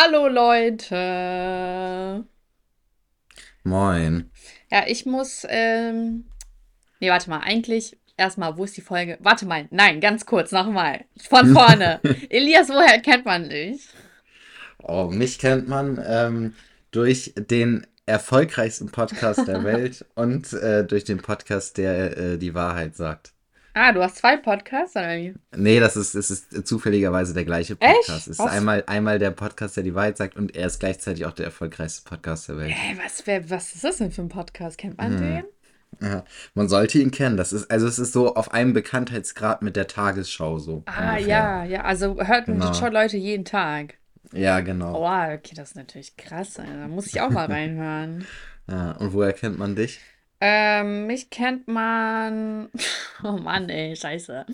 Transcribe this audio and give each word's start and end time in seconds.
Hallo 0.00 0.28
Leute. 0.28 0.94
Moin. 3.64 4.30
Ja, 4.70 4.84
ich 4.86 5.06
muss, 5.06 5.44
ähm, 5.48 6.26
nee, 7.00 7.10
warte 7.10 7.28
mal, 7.28 7.40
eigentlich 7.40 7.98
erstmal, 8.16 8.56
wo 8.56 8.62
ist 8.62 8.76
die 8.76 8.80
Folge? 8.80 9.18
Warte 9.20 9.44
mal, 9.44 9.66
nein, 9.72 10.00
ganz 10.00 10.24
kurz, 10.24 10.52
nochmal. 10.52 11.04
Von 11.28 11.52
vorne. 11.52 11.98
Elias, 12.28 12.68
woher 12.68 13.00
kennt 13.00 13.24
man 13.24 13.48
dich? 13.48 13.88
Oh, 14.80 15.06
mich 15.10 15.40
kennt 15.40 15.66
man 15.66 16.00
ähm, 16.06 16.54
durch 16.92 17.34
den 17.36 17.84
erfolgreichsten 18.06 18.92
Podcast 18.92 19.48
der 19.48 19.64
Welt 19.64 20.06
und 20.14 20.52
äh, 20.52 20.84
durch 20.84 21.02
den 21.02 21.18
Podcast, 21.18 21.76
der 21.76 22.16
äh, 22.16 22.38
die 22.38 22.54
Wahrheit 22.54 22.94
sagt. 22.94 23.32
Ah, 23.80 23.92
du 23.92 24.02
hast 24.02 24.16
zwei 24.16 24.36
Podcasts, 24.36 24.96
oder 24.96 25.16
wie? 25.16 25.34
Nee, 25.56 25.78
das 25.78 25.96
ist, 25.96 26.16
das 26.16 26.32
ist 26.32 26.66
zufälligerweise 26.66 27.32
der 27.32 27.44
gleiche 27.44 27.76
Podcast. 27.76 28.08
Echt? 28.08 28.18
Es 28.18 28.26
ist 28.26 28.40
einmal, 28.40 28.82
einmal 28.88 29.20
der 29.20 29.30
Podcast, 29.30 29.76
der 29.76 29.84
die 29.84 29.94
Wahrheit 29.94 30.16
sagt 30.16 30.34
und 30.34 30.56
er 30.56 30.66
ist 30.66 30.80
gleichzeitig 30.80 31.24
auch 31.26 31.32
der 31.32 31.46
erfolgreichste 31.46 32.02
Podcast 32.08 32.48
der 32.48 32.56
Welt. 32.56 32.72
Ey, 32.72 32.98
was, 32.98 33.24
wer, 33.26 33.48
was 33.50 33.76
ist 33.76 33.84
das 33.84 33.98
denn 33.98 34.10
für 34.10 34.22
ein 34.22 34.28
Podcast? 34.28 34.78
Kennt 34.78 34.98
man 34.98 35.12
hm. 35.12 35.20
den? 35.20 35.44
Ja, 36.00 36.24
man 36.54 36.68
sollte 36.68 36.98
ihn 36.98 37.12
kennen. 37.12 37.36
Das 37.36 37.52
ist, 37.52 37.70
also 37.70 37.86
es 37.86 38.00
ist 38.00 38.12
so 38.12 38.34
auf 38.34 38.52
einem 38.52 38.72
Bekanntheitsgrad 38.72 39.62
mit 39.62 39.76
der 39.76 39.86
Tagesschau 39.86 40.58
so. 40.58 40.82
Ah, 40.86 41.12
ungefähr. 41.12 41.28
ja, 41.28 41.64
ja. 41.64 41.84
Also 41.84 42.16
hört 42.20 42.46
genau. 42.46 42.74
schon 42.74 42.92
Leute 42.92 43.16
jeden 43.16 43.44
Tag. 43.44 43.94
Ja, 44.32 44.58
genau. 44.58 45.04
Oh, 45.04 45.34
okay, 45.34 45.54
das 45.54 45.70
ist 45.70 45.76
natürlich 45.76 46.16
krass. 46.16 46.54
Da 46.54 46.88
muss 46.88 47.06
ich 47.06 47.20
auch 47.20 47.30
mal 47.30 47.46
reinhören. 47.50 48.26
ja, 48.68 48.92
und 48.92 49.12
woher 49.12 49.32
kennt 49.32 49.56
man 49.56 49.76
dich? 49.76 50.00
Ähm, 50.40 51.06
mich 51.06 51.30
kennt 51.30 51.68
man. 51.68 52.70
Oh 53.24 53.32
Mann, 53.32 53.68
ey, 53.68 53.96
scheiße. 53.96 54.46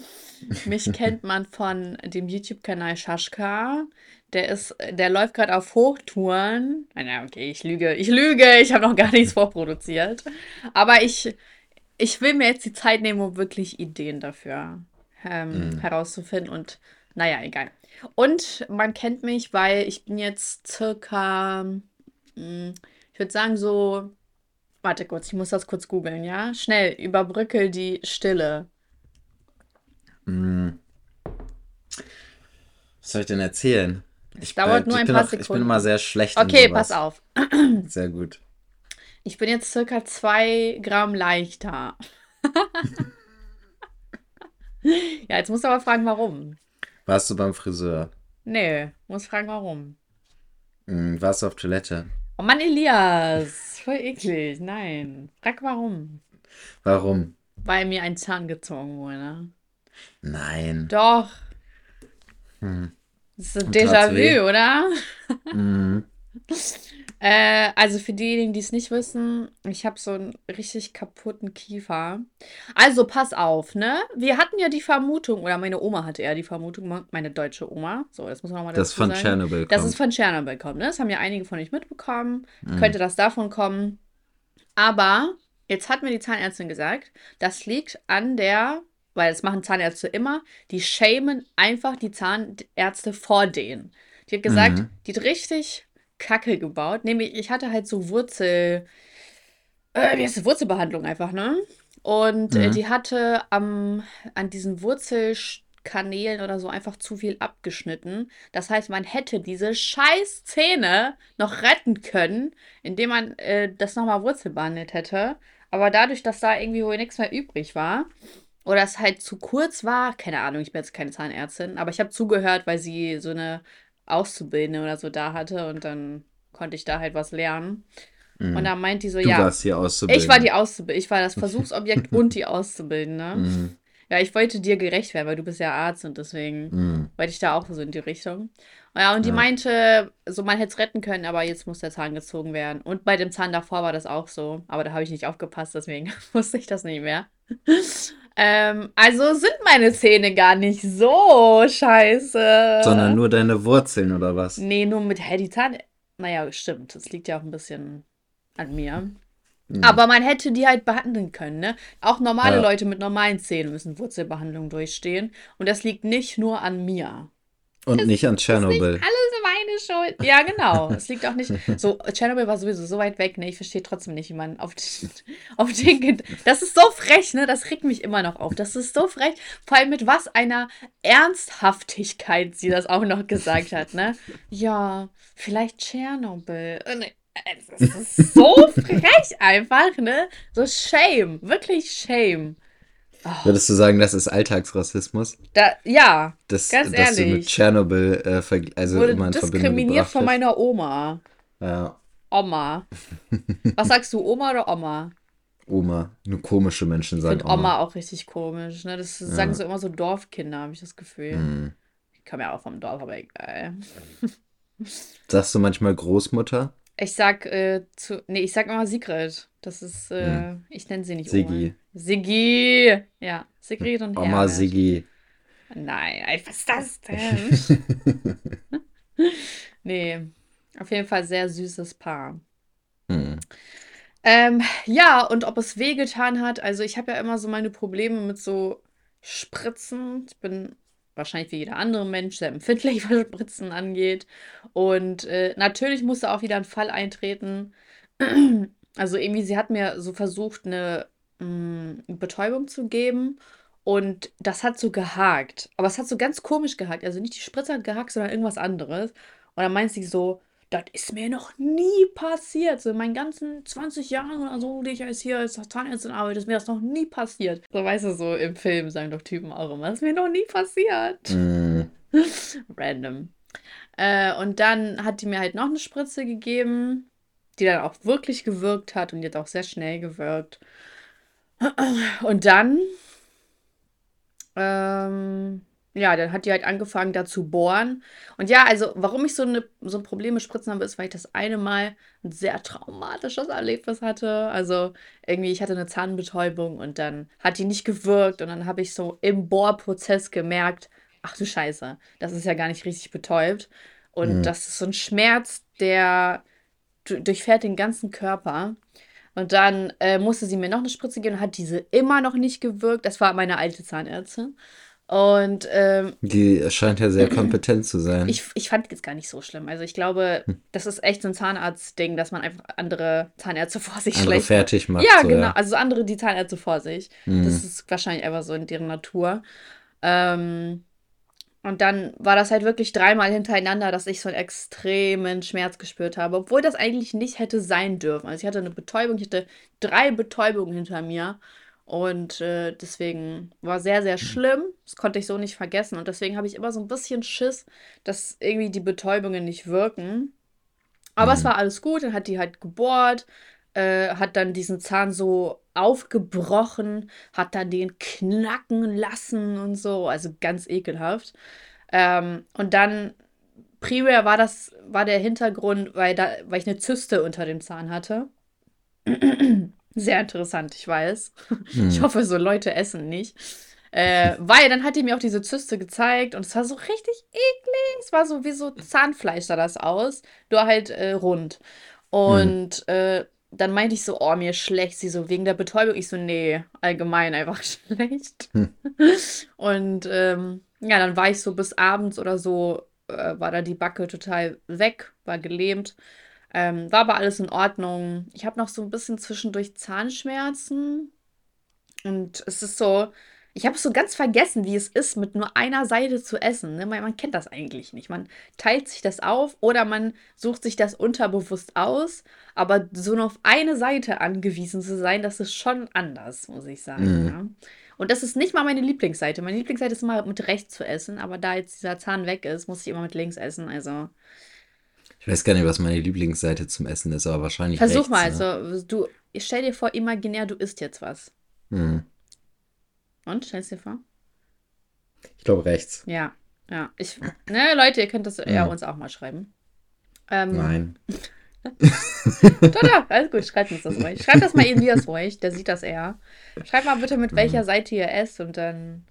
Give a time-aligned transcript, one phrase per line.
[0.65, 3.85] Mich kennt man von dem YouTube-Kanal Shashka.
[4.33, 6.89] Der ist, der läuft gerade auf Hochtouren.
[6.95, 7.93] Ah, na, okay, ich lüge.
[7.95, 10.25] Ich lüge, ich habe noch gar nichts vorproduziert.
[10.73, 11.37] Aber ich,
[11.99, 14.81] ich will mir jetzt die Zeit nehmen, um wirklich Ideen dafür
[15.29, 15.81] ähm, mhm.
[15.81, 16.51] herauszufinden.
[16.51, 16.79] Und
[17.15, 17.71] naja, egal.
[18.15, 21.67] Und man kennt mich, weil ich bin jetzt circa,
[22.35, 22.75] hm,
[23.13, 24.11] ich würde sagen, so
[24.85, 26.53] Warte kurz, ich muss das kurz googeln, ja?
[26.53, 28.69] Schnell, überbrücke die Stille.
[30.27, 30.79] Hm.
[33.01, 34.05] Was soll ich denn erzählen?
[34.39, 35.43] Ich dauert nur ein paar auch, Sekunden.
[35.43, 36.37] Ich bin immer sehr schlecht.
[36.37, 37.23] Okay, pass auf.
[37.87, 38.41] Sehr gut.
[39.23, 41.97] Ich bin jetzt circa zwei Gramm leichter.
[44.83, 46.59] ja, jetzt musst du aber fragen, warum.
[47.07, 48.11] Warst du beim Friseur?
[48.45, 49.97] Nee, muss fragen, warum.
[50.87, 52.05] Hm, warst du auf Toilette?
[52.37, 54.61] Oh Mann, Elias, voll eklig.
[54.61, 55.31] Nein.
[55.41, 56.21] Frag warum.
[56.83, 57.37] Warum?
[57.57, 59.49] Weil mir ein Zahn gezogen wurde.
[60.21, 60.89] Nein.
[60.89, 61.31] Doch.
[62.61, 62.93] Hm.
[63.37, 64.91] Das ist ein Déjà-vu, oder?
[65.53, 66.05] Mhm.
[67.21, 72.21] Äh, also für diejenigen, die es nicht wissen, ich habe so einen richtig kaputten Kiefer.
[72.75, 74.01] Also pass auf, ne?
[74.15, 78.05] Wir hatten ja die Vermutung, oder meine Oma hatte ja die Vermutung, meine deutsche Oma.
[78.11, 79.21] So, das muss man nochmal Das von sagen.
[79.21, 79.67] Tschernobyl.
[79.67, 80.87] Das ist von Tschernobyl kommt, ne?
[80.87, 82.47] Das haben ja einige von euch mitbekommen.
[82.63, 82.77] Mhm.
[82.77, 83.99] Könnte das davon kommen.
[84.75, 85.35] Aber
[85.69, 88.83] jetzt hat mir die Zahnärztin gesagt, das liegt an der
[89.15, 93.93] weil das machen Zahnärzte immer, die shamen einfach die Zahnärzte vor denen.
[94.29, 94.91] Die hat gesagt, mhm.
[95.07, 95.87] die hat richtig
[96.19, 97.05] Kacke gebaut.
[97.05, 98.87] Nämlich, ich hatte halt so Wurzel.
[99.93, 100.45] Äh, wie heißt das?
[100.45, 101.57] Wurzelbehandlung einfach, ne?
[102.03, 102.65] Und äh, mhm.
[102.65, 104.03] äh, die hatte am,
[104.35, 108.31] an diesen Wurzelkanälen oder so einfach zu viel abgeschnitten.
[108.53, 114.23] Das heißt, man hätte diese scheiß Zähne noch retten können, indem man äh, das nochmal
[114.23, 115.37] wurzelbehandelt hätte.
[115.71, 118.07] Aber dadurch, dass da irgendwie wohl nichts mehr übrig war,
[118.65, 122.01] oder es halt zu kurz war, keine Ahnung, ich bin jetzt keine Zahnärztin, aber ich
[122.01, 123.63] habe zugehört, weil sie so eine
[124.07, 127.85] Auszubildende oder so da hatte und dann konnte ich da halt was lernen.
[128.39, 128.57] Mhm.
[128.57, 129.39] Und dann meint die so, du ja.
[129.39, 130.25] Warst hier Auszubildende.
[130.25, 130.99] Ich war die Auszubildende.
[130.99, 133.37] Ich war das Versuchsobjekt und die Auszubildende.
[133.37, 133.77] Mhm.
[134.11, 137.11] Ja, ich wollte dir gerecht werden, weil du bist ja Arzt und deswegen mhm.
[137.17, 138.51] wollte ich da auch so in die Richtung.
[138.97, 139.35] Ja, und die ja.
[139.35, 142.81] meinte, so man hätte es retten können, aber jetzt muss der Zahn gezogen werden.
[142.83, 144.63] Und bei dem Zahn davor war das auch so.
[144.69, 147.27] Aber da habe ich nicht aufgepasst, deswegen wusste ich das nicht mehr.
[148.37, 152.81] Ähm, also sind meine Zähne gar nicht so scheiße.
[152.83, 154.59] Sondern nur deine Wurzeln oder was?
[154.59, 155.79] Nee, nur mit, hä, die Zahn.
[156.19, 156.95] Naja, stimmt.
[156.95, 158.05] Das liegt ja auch ein bisschen
[158.57, 159.11] an mir.
[159.69, 159.85] Mhm.
[159.85, 161.77] Aber man hätte die halt behandeln können, ne?
[162.01, 162.63] Auch normale ja.
[162.63, 165.33] Leute mit normalen Zähnen müssen Wurzelbehandlung durchstehen.
[165.59, 167.31] Und das liegt nicht nur an mir.
[167.87, 168.95] Und das, nicht an Tschernobyl.
[168.95, 170.23] Alles meine Schuld.
[170.23, 170.91] Ja, genau.
[170.91, 171.53] Es liegt auch nicht.
[171.77, 173.49] So, Tschernobyl war sowieso so weit weg, ne?
[173.49, 175.11] Ich verstehe trotzdem nicht, wie man auf den,
[175.57, 176.23] auf den.
[176.45, 177.47] Das ist so frech, ne?
[177.47, 178.55] Das regt mich immer noch auf.
[178.55, 179.35] Das ist so frech.
[179.67, 180.69] Vor allem mit was einer
[181.03, 184.17] Ernsthaftigkeit sie das auch noch gesagt hat, ne?
[184.51, 186.79] Ja, vielleicht Tschernobyl.
[186.97, 187.13] Ne,
[187.79, 190.29] es ist so frech einfach, ne?
[190.53, 191.41] So Shame.
[191.43, 192.57] Wirklich Shame.
[193.25, 193.45] Oh.
[193.45, 195.39] Würdest du sagen, das ist Alltagsrassismus?
[195.55, 197.33] Da, ja, das, ganz dass ehrlich.
[197.33, 201.21] du mit Tschernobyl äh, also Wurde immer in diskriminiert von meiner Oma.
[201.61, 201.99] Ja.
[202.31, 202.87] Oma.
[203.77, 205.11] Was sagst du, Oma oder Oma?
[205.67, 206.11] Oma.
[206.27, 207.55] Nur komische Menschen sagen Oma.
[207.55, 208.85] Oma auch richtig komisch.
[208.85, 208.97] Ne?
[208.97, 209.55] Das sagen ja.
[209.55, 211.37] so immer so Dorfkinder, habe ich das Gefühl.
[211.37, 211.73] Mhm.
[212.13, 213.75] Ich komme ja auch vom Dorf, aber egal.
[215.29, 216.75] Sagst du manchmal Großmutter?
[216.97, 218.23] Ich sag äh, zu.
[218.27, 219.49] Nee, ich sag immer Sigrid.
[219.61, 220.67] Das ist, äh, hm.
[220.69, 221.67] ich nenne sie nicht Siggi.
[221.67, 221.75] Oma.
[221.95, 223.03] Siggi.
[223.21, 224.51] Ja, Sigrid und Oma Herbert.
[224.51, 225.05] Siggi.
[225.75, 228.39] Nein, was ist das denn?
[229.83, 230.27] nee,
[230.79, 232.39] auf jeden Fall sehr süßes Paar.
[233.09, 233.39] Hm.
[234.23, 238.21] Ähm, ja, und ob es wehgetan hat, also ich habe ja immer so meine Probleme
[238.21, 238.83] mit so
[239.21, 240.27] Spritzen.
[240.29, 240.77] Ich bin
[241.15, 244.27] wahrscheinlich wie jeder andere Mensch sehr empfindlich, was Spritzen angeht.
[244.73, 247.73] Und äh, natürlich musste auch wieder ein Fall eintreten.
[248.97, 251.09] Also irgendwie, sie hat mir so versucht, eine
[251.39, 253.39] mh, mm, Betäubung zu geben.
[253.85, 255.69] Und das hat so gehakt.
[255.77, 257.05] Aber es hat so ganz komisch gehakt.
[257.05, 259.11] Also nicht die Spritze hat gehakt, sondern irgendwas anderes.
[259.11, 260.41] Und dann meint sie so,
[260.71, 262.81] das ist mir noch nie passiert.
[262.81, 266.39] So in meinen ganzen 20 Jahren oder so, die ich als hier als Zahnärztin arbeite,
[266.39, 267.63] ist mir das noch nie passiert.
[267.73, 270.29] So weißt du, so im Film sagen doch Typen auch immer, das ist mir noch
[270.29, 271.31] nie passiert.
[271.31, 271.83] Mm.
[272.77, 273.29] Random.
[273.97, 277.11] Äh, und dann hat die mir halt noch eine Spritze gegeben,
[277.59, 280.59] die dann auch wirklich gewirkt hat und hat auch sehr schnell gewirkt.
[282.23, 282.79] Und dann
[284.57, 285.63] ähm,
[285.97, 288.03] ja, dann hat die halt angefangen, da zu bohren.
[288.37, 291.07] Und ja, also, warum ich so, eine, so ein Problem mit Spritzen habe, ist, weil
[291.07, 291.95] ich das eine Mal
[292.25, 294.49] ein sehr traumatisches Erlebnis hatte.
[294.49, 294.93] Also,
[295.25, 298.43] irgendwie, ich hatte eine Zahnbetäubung und dann hat die nicht gewirkt.
[298.43, 300.91] Und dann habe ich so im Bohrprozess gemerkt,
[301.23, 303.71] ach du Scheiße, das ist ja gar nicht richtig betäubt.
[304.11, 304.43] Und mhm.
[304.43, 306.43] das ist so ein Schmerz, der
[307.05, 308.75] durchfährt den ganzen Körper.
[309.35, 312.35] Und dann äh, musste sie mir noch eine Spritze geben und hat diese immer noch
[312.35, 313.05] nicht gewirkt.
[313.05, 314.57] Das war meine alte Zahnärztin.
[315.07, 318.27] Und ähm, die scheint ja sehr kompetent zu sein.
[318.27, 319.69] Ich, ich fand es gar nicht so schlimm.
[319.69, 320.63] Also ich glaube, hm.
[320.73, 324.47] das ist echt so ein Zahnarztding, dass man einfach andere Zahnärzte vor sich andere schlecht
[324.47, 325.05] fertig macht.
[325.05, 325.43] Ja, so, genau.
[325.43, 325.53] Ja.
[325.53, 327.11] Also andere die Zahnärzte vor sich.
[327.25, 327.45] Hm.
[327.45, 329.43] Das ist wahrscheinlich einfach so in deren Natur.
[330.01, 330.85] Ähm,
[331.65, 336.19] und dann war das halt wirklich dreimal hintereinander, dass ich so einen extremen Schmerz gespürt
[336.19, 338.27] habe, obwohl das eigentlich nicht hätte sein dürfen.
[338.27, 339.47] Also ich hatte eine Betäubung, ich hatte
[339.81, 341.41] drei Betäubungen hinter mir
[341.87, 344.27] und äh, deswegen war sehr, sehr hm.
[344.27, 344.63] schlimm.
[344.85, 347.65] Das konnte ich so nicht vergessen und deswegen habe ich immer so ein bisschen Schiss,
[348.05, 350.35] dass irgendwie die Betäubungen nicht wirken.
[351.15, 351.39] Aber mhm.
[351.39, 353.25] es war alles gut, dann hat die halt gebohrt,
[353.75, 360.35] äh, hat dann diesen Zahn so aufgebrochen, hat dann den knacken lassen und so, also
[360.41, 361.35] ganz ekelhaft.
[361.93, 363.15] Ähm, und dann
[363.81, 367.91] primär war das war der Hintergrund, weil da weil ich eine Zyste unter dem Zahn
[367.91, 368.29] hatte.
[369.95, 371.33] Sehr interessant, ich weiß.
[371.73, 371.89] Hm.
[371.89, 373.37] Ich hoffe, so Leute essen nicht.
[373.91, 377.25] Äh, weil dann hat die mir auch diese Zyste gezeigt und es war so richtig
[377.31, 377.97] eklig.
[378.01, 381.61] Es war so wie so Zahnfleisch sah das aus, nur halt äh, rund.
[382.11, 382.95] Und hm.
[382.95, 383.25] äh,
[383.57, 384.99] dann meinte ich so, oh, mir schlecht.
[384.99, 385.95] Sie so, wegen der Betäubung.
[385.95, 388.51] Ich so, nee, allgemein einfach schlecht.
[388.53, 388.75] Hm.
[389.57, 393.75] Und ähm, ja, dann war ich so bis abends oder so, äh, war da die
[393.75, 395.97] Backe total weg, war gelähmt.
[396.53, 398.27] Ähm, war aber alles in Ordnung.
[398.33, 401.13] Ich habe noch so ein bisschen zwischendurch Zahnschmerzen.
[402.05, 403.13] Und es ist so,
[403.57, 406.77] ich habe so ganz vergessen, wie es ist, mit nur einer Seite zu essen.
[406.77, 406.87] Ne?
[406.87, 408.11] Man, man, kennt das eigentlich nicht.
[408.11, 412.25] Man teilt sich das auf oder man sucht sich das unterbewusst aus.
[412.57, 416.83] Aber so nur auf eine Seite angewiesen zu sein, das ist schon anders, muss ich
[416.83, 417.23] sagen.
[417.23, 417.29] Mhm.
[417.29, 417.47] Ja?
[417.97, 419.41] Und das ist nicht mal meine Lieblingsseite.
[419.41, 421.19] Meine Lieblingsseite ist immer mit rechts zu essen.
[421.19, 423.69] Aber da jetzt dieser Zahn weg ist, muss ich immer mit links essen.
[423.69, 424.09] Also.
[425.21, 427.79] Ich weiß gar nicht, was meine Lieblingsseite zum Essen ist, aber wahrscheinlich.
[427.79, 428.67] Versuch rechts, mal, ne?
[428.67, 431.31] also du, ich stell dir vor, imaginär, du isst jetzt was.
[431.71, 432.05] Mhm.
[433.25, 433.99] Und, stellst dir vor?
[435.39, 436.05] Ich glaube rechts.
[436.07, 436.33] Ja,
[436.71, 436.91] ja.
[436.97, 439.55] Ich, ne, Leute, ihr könnt das ja, ja uns auch mal schreiben.
[440.31, 440.99] Ähm, Nein.
[442.61, 444.23] doch, doch, alles gut, schreibt uns das ruhig.
[444.23, 446.19] Schreibt das mal Elias ruhig, der sieht das eher.
[446.65, 449.07] Schreibt mal bitte, mit welcher Seite ihr esst und dann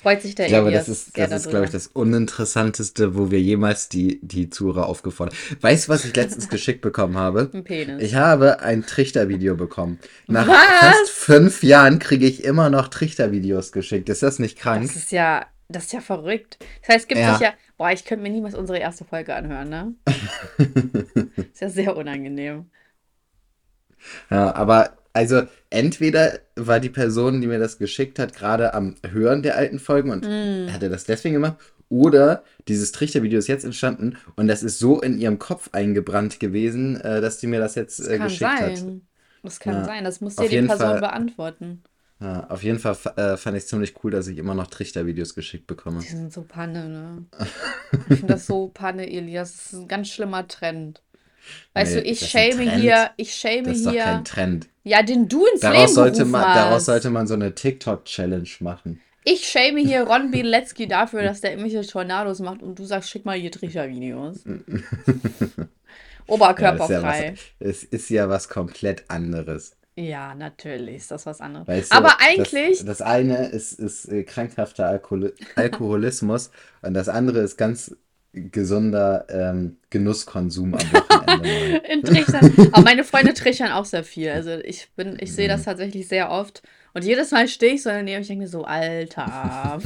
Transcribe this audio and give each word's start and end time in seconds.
freut 0.00 0.22
sich 0.22 0.34
der 0.34 0.46
Ich 0.46 0.52
glaube, 0.52 0.70
das 0.70 0.88
ist, 0.88 1.18
das 1.18 1.32
ist 1.32 1.50
glaube 1.50 1.66
ich, 1.66 1.70
das 1.70 1.88
Uninteressanteste, 1.88 3.16
wo 3.16 3.30
wir 3.30 3.40
jemals 3.40 3.88
die, 3.88 4.20
die 4.22 4.48
Zuhörer 4.48 4.86
aufgefordert 4.86 5.34
haben. 5.34 5.62
Weißt 5.62 5.88
du, 5.88 5.92
was 5.92 6.04
ich 6.04 6.14
letztens 6.14 6.48
geschickt 6.50 6.80
bekommen 6.80 7.16
habe? 7.16 7.50
Ein 7.52 7.64
Penis. 7.64 8.02
Ich 8.02 8.14
habe 8.14 8.60
ein 8.60 8.86
Trichtervideo 8.86 9.56
bekommen. 9.56 9.98
Nach 10.26 10.46
was? 10.46 10.56
fast 10.56 11.10
fünf 11.10 11.62
Jahren 11.62 11.98
kriege 11.98 12.26
ich 12.26 12.44
immer 12.44 12.70
noch 12.70 12.88
Trichtervideos 12.88 13.72
geschickt. 13.72 14.08
Ist 14.08 14.22
das 14.22 14.38
nicht 14.38 14.58
krank? 14.58 14.86
Das 14.86 14.96
ist 14.96 15.10
ja, 15.10 15.46
das 15.68 15.84
ist 15.84 15.92
ja 15.92 16.00
verrückt. 16.00 16.58
Das 16.80 16.94
heißt, 16.94 17.02
es 17.02 17.08
gibt 17.08 17.20
ja. 17.20 17.32
sich 17.32 17.42
ja, 17.42 17.54
boah, 17.76 17.90
ich 17.90 18.04
könnte 18.04 18.22
mir 18.22 18.30
niemals 18.30 18.54
unsere 18.54 18.78
erste 18.78 19.04
Folge 19.04 19.34
anhören, 19.34 19.68
ne? 19.68 19.94
ist 21.52 21.60
ja 21.60 21.68
sehr 21.68 21.96
unangenehm. 21.96 22.70
Ja, 24.30 24.54
aber 24.54 24.97
also 25.12 25.42
entweder 25.70 26.38
war 26.56 26.80
die 26.80 26.90
Person, 26.90 27.40
die 27.40 27.46
mir 27.46 27.58
das 27.58 27.78
geschickt 27.78 28.18
hat, 28.18 28.34
gerade 28.34 28.74
am 28.74 28.94
Hören 29.08 29.42
der 29.42 29.56
alten 29.56 29.78
Folgen 29.78 30.10
und 30.10 30.24
mm. 30.24 30.72
hatte 30.72 30.88
das 30.88 31.04
deswegen 31.04 31.34
gemacht, 31.34 31.56
oder 31.88 32.44
dieses 32.68 32.92
Trichtervideo 32.92 33.38
ist 33.38 33.48
jetzt 33.48 33.64
entstanden 33.64 34.18
und 34.36 34.48
das 34.48 34.62
ist 34.62 34.78
so 34.78 35.00
in 35.00 35.18
ihrem 35.18 35.38
Kopf 35.38 35.70
eingebrannt 35.72 36.38
gewesen, 36.38 37.00
äh, 37.00 37.20
dass 37.20 37.38
die 37.38 37.46
mir 37.46 37.60
das 37.60 37.74
jetzt 37.74 38.00
äh, 38.00 38.18
geschickt 38.18 38.58
sein. 38.58 38.76
hat. 38.76 38.84
Das 39.42 39.60
kann 39.60 39.74
ja. 39.74 39.84
sein, 39.84 40.04
das 40.04 40.20
muss 40.20 40.36
dir 40.36 40.48
die 40.48 40.62
Person 40.62 40.78
Fall, 40.78 41.00
beantworten. 41.00 41.82
Ja, 42.20 42.46
auf 42.48 42.64
jeden 42.64 42.80
Fall 42.80 42.96
äh, 43.16 43.36
fand 43.36 43.56
ich 43.56 43.62
es 43.62 43.68
ziemlich 43.68 43.94
cool, 44.02 44.10
dass 44.10 44.26
ich 44.26 44.38
immer 44.38 44.54
noch 44.54 44.66
Trichtervideos 44.66 45.34
geschickt 45.34 45.66
bekomme. 45.66 46.00
Die 46.00 46.08
sind 46.08 46.32
so 46.32 46.42
Panne, 46.42 46.88
ne? 46.88 47.24
ich 48.10 48.18
finde 48.18 48.34
das 48.34 48.46
so 48.46 48.68
Panne, 48.74 49.08
Elias. 49.08 49.52
Das 49.52 49.72
ist 49.72 49.78
ein 49.78 49.88
ganz 49.88 50.08
schlimmer 50.08 50.46
Trend. 50.48 51.00
Weißt 51.74 51.94
nee, 51.94 52.02
du, 52.02 52.10
ich 52.10 52.28
shame 52.28 52.58
hier, 52.58 53.10
ich 53.16 53.34
shame 53.34 53.64
das 53.64 53.78
ist 53.78 53.90
hier. 53.90 54.00
Doch 54.00 54.04
kein 54.04 54.24
Trend. 54.24 54.68
Ja, 54.88 55.02
den 55.02 55.28
du 55.28 55.44
ins 55.46 55.60
daraus 55.60 55.76
Leben 55.76 55.92
sollte 55.92 56.24
man, 56.24 56.46
hast. 56.46 56.56
Daraus 56.56 56.84
sollte 56.86 57.10
man 57.10 57.26
so 57.26 57.34
eine 57.34 57.54
TikTok-Challenge 57.54 58.48
machen. 58.60 59.02
Ich 59.22 59.46
shame 59.46 59.76
hier 59.76 60.04
Ron 60.04 60.30
Bilecki 60.30 60.88
dafür, 60.88 61.22
dass 61.22 61.42
der 61.42 61.50
irgendwelche 61.50 61.86
Tornados 61.86 62.40
macht 62.40 62.62
und 62.62 62.78
du 62.78 62.84
sagst, 62.84 63.10
schick 63.10 63.26
mal 63.26 63.36
hier 63.36 63.52
Tricher-Videos. 63.52 64.44
Oberkörperfrei. 66.26 67.34
Ja, 67.60 67.66
es 67.68 67.84
ist 67.84 68.08
ja 68.08 68.30
was 68.30 68.48
komplett 68.48 69.04
anderes. 69.08 69.76
Ja, 69.94 70.34
natürlich 70.34 70.96
ist 70.96 71.10
das 71.10 71.26
was 71.26 71.42
anderes. 71.42 71.68
Weißt 71.68 71.92
du, 71.92 71.96
Aber 71.96 72.16
eigentlich. 72.20 72.78
Das, 72.78 72.86
das, 72.86 73.02
eine 73.02 73.48
ist, 73.48 73.72
ist 73.72 74.06
äh, 74.06 74.22
krankhafter 74.22 74.86
Alkohol 74.86 75.34
Alkoholismus 75.56 76.50
und 76.80 76.94
das 76.94 77.10
andere 77.10 77.40
ist 77.40 77.58
ganz 77.58 77.94
gesunder 78.50 79.26
ähm, 79.28 79.76
Genusskonsum 79.90 80.74
am 80.74 80.80
Wochenende. 80.92 81.82
In 81.92 82.02
Trichern. 82.02 82.52
Aber 82.72 82.82
meine 82.82 83.04
Freunde 83.04 83.34
trichern 83.34 83.72
auch 83.72 83.84
sehr 83.84 84.04
viel. 84.04 84.30
Also 84.30 84.52
ich 84.52 84.88
bin, 84.96 85.16
ich 85.20 85.32
sehe 85.32 85.48
das 85.48 85.64
tatsächlich 85.64 86.08
sehr 86.08 86.30
oft. 86.30 86.62
Und 86.94 87.04
jedes 87.04 87.30
Mal 87.30 87.48
stehe 87.48 87.74
ich 87.74 87.82
so 87.82 87.90
daneben 87.90 88.16
und 88.16 88.22
ich 88.22 88.28
denke 88.28 88.42
mir 88.42 88.48
so, 88.48 88.64
Alter. 88.64 89.80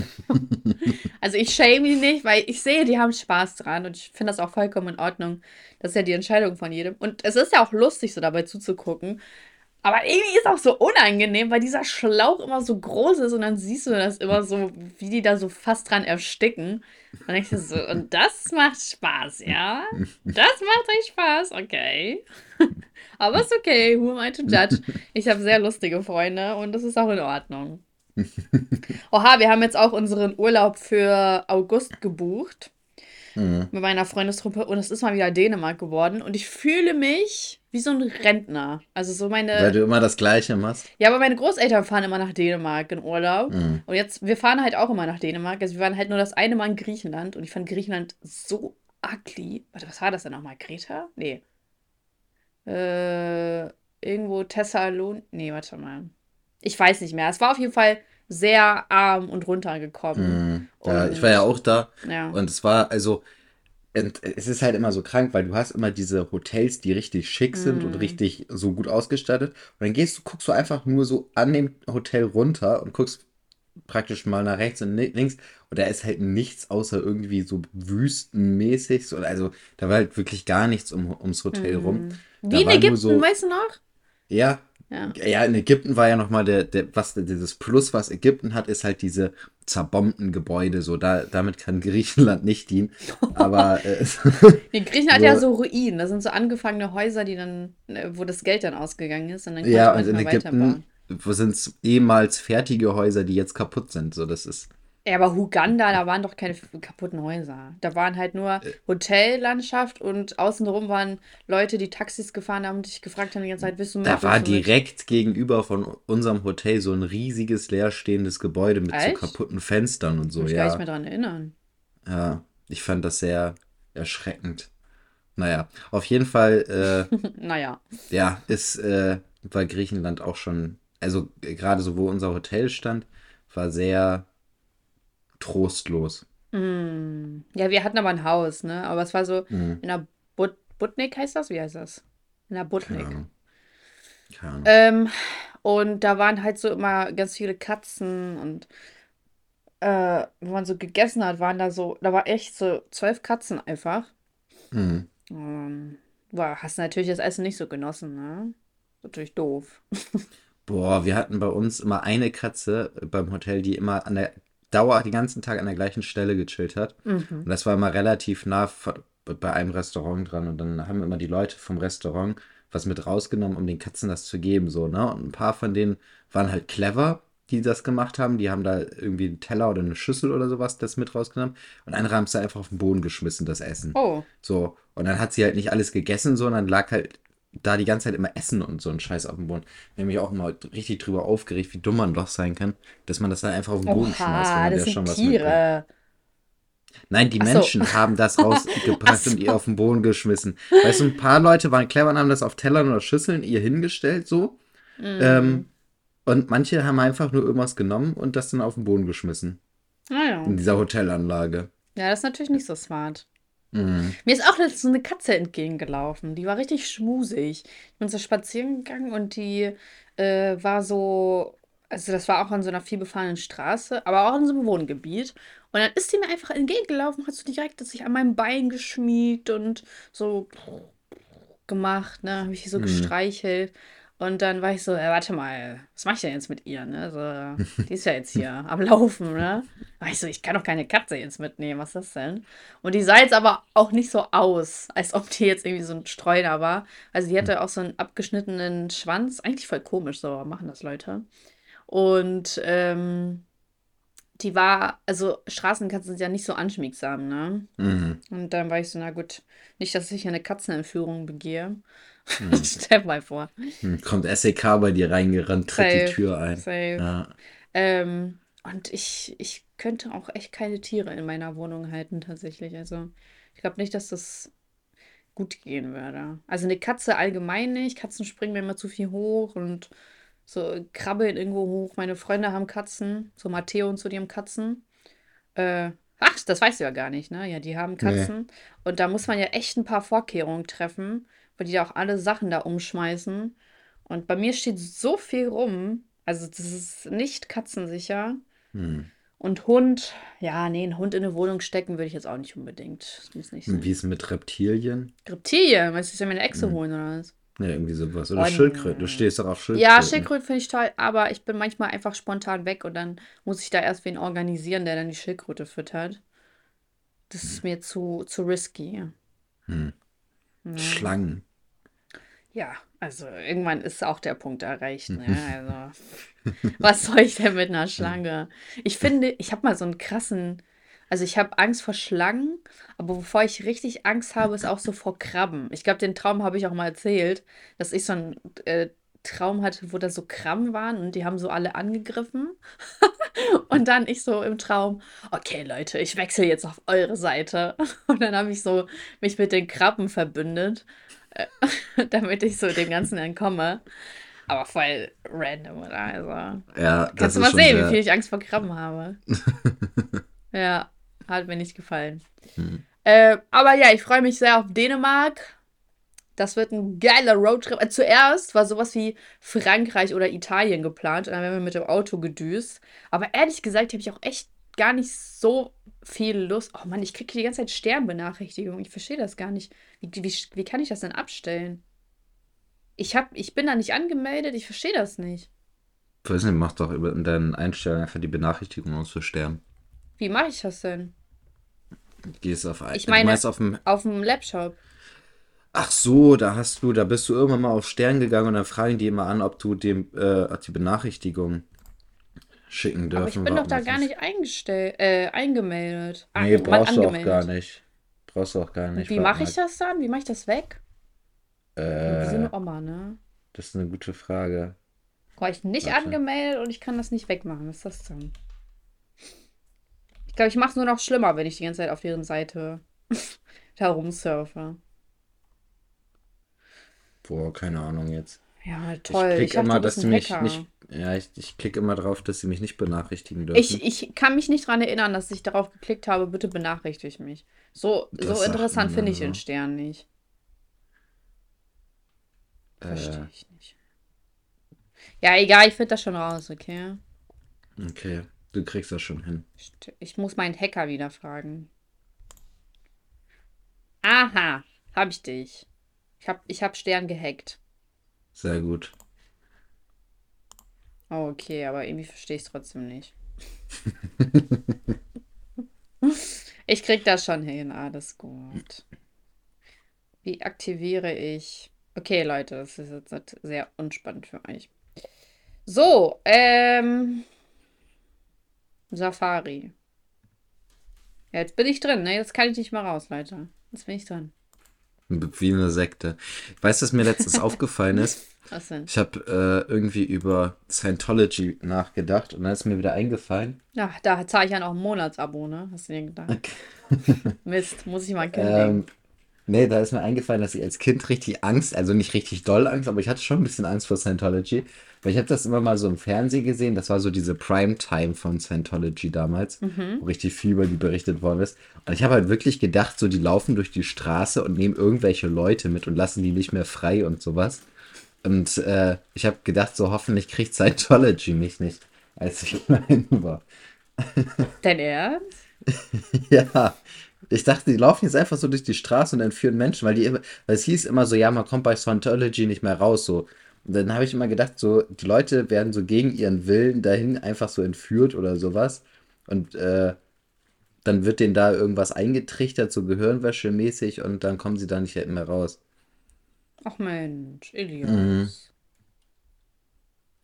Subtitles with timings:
[1.21, 4.31] also ich shame die nicht, weil ich sehe, die haben Spaß dran und ich finde
[4.31, 5.43] das auch vollkommen in Ordnung.
[5.81, 6.95] Das ist ja die Entscheidung von jedem.
[6.99, 9.21] Und es ist ja auch lustig, so dabei zuzugucken.
[9.83, 13.57] Aber irgendwie ist auch so unangenehm, weil dieser Schlauch immer so groß ist und dann
[13.57, 16.85] siehst du das immer so, wie die da so fast dran ersticken.
[17.26, 19.85] Und ich so, und das macht Spaß, ja?
[20.25, 22.25] Das macht euch Spaß, okay.
[23.19, 24.81] Aber ist okay, who am I to judge?
[25.12, 27.85] Ich habe sehr lustige Freunde und das ist auch in Ordnung.
[29.11, 32.71] Oha, wir haben jetzt auch unseren Urlaub für August gebucht.
[33.35, 33.69] Mhm.
[33.71, 37.81] Mit meiner Freundestruppe und es ist mal wieder Dänemark geworden und ich fühle mich wie
[37.81, 38.81] so ein Rentner.
[38.95, 39.52] Also so meine.
[39.52, 40.88] Weil du immer das Gleiche machst.
[40.99, 43.52] Ja, aber meine Großeltern fahren immer nach Dänemark in Urlaub.
[43.52, 43.83] Mhm.
[43.87, 45.61] Und jetzt, wir fahren halt auch immer nach Dänemark.
[45.62, 48.76] Also wir waren halt nur das eine Mal in Griechenland und ich fand Griechenland so
[49.05, 49.64] ugly.
[49.73, 50.57] Warte, was war das denn nochmal?
[50.59, 51.09] Kreta?
[51.17, 51.43] Nee.
[52.67, 53.69] Äh,
[54.00, 55.23] irgendwo Thessalon.
[55.31, 56.05] Nee, warte mal.
[56.61, 57.31] Ich weiß nicht mehr.
[57.31, 57.99] Es war auf jeden Fall
[58.29, 60.52] sehr arm und runtergekommen.
[60.52, 60.69] Mhm.
[60.85, 61.88] Ja, und, ich war ja auch da.
[62.09, 62.29] Ja.
[62.31, 63.23] Und es war, also,
[63.95, 67.57] es ist halt immer so krank, weil du hast immer diese Hotels, die richtig schick
[67.57, 67.87] sind mm.
[67.87, 69.51] und richtig so gut ausgestattet.
[69.51, 73.27] Und dann gehst du, guckst du einfach nur so an dem Hotel runter und guckst
[73.87, 75.37] praktisch mal nach rechts und links.
[75.69, 79.09] Und da ist halt nichts außer irgendwie so wüstenmäßig.
[79.09, 81.85] So, also da war halt wirklich gar nichts um, ums Hotel mm.
[81.85, 82.09] rum.
[82.41, 83.77] Da Wie in Ägypten, so, weißt du noch?
[84.29, 84.59] Ja,
[84.93, 85.11] ja.
[85.15, 88.85] ja, in Ägypten war ja nochmal der, der, was, dieses Plus, was Ägypten hat, ist
[88.85, 89.33] halt diese
[89.66, 90.83] zerbombten Gebäude.
[90.83, 92.90] So, da, damit kann Griechenland nicht dienen.
[93.35, 93.85] Aber.
[93.85, 94.04] Äh,
[94.73, 95.99] nee, Griechenland hat ja so Ruinen.
[95.99, 99.47] Das sind so angefangene Häuser, die dann, äh, wo das Geld dann ausgegangen ist.
[99.47, 104.14] Und dann ja, und in Ägypten sind es ehemals fertige Häuser, die jetzt kaputt sind.
[104.14, 104.69] So, das ist.
[105.05, 107.75] Ja, aber Huganda, da waren doch keine kaputten Häuser.
[107.81, 108.73] Da waren halt nur äh.
[108.87, 111.19] Hotellandschaft und außenrum waren
[111.49, 114.07] Leute, die Taxis gefahren haben und dich gefragt haben die ganze Zeit, willst du mit?
[114.07, 115.07] Da war direkt mit?
[115.09, 119.19] gegenüber von unserem Hotel so ein riesiges leerstehendes Gebäude mit Echt?
[119.19, 120.45] so kaputten Fenstern und so.
[120.45, 120.59] Ich ja.
[120.59, 121.55] kann mich mehr daran erinnern.
[122.07, 123.57] Ja, ich fand das sehr
[123.95, 124.71] erschreckend.
[125.35, 127.09] Naja, auf jeden Fall.
[127.11, 127.81] Äh, naja.
[128.11, 133.07] Ja, ist äh, war Griechenland auch schon, also äh, gerade so, wo unser Hotel stand,
[133.53, 134.27] war sehr
[135.43, 136.27] trostlos.
[136.53, 137.41] Mm.
[137.55, 138.85] Ja, wir hatten aber ein Haus, ne?
[138.87, 139.79] Aber es war so mm.
[139.83, 140.07] in der
[140.37, 141.51] But Butnik heißt das?
[141.51, 142.03] Wie heißt das?
[142.49, 143.05] In der Butnik.
[143.05, 143.27] Keine
[144.35, 144.65] Keine Ahnung.
[144.67, 145.09] Ähm,
[145.63, 148.69] und da waren halt so immer ganz viele Katzen und
[149.81, 153.61] äh, wenn man so gegessen hat, waren da so, da war echt so zwölf Katzen
[153.67, 154.05] einfach.
[154.71, 155.09] Mhm.
[155.31, 155.99] Ähm,
[156.31, 158.55] boah, hast natürlich das Essen nicht so genossen, ne?
[159.03, 159.83] Natürlich doof.
[160.67, 164.33] Boah, wir hatten bei uns immer eine Katze beim Hotel, die immer an der
[164.73, 166.95] Dauer, den ganzen Tag an der gleichen Stelle gechillt hat.
[167.05, 167.26] Mhm.
[167.31, 168.71] Und das war immer relativ nah
[169.25, 170.49] bei einem Restaurant dran.
[170.49, 172.37] Und dann haben immer die Leute vom Restaurant
[172.73, 174.71] was mit rausgenommen, um den Katzen das zu geben.
[174.71, 175.12] So, ne?
[175.12, 175.99] Und ein paar von denen
[176.33, 178.38] waren halt clever, die das gemacht haben.
[178.38, 181.57] Die haben da irgendwie einen Teller oder eine Schüssel oder sowas das mit rausgenommen.
[181.85, 183.93] Und andere haben es da einfach auf den Boden geschmissen, das Essen.
[183.95, 184.25] Oh.
[184.41, 184.76] So.
[184.95, 187.19] Und dann hat sie halt nicht alles gegessen, sondern lag halt
[187.53, 189.65] da die ganze Zeit immer Essen und so ein Scheiß auf dem Boden.
[189.95, 192.75] Ich habe mich auch immer richtig drüber aufgeregt, wie dumm man doch sein kann,
[193.07, 195.07] dass man das dann einfach auf den Boden Oha, schmeißt, wenn man das ja schon
[195.07, 195.85] was Tiere.
[197.09, 197.93] Nein, die Menschen so.
[197.93, 199.31] haben das rausgebracht so.
[199.31, 200.57] und ihr auf den Boden geschmissen.
[200.83, 203.61] Weißt du, ein paar Leute waren clever und haben das auf Tellern oder Schüsseln ihr
[203.61, 204.59] hingestellt, so.
[204.99, 205.19] Mm.
[205.21, 205.67] Ähm,
[206.25, 209.59] und manche haben einfach nur irgendwas genommen und das dann auf den Boden geschmissen.
[210.11, 210.43] Ah, ja.
[210.45, 211.71] In dieser Hotelanlage.
[211.97, 213.27] Ja, das ist natürlich nicht so smart.
[213.73, 214.14] Mhm.
[214.25, 216.35] Mir ist auch letztens so eine Katze entgegengelaufen.
[216.35, 217.64] Die war richtig schmusig.
[217.64, 219.75] Ich bin so spazieren gegangen und die
[220.17, 224.47] äh, war so, also das war auch an so einer vielbefahrenen Straße, aber auch in
[224.47, 225.35] so einem Wohngebiet.
[225.73, 229.49] Und dann ist die mir einfach entgegengelaufen, hat so direkt sich an meinem Bein geschmiegt
[229.50, 230.49] und so
[231.67, 232.43] gemacht, ne?
[232.43, 232.83] Habe ich so mhm.
[232.83, 233.73] gestreichelt.
[234.23, 236.85] Und dann war ich so, äh, warte mal, was mache ich denn jetzt mit ihr?
[236.85, 237.11] Ne?
[237.11, 239.64] So, die ist ja jetzt hier am Laufen, ne?
[239.99, 242.45] War ich so, ich kann doch keine Katze jetzt mitnehmen, was ist das denn?
[242.83, 245.95] Und die sah jetzt aber auch nicht so aus, als ob die jetzt irgendwie so
[245.95, 246.87] ein Streuner war.
[247.12, 249.41] Also die hatte auch so einen abgeschnittenen Schwanz.
[249.41, 251.23] Eigentlich voll komisch, so machen das Leute.
[251.87, 253.43] Und ähm,
[254.41, 257.67] die war, also Straßenkatzen sind ja nicht so anschmiegsam, ne?
[257.76, 258.21] Mhm.
[258.31, 259.43] Und dann war ich so, na gut,
[259.81, 261.75] nicht, dass ich eine Katzenentführung begehe.
[262.39, 262.65] Hm.
[262.65, 263.51] Stell mal vor.
[263.81, 266.57] Hm, kommt SEK bei dir reingerannt, tritt safe, die Tür ein.
[266.57, 266.97] Safe.
[266.99, 267.29] Ja.
[267.75, 272.77] Ähm, und ich, ich könnte auch echt keine Tiere in meiner Wohnung halten, tatsächlich.
[272.77, 273.09] Also,
[273.55, 274.53] ich glaube nicht, dass das
[275.35, 276.39] gut gehen würde.
[276.47, 277.99] Also, eine Katze allgemein nicht.
[277.99, 279.91] Katzen springen mir immer zu viel hoch und
[280.45, 281.97] so krabbeln irgendwo hoch.
[281.97, 284.85] Meine Freunde haben Katzen, so Matteo und so, die haben Katzen.
[285.55, 285.93] Äh,
[286.25, 287.51] Ach, das weißt du ja gar nicht, ne?
[287.51, 288.43] Ja, die haben Katzen.
[288.43, 288.53] Nee.
[288.85, 291.27] Und da muss man ja echt ein paar Vorkehrungen treffen,
[291.62, 293.54] weil die ja auch alle Sachen da umschmeißen.
[294.02, 296.02] Und bei mir steht so viel rum.
[296.25, 298.35] Also, das ist nicht katzensicher.
[298.73, 299.07] Hm.
[299.38, 302.57] Und Hund, ja, nee, einen Hund in eine Wohnung stecken würde ich jetzt auch nicht
[302.57, 303.02] unbedingt.
[303.02, 303.83] Das muss nicht sein.
[303.83, 305.12] Wie ist es mit Reptilien?
[305.28, 305.95] Reptilien?
[305.95, 306.73] Weißt du, ja meine Echse hm.
[306.73, 307.35] holen oder was?
[307.61, 308.33] Ja, irgendwie sowas.
[308.33, 308.99] Oder oh, Schildkröten.
[308.99, 309.88] Du stehst doch auf Schildkröten.
[309.88, 313.62] Ja, Schildkröten finde ich toll, aber ich bin manchmal einfach spontan weg und dann muss
[313.62, 316.23] ich da erst wen organisieren, der dann die Schildkröte füttert.
[317.28, 319.04] Das ist mir zu, zu risky.
[319.66, 319.92] Hm.
[320.64, 320.78] Ja.
[320.78, 321.45] Schlangen.
[322.53, 325.11] Ja, also irgendwann ist auch der Punkt erreicht.
[325.11, 325.93] Ne?
[326.45, 328.49] Also, was soll ich denn mit einer Schlange?
[328.85, 330.63] Ich finde, ich habe mal so einen krassen
[331.13, 332.59] also ich habe Angst vor Schlangen,
[332.97, 335.69] aber bevor ich richtig Angst habe, ist auch so vor Krabben.
[335.71, 337.45] Ich glaube, den Traum habe ich auch mal erzählt,
[337.77, 338.89] dass ich so einen äh,
[339.23, 342.57] Traum hatte, wo da so Krabben waren und die haben so alle angegriffen.
[343.69, 347.77] und dann ich so im Traum, okay Leute, ich wechsle jetzt auf eure Seite.
[348.07, 348.87] Und dann habe ich so
[349.21, 350.87] mich mit den Krabben verbündet,
[352.11, 353.81] damit ich so dem Ganzen entkomme.
[354.49, 355.99] Aber voll random, oder?
[355.99, 356.29] Also,
[356.81, 359.17] ja, das kannst du mal sehen, wie viel ich Angst vor Krabben habe.
[360.53, 360.91] ja.
[361.29, 362.21] Hat mir nicht gefallen.
[362.57, 362.85] Hm.
[363.05, 365.57] Äh, aber ja, ich freue mich sehr auf Dänemark.
[366.37, 367.81] Das wird ein geiler Roadtrip.
[367.81, 371.85] Äh, zuerst war sowas wie Frankreich oder Italien geplant und dann werden wir mit dem
[371.85, 372.81] Auto gedüst.
[373.11, 375.73] Aber ehrlich gesagt habe ich auch echt gar nicht so
[376.03, 376.73] viel Lust.
[376.75, 378.81] Oh Mann, ich kriege die ganze Zeit Sternbenachrichtigungen.
[378.81, 379.75] Ich verstehe das gar nicht.
[380.01, 381.83] Wie, wie, wie kann ich das denn abstellen?
[382.97, 384.55] Ich, hab, ich bin da nicht angemeldet.
[384.55, 385.51] Ich verstehe das nicht.
[386.25, 389.61] Ich weiß nicht, mach doch in deinen Einstellungen einfach die Benachrichtigung aus für Stern.
[390.19, 391.15] Wie mache ich das denn?
[392.41, 394.77] Gehst auf Ich meine, auf dem, auf dem Laptop.
[395.73, 398.65] Ach so, da hast du, da bist du irgendwann mal auf Stern gegangen und dann
[398.65, 401.65] fragen die immer an, ob du dem äh, die Benachrichtigung
[402.73, 403.23] schicken dürfen.
[403.23, 406.29] Aber ich bin doch da gar nicht eingestellt, äh, eingemeldet.
[406.38, 407.83] Nee, brauchst du auch gar nicht.
[408.26, 409.11] Brauchst du auch gar nicht.
[409.11, 410.00] Wie mache ich das dann?
[410.00, 410.81] Wie mache ich das weg?
[411.75, 413.19] Äh, eine Oma, ne?
[413.52, 414.76] Das ist eine gute Frage.
[415.37, 416.05] War ich nicht Warte.
[416.07, 417.69] angemeldet und ich kann das nicht wegmachen.
[417.69, 418.33] Was ist das dann?
[420.26, 422.25] Ich glaube, ich mache es nur noch schlimmer, wenn ich die ganze Zeit auf deren
[422.25, 422.81] Seite
[423.75, 424.76] herumsurfe.
[427.23, 428.41] Boah, keine Ahnung jetzt.
[428.64, 429.31] Ja, toll.
[429.31, 430.42] Ich klicke immer, dass sie mich Hacker.
[430.42, 430.66] nicht.
[430.88, 433.59] Ja, ich, ich klicke immer drauf, dass sie mich nicht benachrichtigen dürfen.
[433.59, 437.46] Ich, ich kann mich nicht daran erinnern, dass ich darauf geklickt habe, bitte benachrichtige mich.
[437.72, 440.07] So, so interessant finde ich den Stern nicht.
[442.81, 442.88] Äh.
[442.88, 443.77] Verstehe ich nicht.
[445.22, 446.96] Ja, egal, ich finde das schon raus, okay?
[447.79, 448.22] Okay.
[448.53, 449.44] Du kriegst das schon hin.
[449.98, 451.70] Ich muss meinen Hacker wieder fragen.
[454.03, 454.62] Aha,
[454.94, 455.66] hab ich dich.
[456.18, 457.62] Ich hab, ich hab Stern gehackt.
[458.33, 458.92] Sehr gut.
[461.11, 463.14] Oh, okay, aber irgendwie verstehe ich es trotzdem nicht.
[466.66, 468.87] ich krieg das schon hin, alles gut.
[470.23, 471.71] Wie aktiviere ich?
[471.95, 474.71] Okay, Leute, das ist jetzt sehr unspannend für euch.
[475.66, 477.25] So, ähm.
[478.90, 479.73] Safari.
[481.33, 482.14] Ja, jetzt bin ich drin, ne?
[482.14, 483.49] Jetzt kann ich nicht mehr raus, Leute.
[483.71, 484.33] Jetzt bin ich drin.
[485.20, 486.16] Wie eine Sekte.
[486.61, 488.27] Weißt du, was mir letztens aufgefallen ist?
[488.51, 488.85] Was denn?
[488.87, 493.61] Ich habe äh, irgendwie über Scientology nachgedacht und dann ist mir wieder eingefallen.
[493.72, 495.68] Ja, da zahle ich ja noch ein Monatsabo, ne?
[495.72, 496.31] Hast du dir gedacht?
[496.31, 497.35] Okay.
[497.44, 498.61] Mist, muss ich mal kündigen.
[498.61, 498.85] Ähm,
[499.46, 502.66] nee, da ist mir eingefallen, dass ich als Kind richtig Angst, also nicht richtig doll
[502.66, 504.64] Angst, aber ich hatte schon ein bisschen Angst vor Scientology,
[505.02, 506.74] weil ich habe das immer mal so im Fernsehen gesehen.
[506.74, 509.98] Das war so diese Primetime von Scientology damals, mhm.
[510.00, 511.57] wo richtig viel über die berichtet worden ist.
[511.87, 515.26] Und ich habe halt wirklich gedacht, so die laufen durch die Straße und nehmen irgendwelche
[515.26, 517.62] Leute mit und lassen die nicht mehr frei und sowas.
[518.22, 521.81] Und äh, ich habe gedacht, so hoffentlich kriegt Scientology mich nicht,
[522.14, 523.42] als ich klein war.
[524.62, 525.37] Dein Ernst?
[526.31, 526.77] ja.
[527.31, 530.05] Ich dachte, die laufen jetzt einfach so durch die Straße und entführen Menschen, weil die
[530.05, 533.29] immer, weil es hieß immer so, ja, man kommt bei Scientology nicht mehr raus, so.
[533.64, 537.18] Und dann habe ich immer gedacht, so, die Leute werden so gegen ihren Willen dahin
[537.18, 538.83] einfach so entführt oder sowas.
[539.29, 539.94] Und äh,
[540.85, 545.25] dann wird denen da irgendwas eingetrichtert, so Gehirnwäsche-mäßig, und dann kommen sie da nicht mehr
[545.25, 545.61] raus.
[546.64, 547.90] Ach Mensch, Elias.
[547.90, 548.29] Mhm.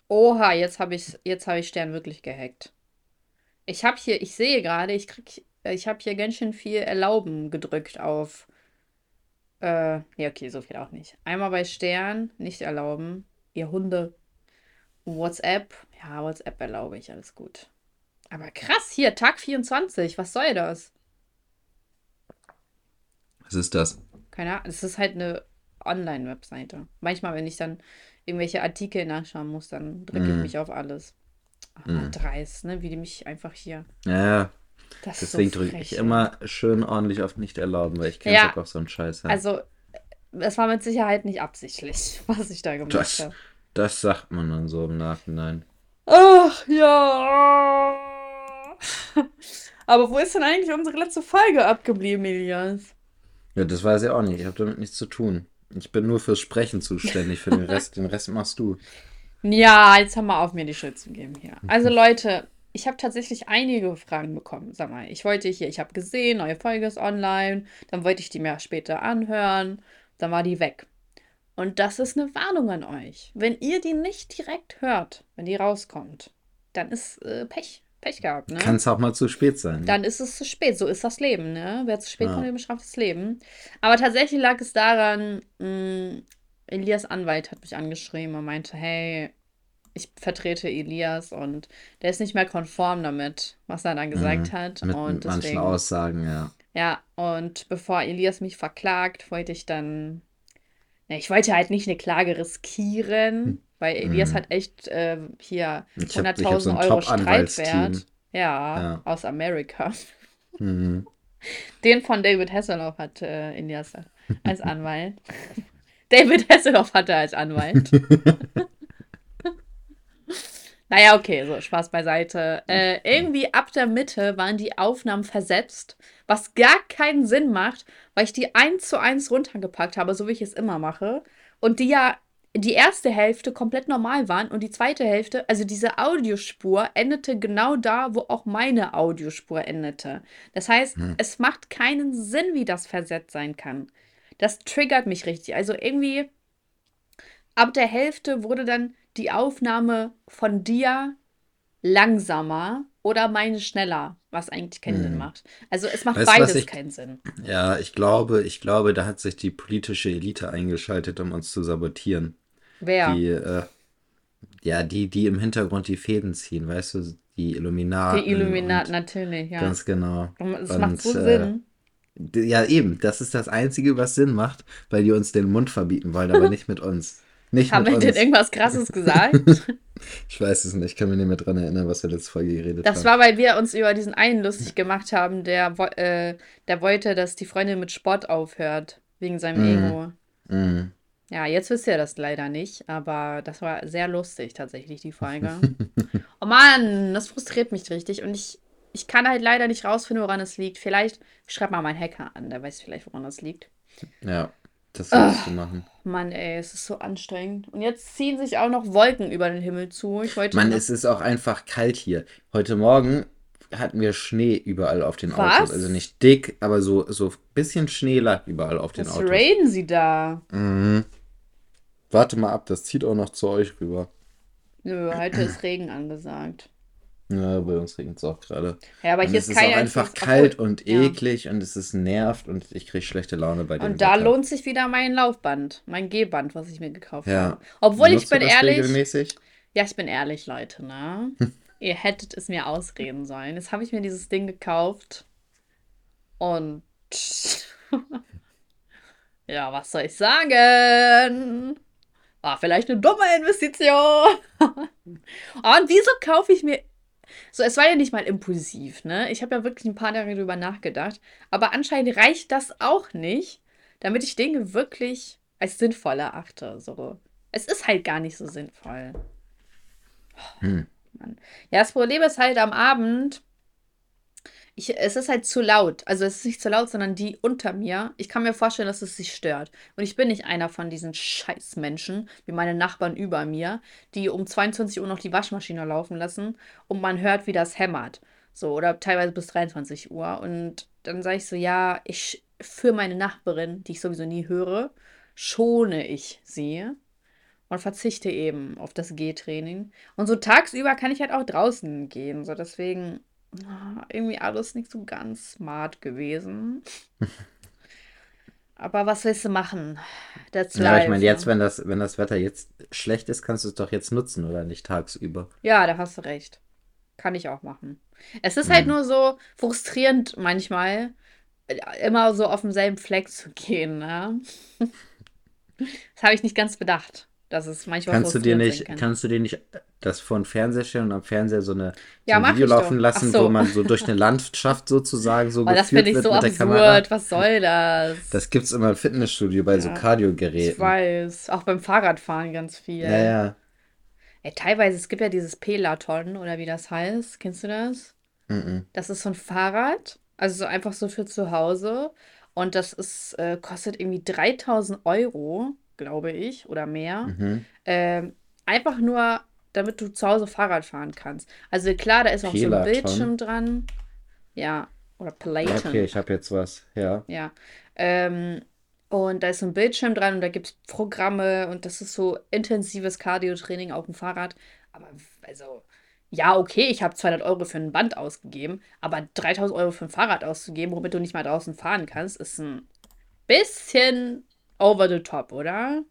[0.08, 2.72] Oha, jetzt habe ich, jetzt hab ich Stern wirklich gehackt.
[3.68, 7.50] Ich habe hier, ich sehe gerade, ich krieg, ich habe hier ganz schön viel Erlauben
[7.50, 8.48] gedrückt auf
[9.60, 11.16] äh, ja, okay, so viel auch nicht.
[11.24, 13.26] Einmal bei Stern, nicht erlauben.
[13.54, 14.14] Ihr Hunde.
[15.04, 15.74] WhatsApp.
[16.02, 17.68] Ja, WhatsApp erlaube ich, alles gut.
[18.30, 20.18] Aber krass, hier, Tag 24.
[20.18, 20.92] Was soll das?
[23.40, 24.00] Was ist das?
[24.30, 24.66] Keine Ahnung.
[24.66, 25.42] Es ist halt eine
[25.84, 26.86] Online-Webseite.
[27.00, 27.78] Manchmal, wenn ich dann
[28.26, 30.30] irgendwelche Artikel nachschauen muss, dann drücke mm.
[30.30, 30.42] ich mhm.
[30.42, 31.14] mich auf alles.
[31.86, 32.10] Mm.
[32.10, 32.82] dreist, ne?
[32.82, 33.84] Wie die mich einfach hier.
[34.04, 34.50] Ja,
[35.04, 38.54] Das Deswegen so drücke ich immer schön ordentlich auf nicht erlauben, weil ich keinen ja,
[38.56, 39.32] auf so einen Scheiß habe.
[39.32, 39.60] Also,
[40.32, 43.34] es war mit Sicherheit nicht absichtlich, was ich da gemacht habe.
[43.74, 45.64] Das sagt man dann so im Nachhinein.
[46.06, 47.96] Ach ja.
[49.86, 52.94] Aber wo ist denn eigentlich unsere letzte Folge abgeblieben, Elias?
[53.54, 54.40] Ja, das weiß ich auch nicht.
[54.40, 55.46] Ich habe damit nichts zu tun.
[55.74, 57.40] Ich bin nur fürs Sprechen zuständig.
[57.40, 58.76] Für den Rest, den Rest machst du.
[59.42, 61.56] Ja, jetzt haben wir auf mir die Schuld zu geben hier.
[61.66, 64.74] Also Leute, ich habe tatsächlich einige Fragen bekommen.
[64.74, 68.30] Sag mal, ich wollte hier, ich habe gesehen, neue Folge ist online, dann wollte ich
[68.30, 69.82] die mir später anhören,
[70.18, 70.86] dann war die weg.
[71.56, 73.32] Und das ist eine Warnung an euch.
[73.34, 76.30] Wenn ihr die nicht direkt hört, wenn die rauskommt,
[76.72, 77.82] dann ist äh, Pech.
[78.00, 78.58] Pech gehabt, ne?
[78.58, 79.84] Kann es auch mal zu spät sein.
[79.84, 80.78] Dann ist es zu spät.
[80.78, 81.82] So ist das Leben, ne?
[81.86, 82.34] Wer zu spät ja.
[82.34, 83.40] kommt, dem bestraft das Leben.
[83.80, 86.22] Aber tatsächlich lag es daran, mh, mm,
[86.68, 89.30] Elias Anwalt hat mich angeschrieben und meinte, hey,
[89.94, 91.68] ich vertrete Elias und
[92.02, 94.56] der ist nicht mehr konform damit, was er dann gesagt mhm.
[94.56, 94.82] hat.
[94.84, 96.52] Mit und deswegen, manchen Aussagen, ja.
[96.74, 100.22] Ja, und bevor Elias mich verklagt, wollte ich dann.
[101.08, 103.62] Ja, ich wollte halt nicht eine Klage riskieren, hm.
[103.78, 104.34] weil Elias mhm.
[104.34, 108.06] hat echt äh, hier 100.000 so Euro Streitwert.
[108.32, 109.92] Ja, ja, aus Amerika.
[110.58, 111.06] Mhm.
[111.82, 113.94] Den von David Hasselhoff hat äh, Elias
[114.44, 115.14] als Anwalt.
[116.08, 117.90] David Hasselhoff hatte als Anwalt.
[120.90, 122.62] Naja, okay, so Spaß beiseite.
[122.66, 128.24] Äh, irgendwie ab der Mitte waren die Aufnahmen versetzt, was gar keinen Sinn macht, weil
[128.24, 131.22] ich die eins zu eins runtergepackt habe, so wie ich es immer mache.
[131.60, 132.16] Und die ja
[132.56, 137.76] die erste Hälfte komplett normal waren und die zweite Hälfte, also diese Audiospur, endete genau
[137.76, 140.22] da, wo auch meine Audiospur endete.
[140.54, 141.14] Das heißt, hm.
[141.18, 143.88] es macht keinen Sinn, wie das versetzt sein kann.
[144.38, 145.54] Das triggert mich richtig.
[145.54, 146.30] Also irgendwie
[147.54, 151.16] ab der Hälfte wurde dann die Aufnahme von dir
[151.82, 155.02] langsamer oder meine schneller, was eigentlich keinen hm.
[155.02, 155.44] Sinn macht.
[155.70, 157.20] Also es macht weißt, beides ich, keinen Sinn.
[157.44, 161.62] Ja, ich glaube, ich glaube, da hat sich die politische Elite eingeschaltet, um uns zu
[161.62, 162.36] sabotieren.
[162.80, 163.14] Wer?
[163.14, 163.62] Die, äh,
[164.62, 168.22] ja, die, die im Hintergrund die Fäden ziehen, weißt du, die Illuminaten.
[168.22, 169.60] Die Illuminaten, natürlich, ja.
[169.60, 170.34] Ganz genau.
[170.38, 171.64] Und, macht so äh, Sinn.
[172.34, 176.14] Ja, eben, das ist das Einzige, was Sinn macht, weil die uns den Mund verbieten
[176.14, 177.22] wollen, aber nicht mit uns.
[177.50, 179.40] Nicht Haben wir denn irgendwas Krasses gesagt?
[180.28, 180.92] ich weiß es nicht.
[180.92, 182.94] Ich kann mich nicht mehr dran erinnern, was wir letzte Folge geredet das haben.
[182.94, 186.34] Das war, weil wir uns über diesen einen lustig gemacht haben, der, äh,
[186.66, 189.00] der wollte, dass die Freundin mit Sport aufhört.
[189.20, 189.86] Wegen seinem mm.
[189.86, 190.12] Ego.
[190.48, 190.92] Mm.
[191.30, 195.50] Ja, jetzt wisst ihr das leider nicht, aber das war sehr lustig tatsächlich, die Folge.
[196.40, 198.58] oh Mann, das frustriert mich richtig und ich,
[198.98, 200.78] ich kann halt leider nicht rausfinden, woran es liegt.
[200.78, 203.70] Vielleicht schreib mal meinen Hacker an, der weiß vielleicht, woran das liegt.
[204.22, 204.52] Ja.
[204.94, 205.84] Das sollst du machen.
[206.02, 207.68] Mann, ey, es ist so anstrengend.
[207.72, 210.22] Und jetzt ziehen sich auch noch Wolken über den Himmel zu.
[210.22, 212.24] Ich wollte Mann, es ist auch einfach kalt hier.
[212.52, 213.26] Heute Morgen
[213.72, 215.60] hatten wir Schnee überall auf den Was?
[215.60, 215.70] Autos.
[215.72, 219.30] Also nicht dick, aber so, so ein bisschen Schnee lag überall auf den Was Autos.
[219.30, 220.42] Was raiden sie da?
[220.50, 221.04] Mhm.
[222.10, 224.08] Warte mal ab, das zieht auch noch zu euch rüber.
[224.82, 226.70] Nö, heute ist Regen angesagt.
[227.30, 228.78] Ja, bei uns regnet es auch gerade.
[229.02, 231.50] Ja, aber hier ist es ist auch einfach kalt und eklig ja.
[231.50, 234.24] und es ist nervt und ich kriege schlechte Laune bei dem Und da Wetter.
[234.24, 237.42] lohnt sich wieder mein Laufband, mein Gehband, was ich mir gekauft ja.
[237.42, 237.60] habe.
[237.80, 238.78] Obwohl Benutzt ich bin ehrlich.
[238.78, 239.36] Regelmäßig?
[239.74, 241.32] Ja, ich bin ehrlich, Leute, ne?
[241.80, 243.56] Ihr hättet es mir ausreden sollen.
[243.56, 245.26] Jetzt habe ich mir dieses Ding gekauft
[246.38, 246.82] und
[249.46, 251.78] ja, was soll ich sagen?
[252.40, 254.38] War vielleicht eine dumme Investition.
[254.60, 256.80] und wieso kaufe ich mir
[257.52, 259.30] so, es war ja nicht mal impulsiv, ne?
[259.30, 261.20] Ich habe ja wirklich ein paar Tage darüber nachgedacht.
[261.50, 263.62] Aber anscheinend reicht das auch nicht,
[264.00, 266.80] damit ich Dinge wirklich als sinnvoll erachte.
[266.80, 267.18] So.
[267.52, 269.12] Es ist halt gar nicht so sinnvoll.
[270.60, 270.86] Hm.
[271.70, 273.42] Ja, das Problem ist halt am Abend,
[274.78, 276.02] ich, es ist halt zu laut.
[276.06, 278.14] Also es ist nicht zu laut, sondern die unter mir.
[278.16, 279.72] Ich kann mir vorstellen, dass es sich stört.
[279.96, 283.82] Und ich bin nicht einer von diesen Scheißmenschen, wie meine Nachbarn über mir,
[284.14, 288.20] die um 22 Uhr noch die Waschmaschine laufen lassen und man hört, wie das hämmert.
[288.52, 290.40] So, oder teilweise bis 23 Uhr.
[290.40, 294.90] Und dann sage ich so, ja, ich für meine Nachbarin, die ich sowieso nie höre,
[295.34, 296.86] schone ich sie
[297.68, 299.90] und verzichte eben auf das Gehtraining.
[300.16, 302.44] Und so tagsüber kann ich halt auch draußen gehen.
[302.44, 303.20] So, deswegen
[304.12, 306.82] irgendwie alles nicht so ganz smart gewesen.
[308.78, 309.98] Aber was willst du machen?
[310.52, 311.04] That's ja, life.
[311.04, 313.90] ich meine, jetzt, wenn das, wenn das Wetter jetzt schlecht ist, kannst du es doch
[313.90, 315.48] jetzt nutzen, oder nicht tagsüber?
[315.62, 316.60] Ja, da hast du recht.
[317.16, 318.00] Kann ich auch machen.
[318.42, 318.92] Es ist halt mhm.
[318.92, 321.10] nur so frustrierend manchmal,
[322.00, 323.98] immer so auf demselben Fleck zu gehen.
[323.98, 324.40] Ne?
[324.78, 327.27] das habe ich nicht ganz bedacht.
[327.48, 328.96] Das ist manchmal Kannst du dir nicht, kann.
[328.96, 329.60] kannst du dir nicht
[330.00, 331.92] das vor den Fernseher stellen und am Fernseher so, eine,
[332.26, 333.44] so Ja, ein mach Video laufen lassen, so.
[333.44, 336.32] wo man so durch eine Landschaft sozusagen so Oh, das geführt finde ich wird so
[336.32, 336.96] mit der Kamera?
[336.96, 337.10] absurd.
[337.10, 338.18] Was soll das?
[338.30, 339.94] Das gibt's immer im Fitnessstudio bei so Ja.
[339.94, 340.72] Cardio-Geräten.
[340.72, 341.50] Ich weiß.
[341.50, 343.04] Auch beim Fahrradfahren ganz viel.
[343.04, 343.56] Ja, ja.
[344.42, 347.40] Ey, teilweise, es gibt ja dieses Pelaton oder wie das heißt.
[347.40, 348.14] Kennst du das?
[348.48, 348.86] Mhm.
[348.92, 352.12] Das ist so ein Fahrrad, also so einfach so für zu Hause.
[352.54, 357.34] Und das ist, äh, kostet irgendwie 3000 Euro, glaube ich, oder mehr.
[357.38, 357.66] Mhm.
[357.84, 359.42] Ähm, einfach nur,
[359.74, 361.50] damit du zu Hause Fahrrad fahren kannst.
[361.70, 362.84] Also klar, da ist auch so ein.
[362.84, 363.86] Bildschirm dran.
[364.54, 365.90] Ja, oder Ja, Peloton.
[365.90, 366.86] okay, ich habe jetzt was.
[366.94, 367.24] Ja.
[367.28, 367.52] Ja.
[367.96, 368.62] Ähm,
[369.10, 372.12] und da ist so ein Bildschirm dran und da gibt es Programme und das ist
[372.14, 374.54] so intensives Cardio-Training auf dem Fahrrad.
[374.92, 375.08] Aber
[375.42, 375.84] also,
[376.30, 380.10] ja, okay, ich habe 200 Euro für ein Band ausgegeben, aber 3000 Euro für ein
[380.10, 382.88] Fahrrad auszugeben, womit du nicht mal draußen fahren kannst, ist ein
[383.46, 384.47] bisschen
[384.78, 386.04] over the top, oder?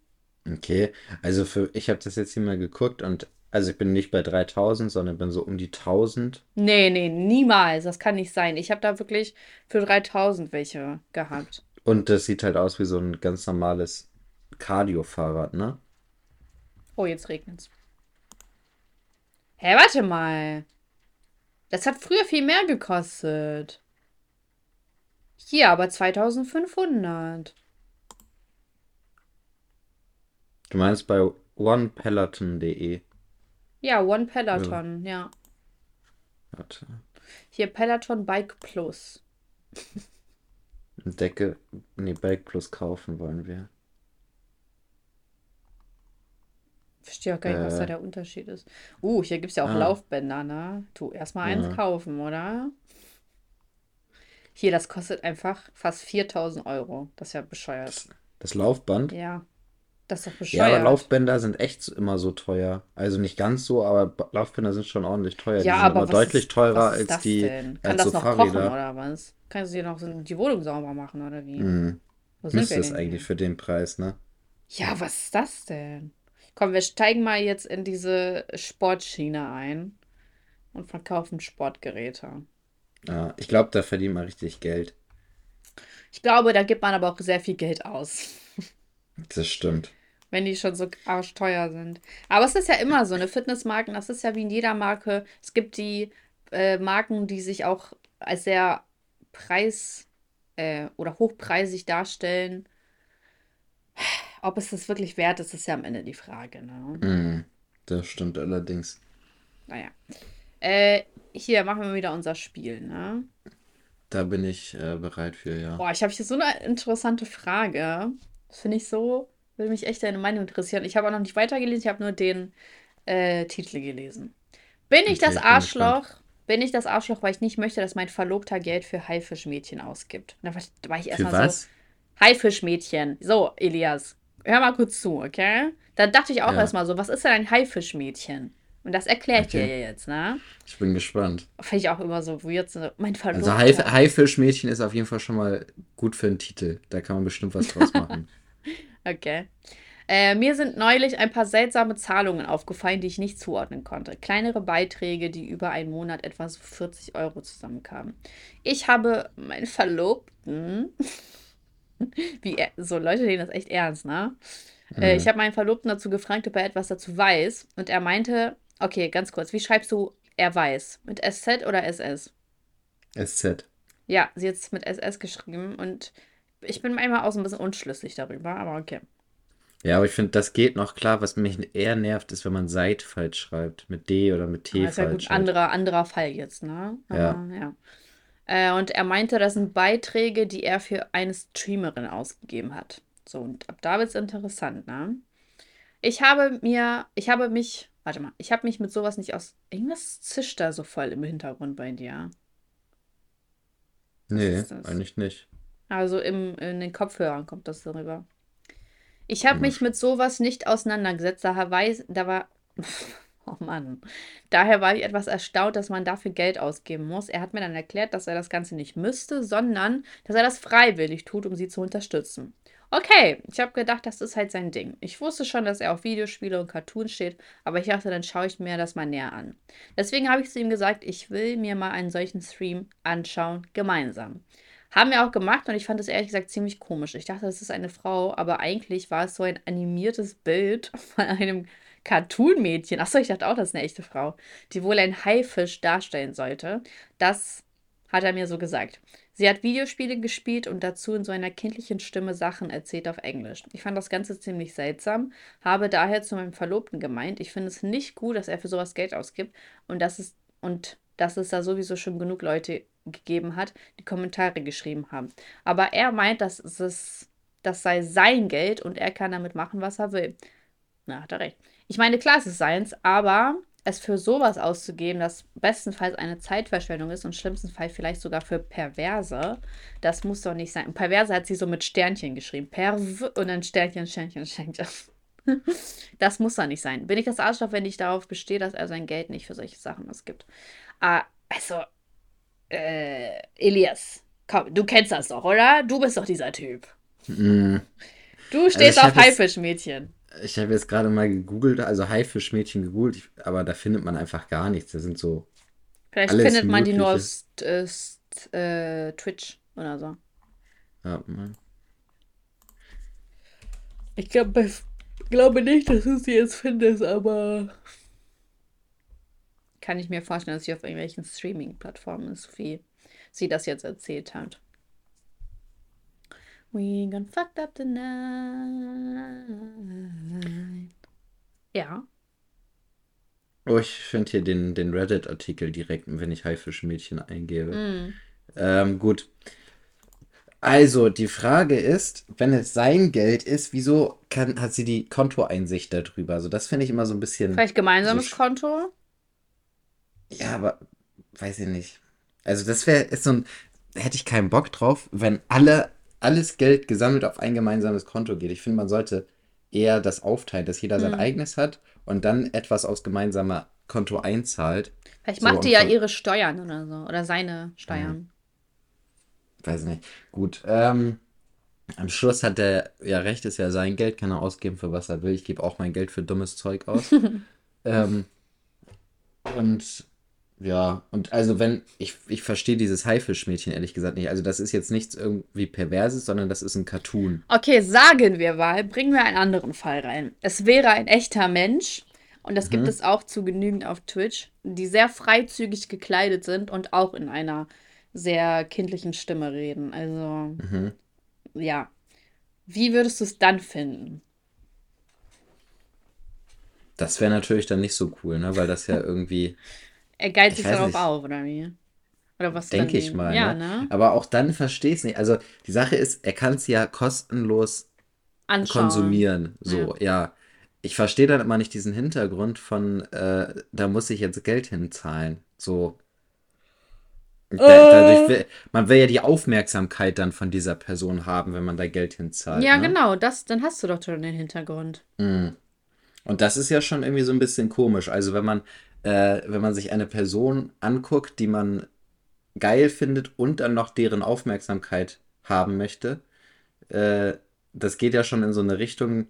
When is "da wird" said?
193.82-194.10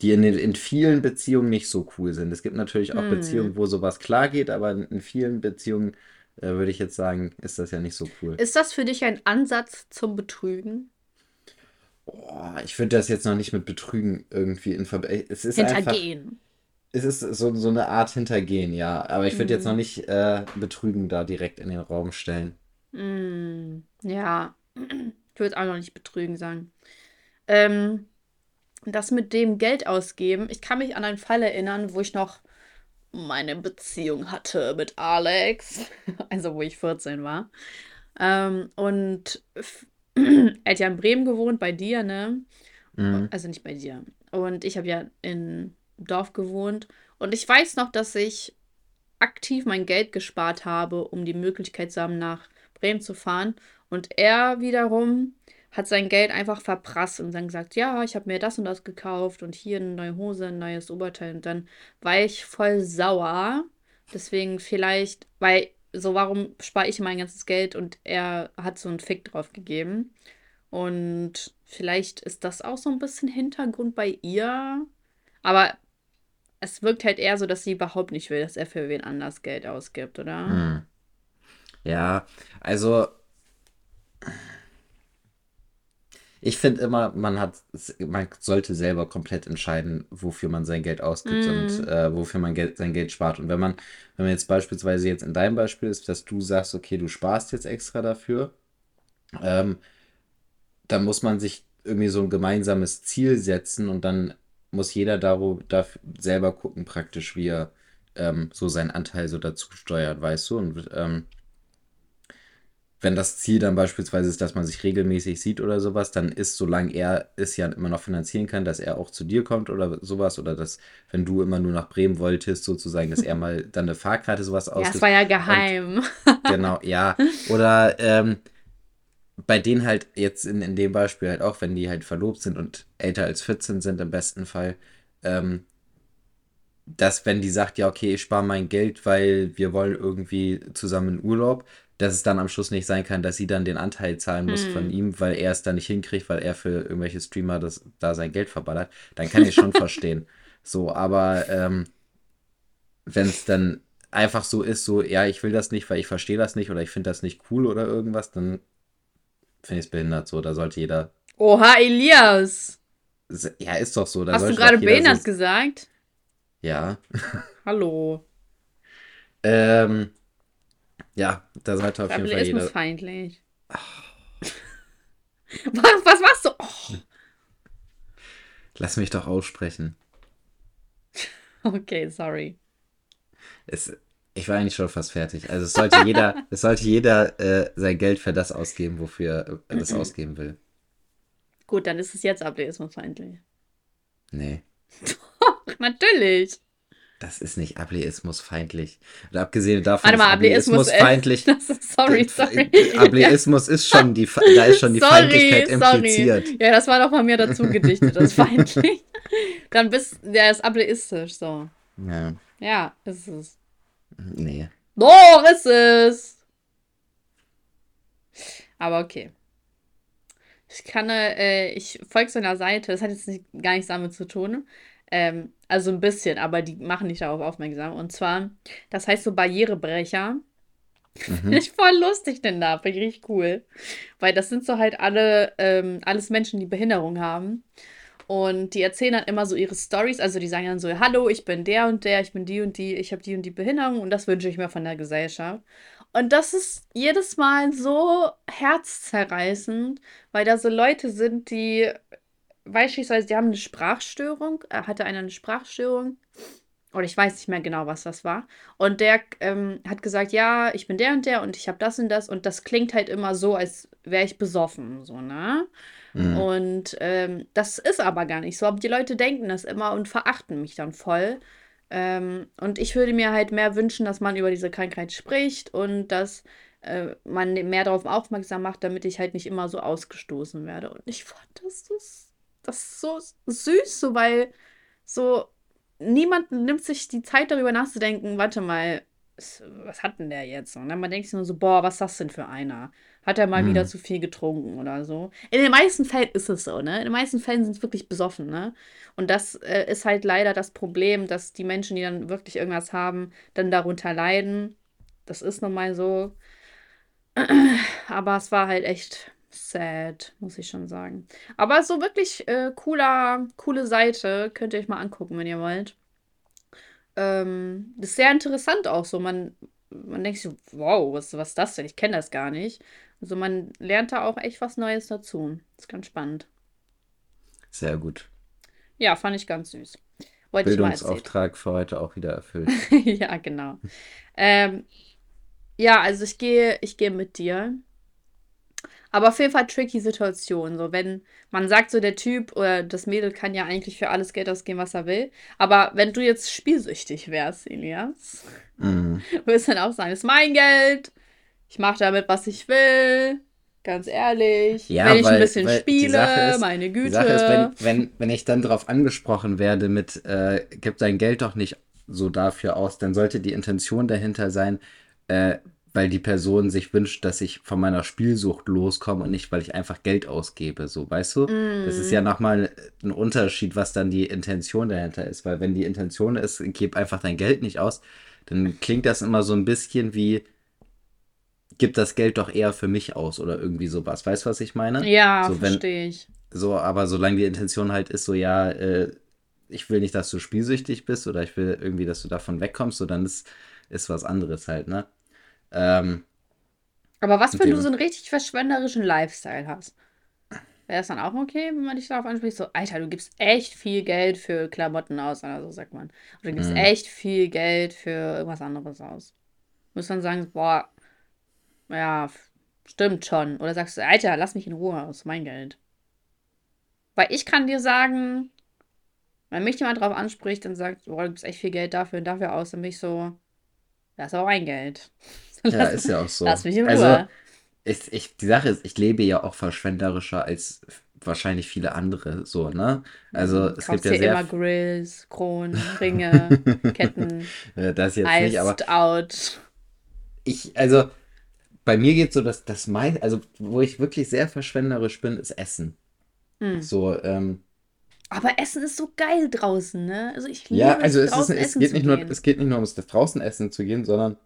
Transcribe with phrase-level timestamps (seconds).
[0.00, 2.32] die in, in vielen Beziehungen nicht so cool sind.
[2.32, 3.10] Es gibt natürlich auch hm.
[3.10, 5.96] Beziehungen, wo sowas klar geht, aber in, in vielen Beziehungen
[6.36, 8.34] äh, würde ich jetzt sagen, ist das ja nicht so cool.
[8.34, 10.90] Ist das für dich ein Ansatz zum Betrügen?
[12.06, 15.28] Oh, ich würde das jetzt noch nicht mit Betrügen irgendwie in Verbindung.
[15.28, 16.20] Hintergehen.
[16.20, 16.36] Einfach,
[16.92, 19.08] es ist so, so eine Art Hintergehen, ja.
[19.08, 19.56] Aber ich würde mm.
[19.56, 19.78] jetzt noch mhm.
[19.78, 22.54] nicht äh, Betrügen da direkt in den Raum stellen.
[22.92, 26.70] Mm, ja, ich würde auch noch nicht Betrügen sagen.
[27.48, 28.06] Ähm,
[28.84, 32.40] das mit dem Geld ausgeben, ich kann mich an einen Fall erinnern, wo ich noch
[33.12, 35.86] meine Beziehung hatte mit Alex,
[36.30, 37.50] also wo ich 14 war.
[38.20, 39.42] Ähm, und
[40.14, 42.40] er hat ja in Bremen gewohnt, bei dir, ne?
[42.96, 43.28] Mhm.
[43.30, 44.04] Also nicht bei dir.
[44.30, 46.88] Und ich habe ja in Dorf gewohnt.
[47.18, 48.54] Und ich weiß noch, dass ich
[49.18, 53.54] aktiv mein Geld gespart habe, um die Möglichkeit zu haben, nach Bremen zu fahren.
[53.88, 55.34] Und er wiederum
[55.70, 58.84] hat sein Geld einfach verprasst und dann gesagt, ja, ich habe mir das und das
[58.84, 61.36] gekauft und hier eine neue Hose, ein neues Oberteil.
[61.36, 61.68] Und dann
[62.00, 63.64] war ich voll sauer.
[64.12, 69.00] Deswegen vielleicht, weil so, warum spare ich mein ganzes Geld und er hat so einen
[69.00, 70.12] Fick drauf gegeben.
[70.70, 74.86] Und vielleicht ist das auch so ein bisschen Hintergrund bei ihr.
[75.42, 75.76] Aber
[76.62, 79.42] es wirkt halt eher so, dass sie überhaupt nicht will, dass er für wen anders
[79.42, 80.46] Geld ausgibt, oder?
[80.48, 80.82] Hm.
[81.84, 82.26] Ja,
[82.60, 83.08] also
[86.44, 87.62] Ich finde immer, man hat,
[88.00, 91.48] man sollte selber komplett entscheiden, wofür man sein Geld ausgibt mm.
[91.48, 93.38] und äh, wofür man Geld, sein Geld spart.
[93.38, 93.76] Und wenn man,
[94.16, 97.52] wenn man jetzt beispielsweise jetzt in deinem Beispiel ist, dass du sagst, okay, du sparst
[97.52, 98.52] jetzt extra dafür,
[99.40, 99.78] ähm,
[100.88, 104.34] dann muss man sich irgendwie so ein gemeinsames Ziel setzen und dann
[104.72, 107.70] muss jeder darüber, dafür selber gucken, praktisch, wie er
[108.16, 110.58] ähm, so seinen Anteil so dazu steuert, weißt du?
[110.58, 111.26] Und ähm,
[113.02, 116.56] wenn das Ziel dann beispielsweise ist, dass man sich regelmäßig sieht oder sowas, dann ist,
[116.56, 119.98] solange er es ja immer noch finanzieren kann, dass er auch zu dir kommt oder
[120.02, 120.78] sowas, oder dass,
[121.10, 124.68] wenn du immer nur nach Bremen wolltest, sozusagen, dass er mal dann eine Fahrkarte sowas
[124.68, 124.86] ausgibt.
[124.86, 125.98] Ja, das war ja geheim.
[126.24, 127.16] Und, genau, ja.
[127.48, 128.36] Oder ähm,
[129.46, 132.56] bei denen halt jetzt in, in dem Beispiel halt auch, wenn die halt verlobt sind
[132.56, 134.76] und älter als 14 sind im besten Fall,
[135.22, 135.64] ähm,
[136.86, 141.18] dass wenn die sagt, ja, okay, ich spare mein Geld, weil wir wollen irgendwie zusammen
[141.18, 141.64] in Urlaub,
[141.98, 144.64] dass es dann am Schluss nicht sein kann, dass sie dann den Anteil zahlen muss
[144.66, 144.72] hm.
[144.72, 148.14] von ihm, weil er es dann nicht hinkriegt, weil er für irgendwelche Streamer das, da
[148.14, 150.26] sein Geld verballert, dann kann ich schon verstehen.
[150.64, 151.84] So, aber ähm,
[153.04, 153.80] wenn es dann
[154.10, 156.82] einfach so ist, so, ja, ich will das nicht, weil ich verstehe das nicht oder
[156.82, 158.60] ich finde das nicht cool oder irgendwas, dann
[159.62, 160.40] finde ich es behindert so.
[160.40, 161.12] Da sollte jeder.
[161.36, 162.78] Oha, Elias!
[163.58, 164.24] Ja, ist doch so.
[164.24, 165.88] Da Hast du gerade behindert so gesagt?
[166.60, 166.98] Ja.
[167.64, 168.26] Hallo.
[169.42, 170.10] ähm,
[171.14, 172.68] ja, da sollte auf jeden Fall jeder...
[172.68, 173.42] feindlich.
[175.64, 176.50] was, was machst du?
[176.58, 176.96] Oh.
[178.78, 179.96] Lass mich doch aussprechen.
[181.64, 182.58] Okay, sorry.
[183.68, 183.96] Es,
[184.34, 185.50] ich war eigentlich schon fast fertig.
[185.50, 189.76] Also es sollte jeder, es sollte jeder äh, sein Geld für das ausgeben, wofür er
[189.76, 190.56] das ausgeben will.
[191.66, 193.38] Gut, dann ist es jetzt ableismusfeindlich.
[194.30, 194.62] Nee.
[195.40, 196.60] Doch, natürlich.
[197.18, 198.98] Das ist nicht ableismusfeindlich.
[199.30, 201.44] Und abgesehen davon Warte mal, Ableismus feindlich.
[201.80, 202.68] sorry, sorry.
[202.96, 206.46] Ableismus ist schon die, da ist schon die sorry, Feindlichkeit impliziert.
[206.46, 206.58] Sorry.
[206.60, 209.04] Ja, das war doch mal mir dazu gedichtet, das feindlich.
[209.70, 211.68] Dann bist, der ist ableistisch, so.
[211.96, 212.34] Ja.
[212.58, 213.58] Ja, ist es.
[214.34, 214.68] Nee.
[214.94, 216.38] Doch, ist es.
[218.78, 219.30] Aber okay.
[220.68, 224.14] Ich kann, äh, ich folge so einer Seite, das hat jetzt nicht, gar nichts damit
[224.14, 224.66] zu tun.
[225.10, 227.92] Ähm, also ein bisschen, aber die machen nicht darauf aufmerksam.
[227.92, 228.50] Und zwar,
[228.90, 230.34] das heißt so Barrierebrecher.
[230.34, 231.36] Mhm.
[231.36, 233.64] Finde ich voll lustig denn da, finde ich richtig cool.
[234.18, 237.64] Weil das sind so halt alle, ähm, alles Menschen, die Behinderung haben.
[238.32, 240.18] Und die erzählen dann immer so ihre Stories.
[240.18, 242.78] Also die sagen dann so, hallo, ich bin der und der, ich bin die und
[242.78, 245.62] die, ich habe die und die Behinderung und das wünsche ich mir von der Gesellschaft.
[246.14, 250.00] Und das ist jedes Mal so herzzerreißend,
[250.32, 251.92] weil da so Leute sind, die
[252.64, 256.16] beispielsweise, die haben eine Sprachstörung, äh, hatte einer eine Sprachstörung.
[256.94, 258.48] Oder ich weiß nicht mehr genau, was das war.
[258.78, 261.98] Und der ähm, hat gesagt, ja, ich bin der und der und ich habe das
[261.98, 262.30] und das.
[262.30, 265.04] Und das klingt halt immer so, als wäre ich besoffen.
[265.04, 265.66] So, ne?
[266.14, 266.36] Mhm.
[266.36, 268.66] Und ähm, das ist aber gar nicht so.
[268.66, 271.40] Aber die Leute denken das immer und verachten mich dann voll.
[271.90, 276.08] Ähm, und ich würde mir halt mehr wünschen, dass man über diese Krankheit spricht und
[276.08, 276.44] dass
[276.82, 280.90] äh, man mehr darauf aufmerksam macht, damit ich halt nicht immer so ausgestoßen werde.
[280.90, 282.30] Und ich fand das, das,
[282.62, 284.52] das so süß, so weil
[285.04, 285.46] so
[285.98, 289.02] niemand nimmt sich die Zeit darüber nachzudenken, warte mal,
[289.36, 290.76] was hat denn der jetzt?
[290.76, 292.92] Und dann man denkt sich nur so, boah, was ist das denn für einer?
[293.24, 293.68] Hat er mal mhm.
[293.68, 295.30] wieder zu viel getrunken oder so?
[295.50, 296.98] In den meisten Fällen ist es so, ne?
[296.98, 298.74] In den meisten Fällen sind es wirklich besoffen, ne?
[299.16, 302.92] Und das äh, ist halt leider das Problem, dass die Menschen, die dann wirklich irgendwas
[302.92, 304.76] haben, dann darunter leiden.
[305.26, 306.32] Das ist nun mal so.
[308.08, 311.28] Aber es war halt echt sad, muss ich schon sagen.
[311.56, 314.50] Aber so wirklich äh, cooler, coole Seite.
[314.52, 315.96] Könnt ihr euch mal angucken, wenn ihr wollt.
[317.16, 319.20] Ähm, das ist sehr interessant auch so.
[319.20, 319.54] Man,
[319.90, 321.86] man denkt sich, wow, was, was ist das denn?
[321.86, 322.82] Ich kenne das gar nicht.
[323.22, 325.60] Also man lernt da auch echt was Neues dazu.
[325.78, 326.48] ist ganz spannend.
[327.70, 328.28] Sehr gut.
[328.98, 329.96] Ja, fand ich ganz süß.
[330.50, 332.68] Wollte Bildungsauftrag für heute auch wieder erfüllt.
[333.04, 333.78] ja, genau.
[334.36, 334.84] ähm,
[335.78, 337.74] ja, also ich gehe, ich gehe mit dir.
[339.12, 340.76] Aber auf jeden Fall tricky Situation.
[340.76, 344.32] So, wenn man sagt, so der Typ oder das Mädel kann ja eigentlich für alles
[344.32, 345.30] Geld ausgeben, was er will.
[345.58, 348.44] Aber wenn du jetzt spielsüchtig wärst, Elias,
[348.78, 349.22] mhm.
[349.44, 351.12] würdest du dann auch sagen, das ist mein Geld,
[351.72, 353.40] ich mache damit, was ich will.
[353.82, 354.90] Ganz ehrlich.
[354.90, 357.06] Ja, wenn ich weil, ein bisschen spiele, ist, meine Güte.
[357.06, 361.16] Die Sache ist, wenn, wenn, wenn ich dann darauf angesprochen werde mit, äh, gib dein
[361.16, 364.80] Geld doch nicht so dafür aus, dann sollte die Intention dahinter sein,
[365.28, 365.56] äh,
[365.94, 369.74] weil die Person sich wünscht, dass ich von meiner Spielsucht loskomme und nicht, weil ich
[369.74, 370.88] einfach Geld ausgebe.
[370.88, 371.44] So, weißt du?
[371.46, 371.86] Mm.
[371.86, 372.70] Das ist ja nochmal
[373.02, 375.46] ein Unterschied, was dann die Intention dahinter ist.
[375.46, 378.02] Weil wenn die Intention ist, gib einfach dein Geld nicht aus,
[378.44, 380.44] dann klingt das immer so ein bisschen wie,
[381.78, 384.24] gib das Geld doch eher für mich aus oder irgendwie sowas.
[384.24, 385.06] Weißt du, was ich meine?
[385.08, 386.28] Ja, so, verstehe ich.
[386.50, 389.12] So, aber solange die Intention halt ist, so, ja, äh,
[389.68, 392.98] ich will nicht, dass du spielsüchtig bist oder ich will irgendwie, dass du davon wegkommst,
[392.98, 393.48] so dann ist,
[393.88, 395.06] ist was anderes halt, ne?
[395.70, 396.24] Ähm,
[397.20, 399.94] aber was, wenn du so einen richtig verschwenderischen Lifestyle hast?
[400.88, 402.56] Wäre das dann auch okay, wenn man dich darauf anspricht?
[402.56, 406.10] So, Alter, du gibst echt viel Geld für Klamotten aus, oder so sagt man.
[406.40, 406.76] Oder du gibst mhm.
[406.76, 409.34] echt viel Geld für irgendwas anderes aus.
[409.94, 410.88] Muss man sagen, boah,
[411.92, 412.30] ja,
[412.84, 413.58] stimmt schon.
[413.58, 415.78] Oder sagst du, Alter, lass mich in Ruhe, aus mein Geld.
[417.14, 418.50] Weil ich kann dir sagen,
[419.50, 422.24] wenn mich jemand darauf anspricht und sagt, boah, du gibst echt viel Geld dafür und
[422.24, 423.36] dafür aus, dann bin ich so,
[424.16, 425.10] das ist auch mein Geld.
[425.62, 426.44] Lass, ja, ist ja auch so.
[426.44, 427.16] Lass mich in also, Ruhe.
[427.16, 427.28] Also,
[427.84, 430.80] ich, ich, die Sache ist, ich lebe ja auch verschwenderischer als
[431.20, 433.02] wahrscheinlich viele andere, so, ne?
[433.32, 433.74] Also mhm.
[433.78, 436.60] es gibt ja sehr immer Grills, Kronen, Ringe,
[436.94, 437.46] Ketten.
[437.74, 439.60] das jetzt nicht, aber out.
[440.44, 441.10] Ich, also
[441.84, 445.50] bei mir geht so, dass das meist, also wo ich wirklich sehr verschwenderisch bin, ist
[445.52, 445.96] Essen.
[446.60, 446.80] Hm.
[446.80, 447.62] So, ähm,
[448.28, 450.32] aber Essen ist so geil draußen, ne?
[450.34, 452.78] Also ich liebe ja, also es, ist, es geht nicht nur, es geht nicht nur
[452.78, 454.38] ums das draußen Essen zu gehen, sondern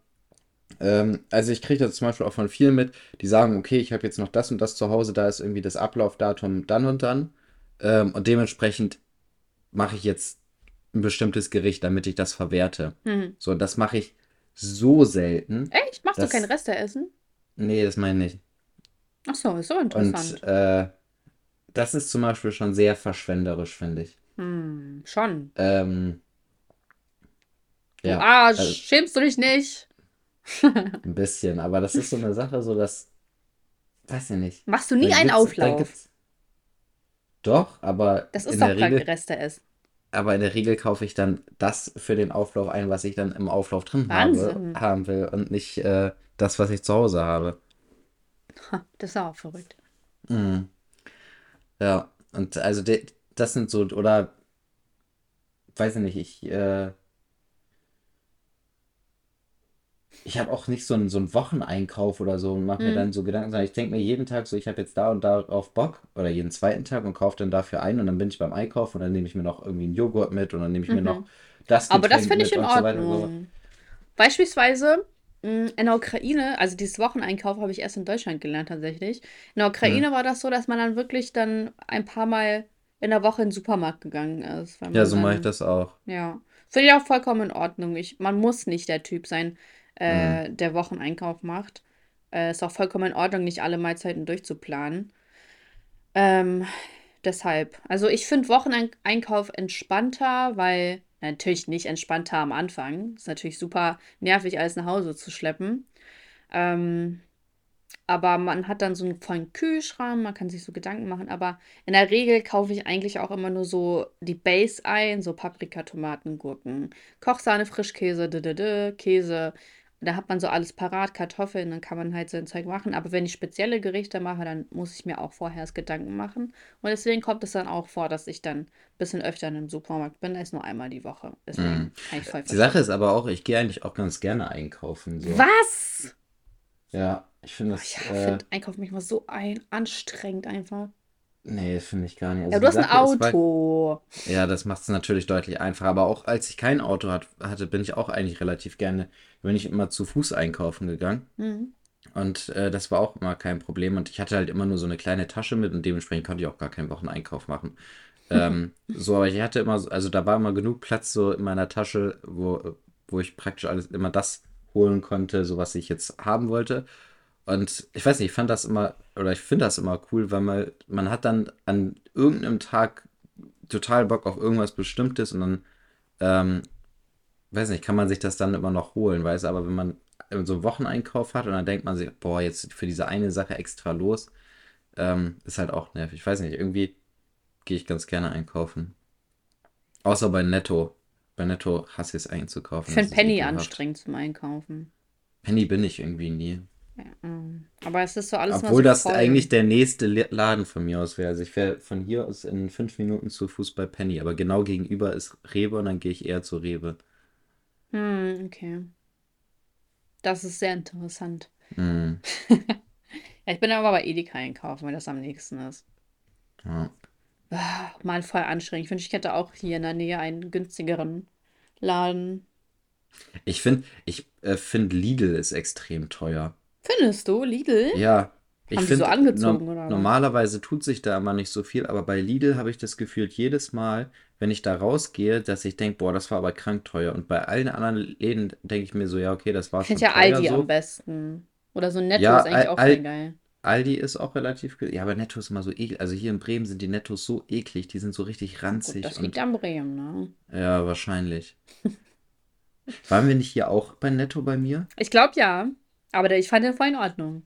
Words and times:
ähm, 0.81 1.21
also 1.31 1.53
ich 1.53 1.61
kriege 1.61 1.85
das 1.85 1.95
zum 1.95 2.07
Beispiel 2.07 2.25
auch 2.25 2.33
von 2.33 2.49
vielen 2.49 2.75
mit, 2.75 2.91
die 3.21 3.27
sagen, 3.27 3.57
okay, 3.57 3.77
ich 3.77 3.93
habe 3.93 4.03
jetzt 4.03 4.19
noch 4.19 4.27
das 4.27 4.51
und 4.51 4.59
das 4.59 4.75
zu 4.75 4.89
Hause, 4.89 5.13
da 5.13 5.27
ist 5.27 5.39
irgendwie 5.39 5.61
das 5.61 5.77
Ablaufdatum 5.77 6.67
dann 6.67 6.85
und 6.85 7.01
dann. 7.01 7.33
Ähm, 7.79 8.13
und 8.13 8.27
dementsprechend 8.27 8.99
mache 9.71 9.95
ich 9.95 10.03
jetzt 10.03 10.39
ein 10.93 11.01
bestimmtes 11.01 11.49
Gericht, 11.49 11.83
damit 11.83 12.07
ich 12.07 12.15
das 12.15 12.33
verwerte. 12.33 12.93
Mhm. 13.05 13.35
So, 13.39 13.55
das 13.55 13.77
mache 13.77 13.99
ich 13.99 14.15
so 14.53 15.05
selten. 15.05 15.69
Echt? 15.71 16.03
Machst 16.03 16.21
du 16.21 16.27
kein 16.27 16.43
Reste 16.43 16.75
essen? 16.75 17.09
Nee, 17.57 17.83
das 17.83 17.97
meine 17.97 18.25
ich 18.25 18.33
nicht. 18.33 18.43
Ach 19.27 19.35
so, 19.35 19.55
ist 19.57 19.67
so 19.67 19.79
interessant. 19.79 20.43
Und 20.43 20.47
äh, 20.47 20.89
das 21.73 21.93
ist 21.93 22.09
zum 22.09 22.21
Beispiel 22.21 22.51
schon 22.51 22.73
sehr 22.73 22.95
verschwenderisch, 22.95 23.75
finde 23.75 24.03
ich. 24.03 24.17
Hm, 24.37 25.01
schon. 25.05 25.51
Ähm, 25.55 26.21
ja. 28.03 28.19
Arsch, 28.19 28.59
also, 28.59 28.73
schämst 28.73 29.15
du 29.15 29.19
dich 29.19 29.37
nicht? 29.37 29.89
Ein 30.63 31.13
bisschen, 31.15 31.59
aber 31.59 31.81
das 31.81 31.95
ist 31.95 32.09
so 32.09 32.15
eine 32.15 32.33
Sache, 32.33 32.61
so 32.61 32.75
dass. 32.75 33.11
Weiß 34.07 34.29
ich 34.29 34.37
nicht. 34.37 34.67
Machst 34.67 34.89
du 34.91 34.95
nie 34.95 35.13
einen 35.13 35.31
Auflauf? 35.31 36.09
Doch, 37.41 37.81
aber. 37.81 38.29
Das 38.31 38.45
ist 38.45 38.61
doch 38.61 38.67
Reste 38.69 39.33
ist. 39.33 39.61
Aber 40.11 40.33
in 40.33 40.41
der 40.41 40.53
Regel 40.53 40.75
kaufe 40.75 41.05
ich 41.05 41.13
dann 41.13 41.41
das 41.57 41.91
für 41.97 42.15
den 42.15 42.31
Auflauf 42.31 42.69
ein, 42.69 42.89
was 42.89 43.03
ich 43.03 43.15
dann 43.15 43.33
im 43.33 43.49
Auflauf 43.49 43.83
drin 43.85 44.07
habe, 44.11 44.73
haben 44.75 45.07
will 45.07 45.29
und 45.31 45.51
nicht 45.51 45.79
äh, 45.79 46.11
das, 46.37 46.59
was 46.59 46.69
ich 46.69 46.83
zu 46.83 46.93
Hause 46.93 47.23
habe. 47.23 47.57
Das 48.97 49.11
ist 49.11 49.17
auch 49.17 49.35
verrückt. 49.35 49.75
Mhm. 50.29 50.69
Ja, 51.79 52.09
und 52.33 52.57
also 52.57 52.83
das 53.35 53.53
sind 53.53 53.69
so, 53.69 53.83
oder 53.83 54.33
weiß 55.75 55.97
ich 55.97 56.01
nicht, 56.01 56.17
ich 56.17 56.51
äh, 56.51 56.91
ich 60.23 60.37
habe 60.37 60.51
auch 60.51 60.67
nicht 60.67 60.85
so 60.85 60.93
einen, 60.93 61.09
so 61.09 61.17
einen 61.17 61.33
Wocheneinkauf 61.33 62.19
oder 62.19 62.39
so 62.39 62.53
und 62.53 62.65
mache 62.65 62.83
mir 62.83 62.91
mhm. 62.91 62.95
dann 62.95 63.13
so 63.13 63.23
Gedanken, 63.23 63.51
sondern 63.51 63.65
ich 63.65 63.71
denke 63.71 63.95
mir 63.95 64.01
jeden 64.01 64.25
Tag 64.25 64.47
so, 64.47 64.57
ich 64.57 64.67
habe 64.67 64.81
jetzt 64.81 64.97
da 64.97 65.09
und 65.09 65.23
da 65.23 65.41
auf 65.41 65.73
Bock 65.73 66.01
oder 66.15 66.29
jeden 66.29 66.51
zweiten 66.51 66.83
Tag 66.83 67.05
und 67.05 67.13
kaufe 67.13 67.37
dann 67.37 67.51
dafür 67.51 67.81
ein 67.81 67.99
und 67.99 68.05
dann 68.07 68.17
bin 68.17 68.27
ich 68.27 68.37
beim 68.37 68.53
Einkauf 68.53 68.95
und 68.95 69.01
dann 69.01 69.11
nehme 69.11 69.27
ich 69.27 69.35
mir 69.35 69.43
noch 69.43 69.65
irgendwie 69.65 69.85
einen 69.85 69.95
Joghurt 69.95 70.31
mit 70.31 70.53
und 70.53 70.61
dann 70.61 70.71
nehme 70.71 70.85
ich 70.85 70.91
mir 70.91 71.01
noch 71.01 71.21
mhm. 71.21 71.25
das 71.67 71.91
Aber 71.91 72.09
das 72.09 72.27
finde 72.27 72.45
ich 72.45 72.53
in 72.53 72.63
Ordnung. 72.63 73.21
So 73.21 73.29
Beispielsweise 74.15 75.05
mm, 75.43 75.67
in 75.77 75.85
der 75.85 75.95
Ukraine, 75.95 76.59
also 76.59 76.75
dieses 76.75 76.99
Wocheneinkauf 76.99 77.57
habe 77.57 77.71
ich 77.71 77.79
erst 77.79 77.97
in 77.97 78.05
Deutschland 78.05 78.41
gelernt 78.41 78.69
tatsächlich. 78.69 79.21
In 79.55 79.59
der 79.59 79.67
Ukraine 79.67 80.09
mhm. 80.09 80.13
war 80.13 80.23
das 80.23 80.41
so, 80.41 80.49
dass 80.49 80.67
man 80.67 80.77
dann 80.77 80.95
wirklich 80.95 81.33
dann 81.33 81.71
ein 81.87 82.05
paar 82.05 82.25
Mal 82.25 82.65
in 82.99 83.11
der 83.11 83.23
Woche 83.23 83.43
in 83.43 83.49
den 83.49 83.53
Supermarkt 83.53 84.01
gegangen 84.01 84.41
ist. 84.41 84.79
ja, 84.91 85.05
so 85.05 85.15
mache 85.15 85.35
ich 85.35 85.41
das 85.41 85.61
auch. 85.61 85.93
Ja. 86.05 86.41
Finde 86.69 86.87
ich 86.87 86.93
auch 86.93 87.05
vollkommen 87.05 87.41
in 87.41 87.51
Ordnung. 87.51 87.95
Ich, 87.95 88.19
man 88.19 88.39
muss 88.39 88.67
nicht 88.67 88.89
der 88.89 89.03
Typ 89.03 89.27
sein, 89.27 89.57
äh, 89.99 90.49
mhm. 90.49 90.57
der 90.57 90.73
Wocheneinkauf 90.73 91.43
macht. 91.43 91.83
Äh, 92.31 92.51
ist 92.51 92.63
auch 92.63 92.71
vollkommen 92.71 93.07
in 93.07 93.13
Ordnung, 93.13 93.43
nicht 93.43 93.61
alle 93.61 93.77
Mahlzeiten 93.77 94.25
durchzuplanen. 94.25 95.11
Ähm, 96.13 96.65
deshalb. 97.23 97.79
Also 97.87 98.07
ich 98.07 98.25
finde 98.27 98.49
Wocheneinkauf 98.49 99.51
entspannter, 99.53 100.57
weil 100.57 101.01
natürlich 101.21 101.67
nicht 101.67 101.85
entspannter 101.85 102.37
am 102.37 102.51
Anfang. 102.51 103.15
Ist 103.15 103.27
natürlich 103.27 103.59
super 103.59 103.99
nervig, 104.19 104.59
alles 104.59 104.75
nach 104.75 104.85
Hause 104.85 105.15
zu 105.15 105.31
schleppen. 105.31 105.87
Ähm, 106.51 107.21
aber 108.07 108.37
man 108.37 108.67
hat 108.69 108.81
dann 108.81 108.95
so 108.95 109.03
einen 109.05 109.19
vollen 109.21 109.51
Kühlschrank, 109.53 110.23
man 110.23 110.33
kann 110.33 110.49
sich 110.49 110.63
so 110.63 110.71
Gedanken 110.71 111.09
machen. 111.09 111.29
Aber 111.29 111.59
in 111.85 111.93
der 111.93 112.09
Regel 112.09 112.41
kaufe 112.41 112.71
ich 112.71 112.87
eigentlich 112.87 113.19
auch 113.19 113.31
immer 113.31 113.49
nur 113.49 113.65
so 113.65 114.07
die 114.21 114.35
Base 114.35 114.83
ein, 114.85 115.21
so 115.21 115.33
Paprika, 115.33 115.83
Tomaten, 115.83 116.37
Gurken, 116.37 116.91
Kochsahne, 117.19 117.65
Frischkäse, 117.65 118.29
d 118.29 118.37
-d 118.39 118.53
-d, 118.53 118.91
Käse, 118.93 119.53
da 119.99 120.15
hat 120.15 120.29
man 120.29 120.39
so 120.39 120.47
alles 120.47 120.73
parat, 120.73 121.13
Kartoffeln, 121.13 121.71
dann 121.71 121.81
kann 121.81 121.97
man 121.97 122.13
halt 122.13 122.29
sein 122.29 122.45
Zeug 122.45 122.67
machen. 122.67 122.93
Aber 122.93 123.11
wenn 123.11 123.25
ich 123.25 123.33
spezielle 123.33 123.81
Gerichte 123.81 124.19
mache, 124.19 124.45
dann 124.45 124.65
muss 124.69 124.95
ich 124.95 125.05
mir 125.05 125.19
auch 125.19 125.33
vorher 125.33 125.63
das 125.63 125.73
Gedanken 125.73 126.15
machen. 126.15 126.53
Und 126.81 126.89
deswegen 126.89 127.21
kommt 127.21 127.43
es 127.43 127.53
dann 127.53 127.67
auch 127.67 127.87
vor, 127.87 128.07
dass 128.07 128.27
ich 128.27 128.41
dann 128.41 128.59
ein 128.59 128.67
bisschen 128.99 129.21
öfter 129.23 129.47
in 129.47 129.57
einem 129.57 129.69
Supermarkt 129.69 130.19
bin, 130.19 130.35
als 130.35 130.53
nur 130.53 130.63
einmal 130.63 130.89
die 130.89 131.03
Woche. 131.03 131.33
Voll 132.23 132.43
Die 132.43 132.55
Sache 132.55 132.79
ist 132.79 132.89
aber 132.89 133.13
auch, 133.13 133.27
ich 133.27 133.43
gehe 133.43 133.57
eigentlich 133.57 133.83
auch 133.83 133.95
ganz 133.95 134.19
gerne 134.19 134.51
einkaufen. 134.51 135.19
So. 135.19 135.35
Was? 135.37 136.15
Ja, 136.91 137.27
ich 137.41 137.55
finde 137.55 137.73
das. 137.73 137.83
Ich 137.83 137.97
äh, 137.97 138.23
finde 138.23 138.45
Einkaufen 138.51 138.79
manchmal 138.79 139.01
so 139.01 139.25
ein, 139.27 139.63
anstrengend 139.71 140.45
einfach. 140.45 140.89
Nee, 141.49 141.79
finde 141.79 142.05
ich 142.07 142.17
gar 142.17 142.33
nicht. 142.33 142.43
Also 142.43 142.53
ja, 142.53 142.59
du 142.59 142.67
hast 142.67 142.77
ein 142.77 142.89
Auto. 142.89 144.01
Ist, 144.09 144.27
ja, 144.27 144.47
das 144.47 144.65
macht 144.65 144.81
es 144.81 144.89
natürlich 144.89 145.27
deutlich 145.27 145.61
einfacher. 145.61 145.89
Aber 145.89 146.05
auch 146.05 146.25
als 146.25 146.49
ich 146.49 146.57
kein 146.57 146.81
Auto 146.81 147.09
hat, 147.09 147.27
hatte, 147.41 147.67
bin 147.67 147.81
ich 147.81 147.95
auch 147.95 148.09
eigentlich 148.09 148.41
relativ 148.41 148.77
gerne, 148.77 149.07
bin 149.41 149.55
ich 149.55 149.69
immer 149.69 149.89
zu 149.89 150.03
Fuß 150.03 150.33
einkaufen 150.33 150.87
gegangen. 150.87 151.25
Mhm. 151.37 151.73
Und 152.13 152.49
äh, 152.49 152.69
das 152.69 152.91
war 152.91 152.99
auch 152.99 153.15
immer 153.15 153.35
kein 153.35 153.59
Problem. 153.59 153.95
Und 153.95 154.09
ich 154.09 154.19
hatte 154.19 154.35
halt 154.35 154.49
immer 154.49 154.65
nur 154.65 154.77
so 154.77 154.85
eine 154.85 154.97
kleine 154.97 155.27
Tasche 155.27 155.55
mit 155.55 155.73
und 155.73 155.85
dementsprechend 155.85 156.27
konnte 156.27 156.43
ich 156.43 156.47
auch 156.47 156.57
gar 156.57 156.69
keinen 156.69 156.89
Wocheneinkauf 156.89 157.47
machen. 157.47 157.77
ähm, 158.29 158.73
so, 158.89 159.15
aber 159.15 159.29
ich 159.29 159.39
hatte 159.39 159.61
immer, 159.61 159.81
also 159.89 160.09
da 160.09 160.25
war 160.25 160.35
immer 160.35 160.53
genug 160.53 160.81
Platz 160.81 161.13
so 161.13 161.31
in 161.31 161.43
meiner 161.43 161.69
Tasche, 161.69 162.19
wo, 162.23 162.75
wo 163.07 163.21
ich 163.21 163.37
praktisch 163.37 163.69
alles 163.69 163.85
immer 163.87 164.09
das 164.09 164.43
holen 164.73 164.99
konnte, 165.01 165.45
so 165.45 165.55
was 165.55 165.75
ich 165.75 165.87
jetzt 165.87 166.17
haben 166.17 166.49
wollte. 166.49 166.85
Und 167.47 167.87
ich 167.93 168.05
weiß 168.05 168.19
nicht, 168.19 168.31
ich 168.31 168.33
fand 168.33 168.49
das 168.49 168.65
immer, 168.65 168.95
oder 169.15 169.31
ich 169.31 169.39
finde 169.39 169.63
das 169.63 169.77
immer 169.77 170.01
cool, 170.11 170.31
weil 170.31 170.41
man, 170.41 170.71
man 170.87 171.09
hat 171.09 171.23
dann 171.23 171.49
an 171.65 171.95
irgendeinem 172.13 172.59
Tag 172.59 173.07
total 173.69 174.05
Bock 174.05 174.25
auf 174.25 174.35
irgendwas 174.35 174.73
Bestimmtes 174.73 175.31
und 175.31 175.39
dann, 175.39 175.65
ähm, 176.19 176.63
weiß 177.51 177.69
nicht, 177.69 177.85
kann 177.85 177.95
man 177.95 178.09
sich 178.09 178.19
das 178.19 178.35
dann 178.35 178.53
immer 178.53 178.69
noch 178.69 178.95
holen, 178.95 179.23
weiß 179.23 179.45
aber 179.45 179.65
wenn 179.65 179.75
man 179.75 179.97
so 180.43 180.55
einen 180.55 180.63
Wocheneinkauf 180.63 181.35
hat 181.35 181.45
und 181.45 181.53
dann 181.53 181.65
denkt 181.65 181.85
man 181.85 181.95
sich, 181.95 182.11
boah, 182.19 182.41
jetzt 182.41 182.73
für 182.73 182.85
diese 182.85 183.07
eine 183.07 183.31
Sache 183.31 183.57
extra 183.57 183.91
los, 183.91 184.29
ähm, 184.97 185.37
ist 185.45 185.57
halt 185.57 185.71
auch 185.71 185.93
nervig. 185.93 186.19
Ich 186.19 186.25
weiß 186.25 186.41
nicht, 186.41 186.53
irgendwie 186.53 186.97
gehe 187.63 187.77
ich 187.77 187.85
ganz 187.85 188.07
gerne 188.07 188.29
einkaufen. 188.29 188.93
Außer 190.03 190.27
bei 190.29 190.43
Netto. 190.43 190.97
Bei 191.37 191.45
Netto 191.45 191.87
hasse 191.95 192.17
ich 192.17 192.25
es 192.25 192.27
einzukaufen. 192.27 192.89
Ich 192.89 192.93
finde 192.93 193.15
Penny 193.15 193.41
anstrengend 193.41 193.99
zum 193.99 194.15
Einkaufen. 194.15 194.91
Penny 195.43 195.65
bin 195.65 195.85
ich 195.85 195.99
irgendwie 195.99 196.29
nie. 196.29 196.61
Mm. 197.21 197.65
Aber 197.83 198.01
es 198.01 198.17
ist 198.17 198.29
so 198.29 198.37
alles 198.37 198.63
Obwohl 198.63 198.77
so 198.77 198.89
das 198.89 199.03
voll. 199.03 199.13
eigentlich 199.13 199.49
der 199.49 199.63
nächste 199.63 200.07
Laden 200.07 200.65
von 200.65 200.85
mir 200.85 200.99
aus 200.99 201.17
wäre. 201.17 201.29
Also 201.29 201.43
ich 201.43 201.55
wäre 201.55 201.79
von 201.79 202.01
hier 202.01 202.25
aus 202.25 202.43
in 202.43 202.69
fünf 202.69 202.97
Minuten 202.97 203.29
zu 203.29 203.47
Fuß 203.47 203.71
bei 203.71 203.85
Penny, 203.85 204.19
aber 204.19 204.35
genau 204.35 204.63
gegenüber 204.63 205.13
ist 205.13 205.37
Rewe 205.53 205.77
und 205.77 205.85
dann 205.85 205.99
gehe 205.99 206.11
ich 206.11 206.25
eher 206.25 206.41
zu 206.41 206.57
Rewe. 206.57 206.97
Hm, 207.91 208.45
okay. 208.45 208.85
Das 210.21 210.43
ist 210.43 210.59
sehr 210.59 210.73
interessant. 210.73 211.49
Mm. 211.75 212.13
ja, 212.49 213.53
ich 213.53 213.59
bin 213.59 213.71
aber 213.71 213.91
bei 213.91 214.03
Edeka 214.03 214.37
einkaufen, 214.37 214.85
weil 214.85 214.93
das 214.93 215.07
am 215.07 215.21
nächsten 215.21 215.59
ist. 215.67 215.85
Ja. 216.65 216.89
Ah, 217.49 217.91
mal 218.03 218.23
voll 218.23 218.41
anstrengend. 218.41 218.85
Ich 218.85 218.91
wünsche, 218.91 219.07
ich 219.07 219.13
hätte 219.13 219.33
auch 219.33 219.53
hier 219.53 219.77
in 219.77 219.83
der 219.83 219.93
Nähe 219.93 220.19
einen 220.19 220.51
günstigeren 220.51 221.27
Laden. 221.79 222.45
Ich 223.45 223.61
finde, 223.61 223.83
ich 224.05 224.27
äh, 224.41 224.57
finde 224.57 224.95
Lidl 224.95 225.35
ist 225.35 225.53
extrem 225.53 226.09
teuer. 226.09 226.55
Findest 226.87 227.27
du, 227.27 227.43
Lidl? 227.43 227.91
Ja. 227.97 228.33
Ich 228.69 228.77
Haben 228.77 228.85
die 228.87 228.95
so 228.95 229.05
finde, 229.05 229.09
angezogen 229.09 229.65
no 229.65 229.71
oder 229.71 229.89
normalerweise 229.89 230.59
tut 230.59 230.83
sich 230.83 231.01
da 231.01 231.15
immer 231.17 231.33
nicht 231.33 231.49
so 231.49 231.63
viel, 231.63 231.85
aber 231.87 232.03
bei 232.03 232.19
Lidl 232.19 232.55
habe 232.57 232.69
ich 232.69 232.77
das 232.77 232.97
Gefühl, 232.97 233.27
jedes 233.29 233.71
Mal, 233.71 234.11
wenn 234.39 234.51
ich 234.51 234.61
da 234.61 234.75
rausgehe, 234.75 235.39
dass 235.41 235.63
ich 235.63 235.77
denke, 235.77 235.97
boah, 235.99 236.11
das 236.11 236.29
war 236.31 236.39
aber 236.39 236.51
krank 236.51 236.83
teuer. 236.83 237.15
Und 237.15 237.27
bei 237.29 237.43
allen 237.47 237.69
anderen 237.69 237.95
Läden 237.95 238.53
denke 238.63 238.83
ich 238.83 238.93
mir 238.93 239.07
so, 239.07 239.17
ja, 239.17 239.31
okay, 239.31 239.53
das 239.53 239.71
war 239.71 239.81
Ich 239.81 239.87
finde 239.87 240.05
schon 240.05 240.09
ja 240.09 240.13
teuer 240.21 240.35
Aldi 240.35 240.47
so. 240.49 240.55
am 240.55 240.67
besten. 240.67 241.47
Oder 241.73 241.91
so 241.91 242.01
Netto 242.01 242.23
Ja, 242.23 242.39
ist 242.39 242.45
eigentlich 242.45 242.55
Al 242.57 242.67
auch 242.67 242.77
Al 242.77 243.03
geil. 243.03 243.33
Aldi 243.61 243.95
ist 243.95 244.17
auch 244.17 244.35
relativ, 244.35 244.77
ja, 244.81 245.01
aber 245.01 245.15
Netto 245.15 245.39
ist 245.39 245.49
immer 245.49 245.63
so 245.63 245.71
eklig. 245.71 245.99
Also 246.01 246.13
hier 246.13 246.31
in 246.31 246.39
Bremen 246.39 246.65
sind 246.65 246.81
die 246.81 246.87
Nettos 246.87 247.25
so 247.25 247.43
eklig, 247.47 247.87
die 247.87 247.99
sind 247.99 248.13
so 248.13 248.23
richtig 248.23 248.53
Gut, 248.53 248.63
ranzig 248.63 249.01
das 249.03 249.19
liegt 249.21 249.37
am 249.39 249.53
Bremen, 249.53 249.95
ne? 249.95 250.33
ja, 250.51 250.85
wahrscheinlich. 250.85 251.57
Waren 253.09 253.27
wir 253.27 253.35
nicht 253.35 253.51
hier 253.51 253.69
auch 253.69 253.93
bei 253.95 254.09
Netto 254.09 254.41
bei 254.41 254.57
mir? 254.57 254.87
Ich 254.97 255.09
glaube 255.09 255.33
ja. 255.35 255.69
Aber 256.11 256.29
der, 256.29 256.37
ich 256.39 256.47
fand 256.47 256.65
den 256.65 256.73
voll 256.73 256.87
in 256.87 256.95
Ordnung. 256.95 257.43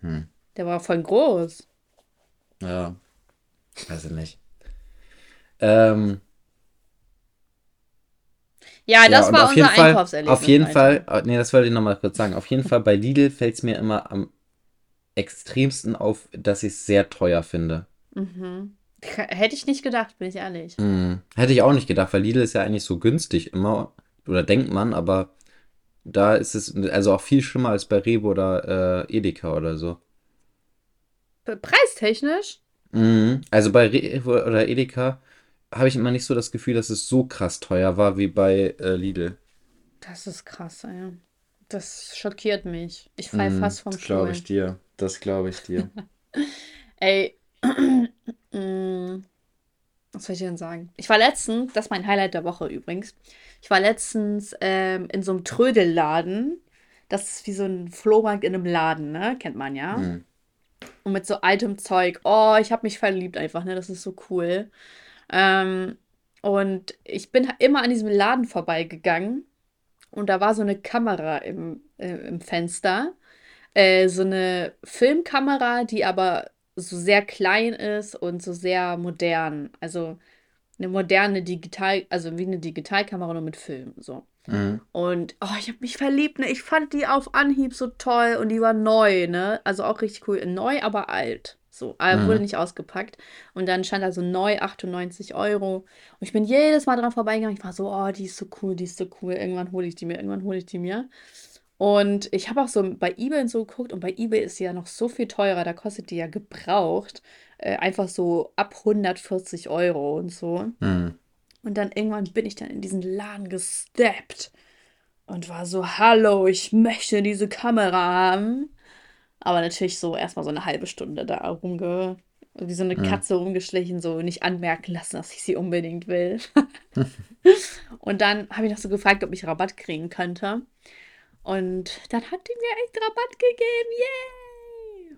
Hm. 0.00 0.28
Der 0.56 0.66
war 0.66 0.80
voll 0.80 1.02
groß. 1.02 1.66
Ja, 2.62 2.94
weiß 3.88 4.04
ich 4.06 4.10
nicht. 4.10 4.38
Ähm, 5.60 6.20
Ja, 8.84 9.04
ja, 9.04 9.10
das 9.10 9.28
und 9.28 9.34
war 9.34 9.48
unser 9.48 9.68
Fall, 9.68 9.90
Einkaufserlebnis. 9.90 10.38
auf 10.38 10.46
jeden. 10.46 10.66
Fall, 10.66 11.04
äh, 11.08 11.22
nee, 11.24 11.36
das 11.36 11.52
wollte 11.52 11.68
ich 11.68 11.72
nochmal 11.72 11.96
kurz 11.96 12.16
sagen. 12.16 12.34
Auf 12.34 12.46
jeden 12.46 12.64
Fall 12.64 12.80
bei 12.80 12.96
Lidl 12.96 13.30
fällt 13.30 13.54
es 13.54 13.62
mir 13.62 13.78
immer 13.78 14.10
am 14.10 14.30
extremsten 15.14 15.94
auf, 15.94 16.28
dass 16.32 16.62
ich 16.62 16.72
es 16.72 16.86
sehr 16.86 17.08
teuer 17.10 17.42
finde. 17.42 17.86
Mhm. 18.14 18.76
Hätte 19.02 19.54
ich 19.54 19.66
nicht 19.66 19.82
gedacht, 19.82 20.18
bin 20.18 20.28
ich 20.28 20.36
ehrlich. 20.36 20.76
Hm. 20.78 21.20
Hätte 21.34 21.52
ich 21.52 21.62
auch 21.62 21.72
nicht 21.72 21.88
gedacht, 21.88 22.12
weil 22.12 22.22
Lidl 22.22 22.40
ist 22.40 22.52
ja 22.54 22.62
eigentlich 22.62 22.84
so 22.84 22.98
günstig 22.98 23.52
immer, 23.52 23.92
oder 24.26 24.42
denkt 24.42 24.72
man, 24.72 24.94
aber 24.94 25.30
da 26.04 26.34
ist 26.36 26.54
es 26.54 26.74
also 26.76 27.14
auch 27.14 27.20
viel 27.20 27.42
schlimmer 27.42 27.70
als 27.70 27.86
bei 27.86 27.98
Rewe 27.98 28.26
oder 28.28 29.06
äh, 29.08 29.16
Edeka 29.16 29.54
oder 29.56 29.76
so. 29.76 29.98
Pre- 31.44 31.56
Preistechnisch? 31.56 32.58
Mhm. 32.92 33.42
Also 33.50 33.72
bei 33.72 33.86
Rewe 33.88 34.44
oder 34.46 34.68
Edeka 34.68 35.20
habe 35.72 35.88
ich 35.88 35.96
immer 35.96 36.10
nicht 36.10 36.24
so 36.26 36.34
das 36.34 36.50
Gefühl, 36.52 36.74
dass 36.74 36.90
es 36.90 37.08
so 37.08 37.24
krass 37.24 37.60
teuer 37.60 37.96
war 37.96 38.16
wie 38.18 38.28
bei 38.28 38.74
äh, 38.78 38.96
Lidl. 38.96 39.38
Das 40.00 40.26
ist 40.26 40.44
krass, 40.44 40.84
ey. 40.84 41.12
Das 41.68 42.16
schockiert 42.16 42.64
mich. 42.66 43.10
Ich 43.16 43.30
fall 43.30 43.50
Mhm, 43.50 43.50
fast 43.50 43.80
vom 43.80 43.96
das 43.96 44.00
glaube 44.00 44.30
ich 44.30 44.44
dir. 44.44 44.78
Das 44.96 45.20
glaube 45.20 45.48
ich 45.50 45.62
dir. 45.62 45.90
Ey, 47.00 47.36
mm, 48.52 49.24
was 50.12 50.24
soll 50.24 50.34
ich 50.34 50.40
denn 50.40 50.56
sagen? 50.56 50.90
Ich 50.96 51.08
war 51.08 51.18
letztens, 51.18 51.72
das 51.74 51.86
ist 51.86 51.90
mein 51.90 52.06
Highlight 52.06 52.34
der 52.34 52.44
Woche 52.44 52.66
übrigens. 52.68 53.14
Ich 53.62 53.70
war 53.70 53.80
letztens 53.80 54.54
ähm, 54.60 55.08
in 55.12 55.22
so 55.22 55.32
einem 55.32 55.44
Trödelladen. 55.44 56.60
Das 57.08 57.30
ist 57.30 57.46
wie 57.46 57.52
so 57.52 57.64
ein 57.64 57.88
Flohmarkt 57.90 58.42
in 58.42 58.54
einem 58.54 58.66
Laden, 58.66 59.12
ne? 59.12 59.36
Kennt 59.38 59.54
man 59.56 59.76
ja. 59.76 59.98
Mhm. 59.98 60.24
Und 61.04 61.12
mit 61.12 61.26
so 61.26 61.36
altem 61.36 61.78
Zeug. 61.78 62.20
Oh, 62.24 62.56
ich 62.60 62.72
habe 62.72 62.84
mich 62.84 62.98
verliebt 62.98 63.36
einfach, 63.36 63.64
ne? 63.64 63.76
Das 63.76 63.88
ist 63.88 64.02
so 64.02 64.16
cool. 64.30 64.68
Ähm, 65.30 65.96
und 66.42 66.98
ich 67.04 67.30
bin 67.30 67.48
immer 67.60 67.82
an 67.82 67.90
diesem 67.90 68.08
Laden 68.08 68.46
vorbeigegangen. 68.46 69.46
Und 70.10 70.28
da 70.28 70.40
war 70.40 70.54
so 70.54 70.62
eine 70.62 70.78
Kamera 70.78 71.38
im, 71.38 71.82
äh, 71.98 72.08
im 72.08 72.40
Fenster. 72.40 73.14
Äh, 73.74 74.08
so 74.08 74.22
eine 74.22 74.74
Filmkamera, 74.84 75.84
die 75.84 76.04
aber 76.04 76.50
so 76.74 76.96
sehr 76.96 77.22
klein 77.22 77.74
ist 77.74 78.16
und 78.16 78.42
so 78.42 78.52
sehr 78.52 78.96
modern. 78.96 79.70
Also 79.80 80.18
eine 80.82 80.92
moderne 80.92 81.42
Digital, 81.42 82.06
also 82.10 82.36
wie 82.38 82.46
eine 82.46 82.58
Digitalkamera 82.58 83.32
nur 83.32 83.42
mit 83.42 83.56
Film. 83.56 83.94
So. 83.98 84.26
Mhm. 84.46 84.80
Und 84.92 85.36
oh, 85.40 85.54
ich 85.58 85.68
habe 85.68 85.78
mich 85.80 85.96
verliebt, 85.96 86.38
ne? 86.38 86.50
Ich 86.50 86.62
fand 86.62 86.92
die 86.92 87.06
auf 87.06 87.34
Anhieb 87.34 87.74
so 87.74 87.86
toll 87.86 88.36
und 88.40 88.48
die 88.48 88.60
war 88.60 88.72
neu, 88.72 89.26
ne? 89.28 89.60
Also 89.64 89.84
auch 89.84 90.02
richtig 90.02 90.26
cool. 90.28 90.44
Neu, 90.46 90.82
aber 90.82 91.08
alt. 91.08 91.58
So, 91.70 91.94
aber 91.98 92.26
wurde 92.26 92.36
Mhm. 92.36 92.42
nicht 92.42 92.56
ausgepackt. 92.56 93.16
Und 93.54 93.66
dann 93.66 93.84
stand 93.84 94.02
da 94.04 94.12
so 94.12 94.20
neu 94.20 94.58
98 94.58 95.34
Euro. 95.34 95.76
Und 95.76 95.86
ich 96.20 96.32
bin 96.32 96.44
jedes 96.44 96.84
Mal 96.86 96.96
dran 96.96 97.12
vorbeigegangen. 97.12 97.56
Ich 97.56 97.64
war 97.64 97.72
so, 97.72 97.90
oh, 97.90 98.10
die 98.12 98.24
ist 98.26 98.36
so 98.36 98.46
cool, 98.60 98.74
die 98.76 98.84
ist 98.84 98.98
so 98.98 99.06
cool. 99.22 99.32
Irgendwann 99.34 99.72
hole 99.72 99.86
ich 99.86 99.94
die 99.94 100.04
mir, 100.04 100.16
irgendwann 100.16 100.42
hole 100.44 100.58
ich 100.58 100.66
die 100.66 100.78
mir. 100.78 101.08
Und 101.78 102.28
ich 102.32 102.48
habe 102.48 102.60
auch 102.62 102.68
so 102.68 102.94
bei 102.94 103.14
eBay 103.16 103.40
und 103.40 103.48
so 103.48 103.64
geguckt. 103.64 103.92
Und 103.92 104.00
bei 104.00 104.14
eBay 104.16 104.40
ist 104.44 104.56
sie 104.56 104.64
ja 104.64 104.72
noch 104.72 104.86
so 104.86 105.08
viel 105.08 105.28
teurer. 105.28 105.64
Da 105.64 105.72
kostet 105.72 106.10
die 106.10 106.16
ja 106.16 106.26
gebraucht. 106.26 107.22
Äh, 107.62 107.76
einfach 107.76 108.08
so 108.08 108.52
ab 108.56 108.74
140 108.78 109.68
Euro 109.68 110.18
und 110.18 110.30
so. 110.30 110.66
Mhm. 110.80 111.14
Und 111.62 111.74
dann 111.74 111.92
irgendwann 111.92 112.24
bin 112.24 112.44
ich 112.46 112.56
dann 112.56 112.70
in 112.70 112.80
diesen 112.80 113.02
Laden 113.02 113.48
gesteppt 113.48 114.50
und 115.26 115.48
war 115.48 115.64
so, 115.64 115.86
hallo, 115.98 116.46
ich 116.48 116.72
möchte 116.72 117.22
diese 117.22 117.48
Kamera 117.48 117.96
haben. 118.32 118.70
Aber 119.40 119.60
natürlich 119.60 119.98
so 119.98 120.16
erstmal 120.16 120.44
so 120.44 120.50
eine 120.50 120.64
halbe 120.64 120.86
Stunde 120.86 121.24
da 121.26 121.48
rumge... 121.48 122.16
Wie 122.54 122.74
so 122.74 122.84
eine 122.84 122.96
Mhm. 122.96 123.04
Katze 123.04 123.36
rumgeschlichen, 123.36 124.02
so 124.02 124.20
nicht 124.20 124.42
anmerken 124.42 124.92
lassen, 124.92 125.16
dass 125.16 125.32
ich 125.32 125.42
sie 125.42 125.56
unbedingt 125.56 126.06
will. 126.06 126.38
Und 127.98 128.20
dann 128.20 128.46
habe 128.50 128.66
ich 128.66 128.72
noch 128.72 128.78
so 128.78 128.90
gefragt, 128.90 129.24
ob 129.24 129.32
ich 129.32 129.46
Rabatt 129.46 129.78
kriegen 129.78 130.10
könnte. 130.10 130.60
Und 131.42 132.00
dann 132.10 132.22
hat 132.30 132.40
die 132.46 132.54
mir 132.60 132.84
echt 132.84 132.96
Rabatt 132.98 133.38
gegeben. 133.38 133.90
Yay! 133.98 134.41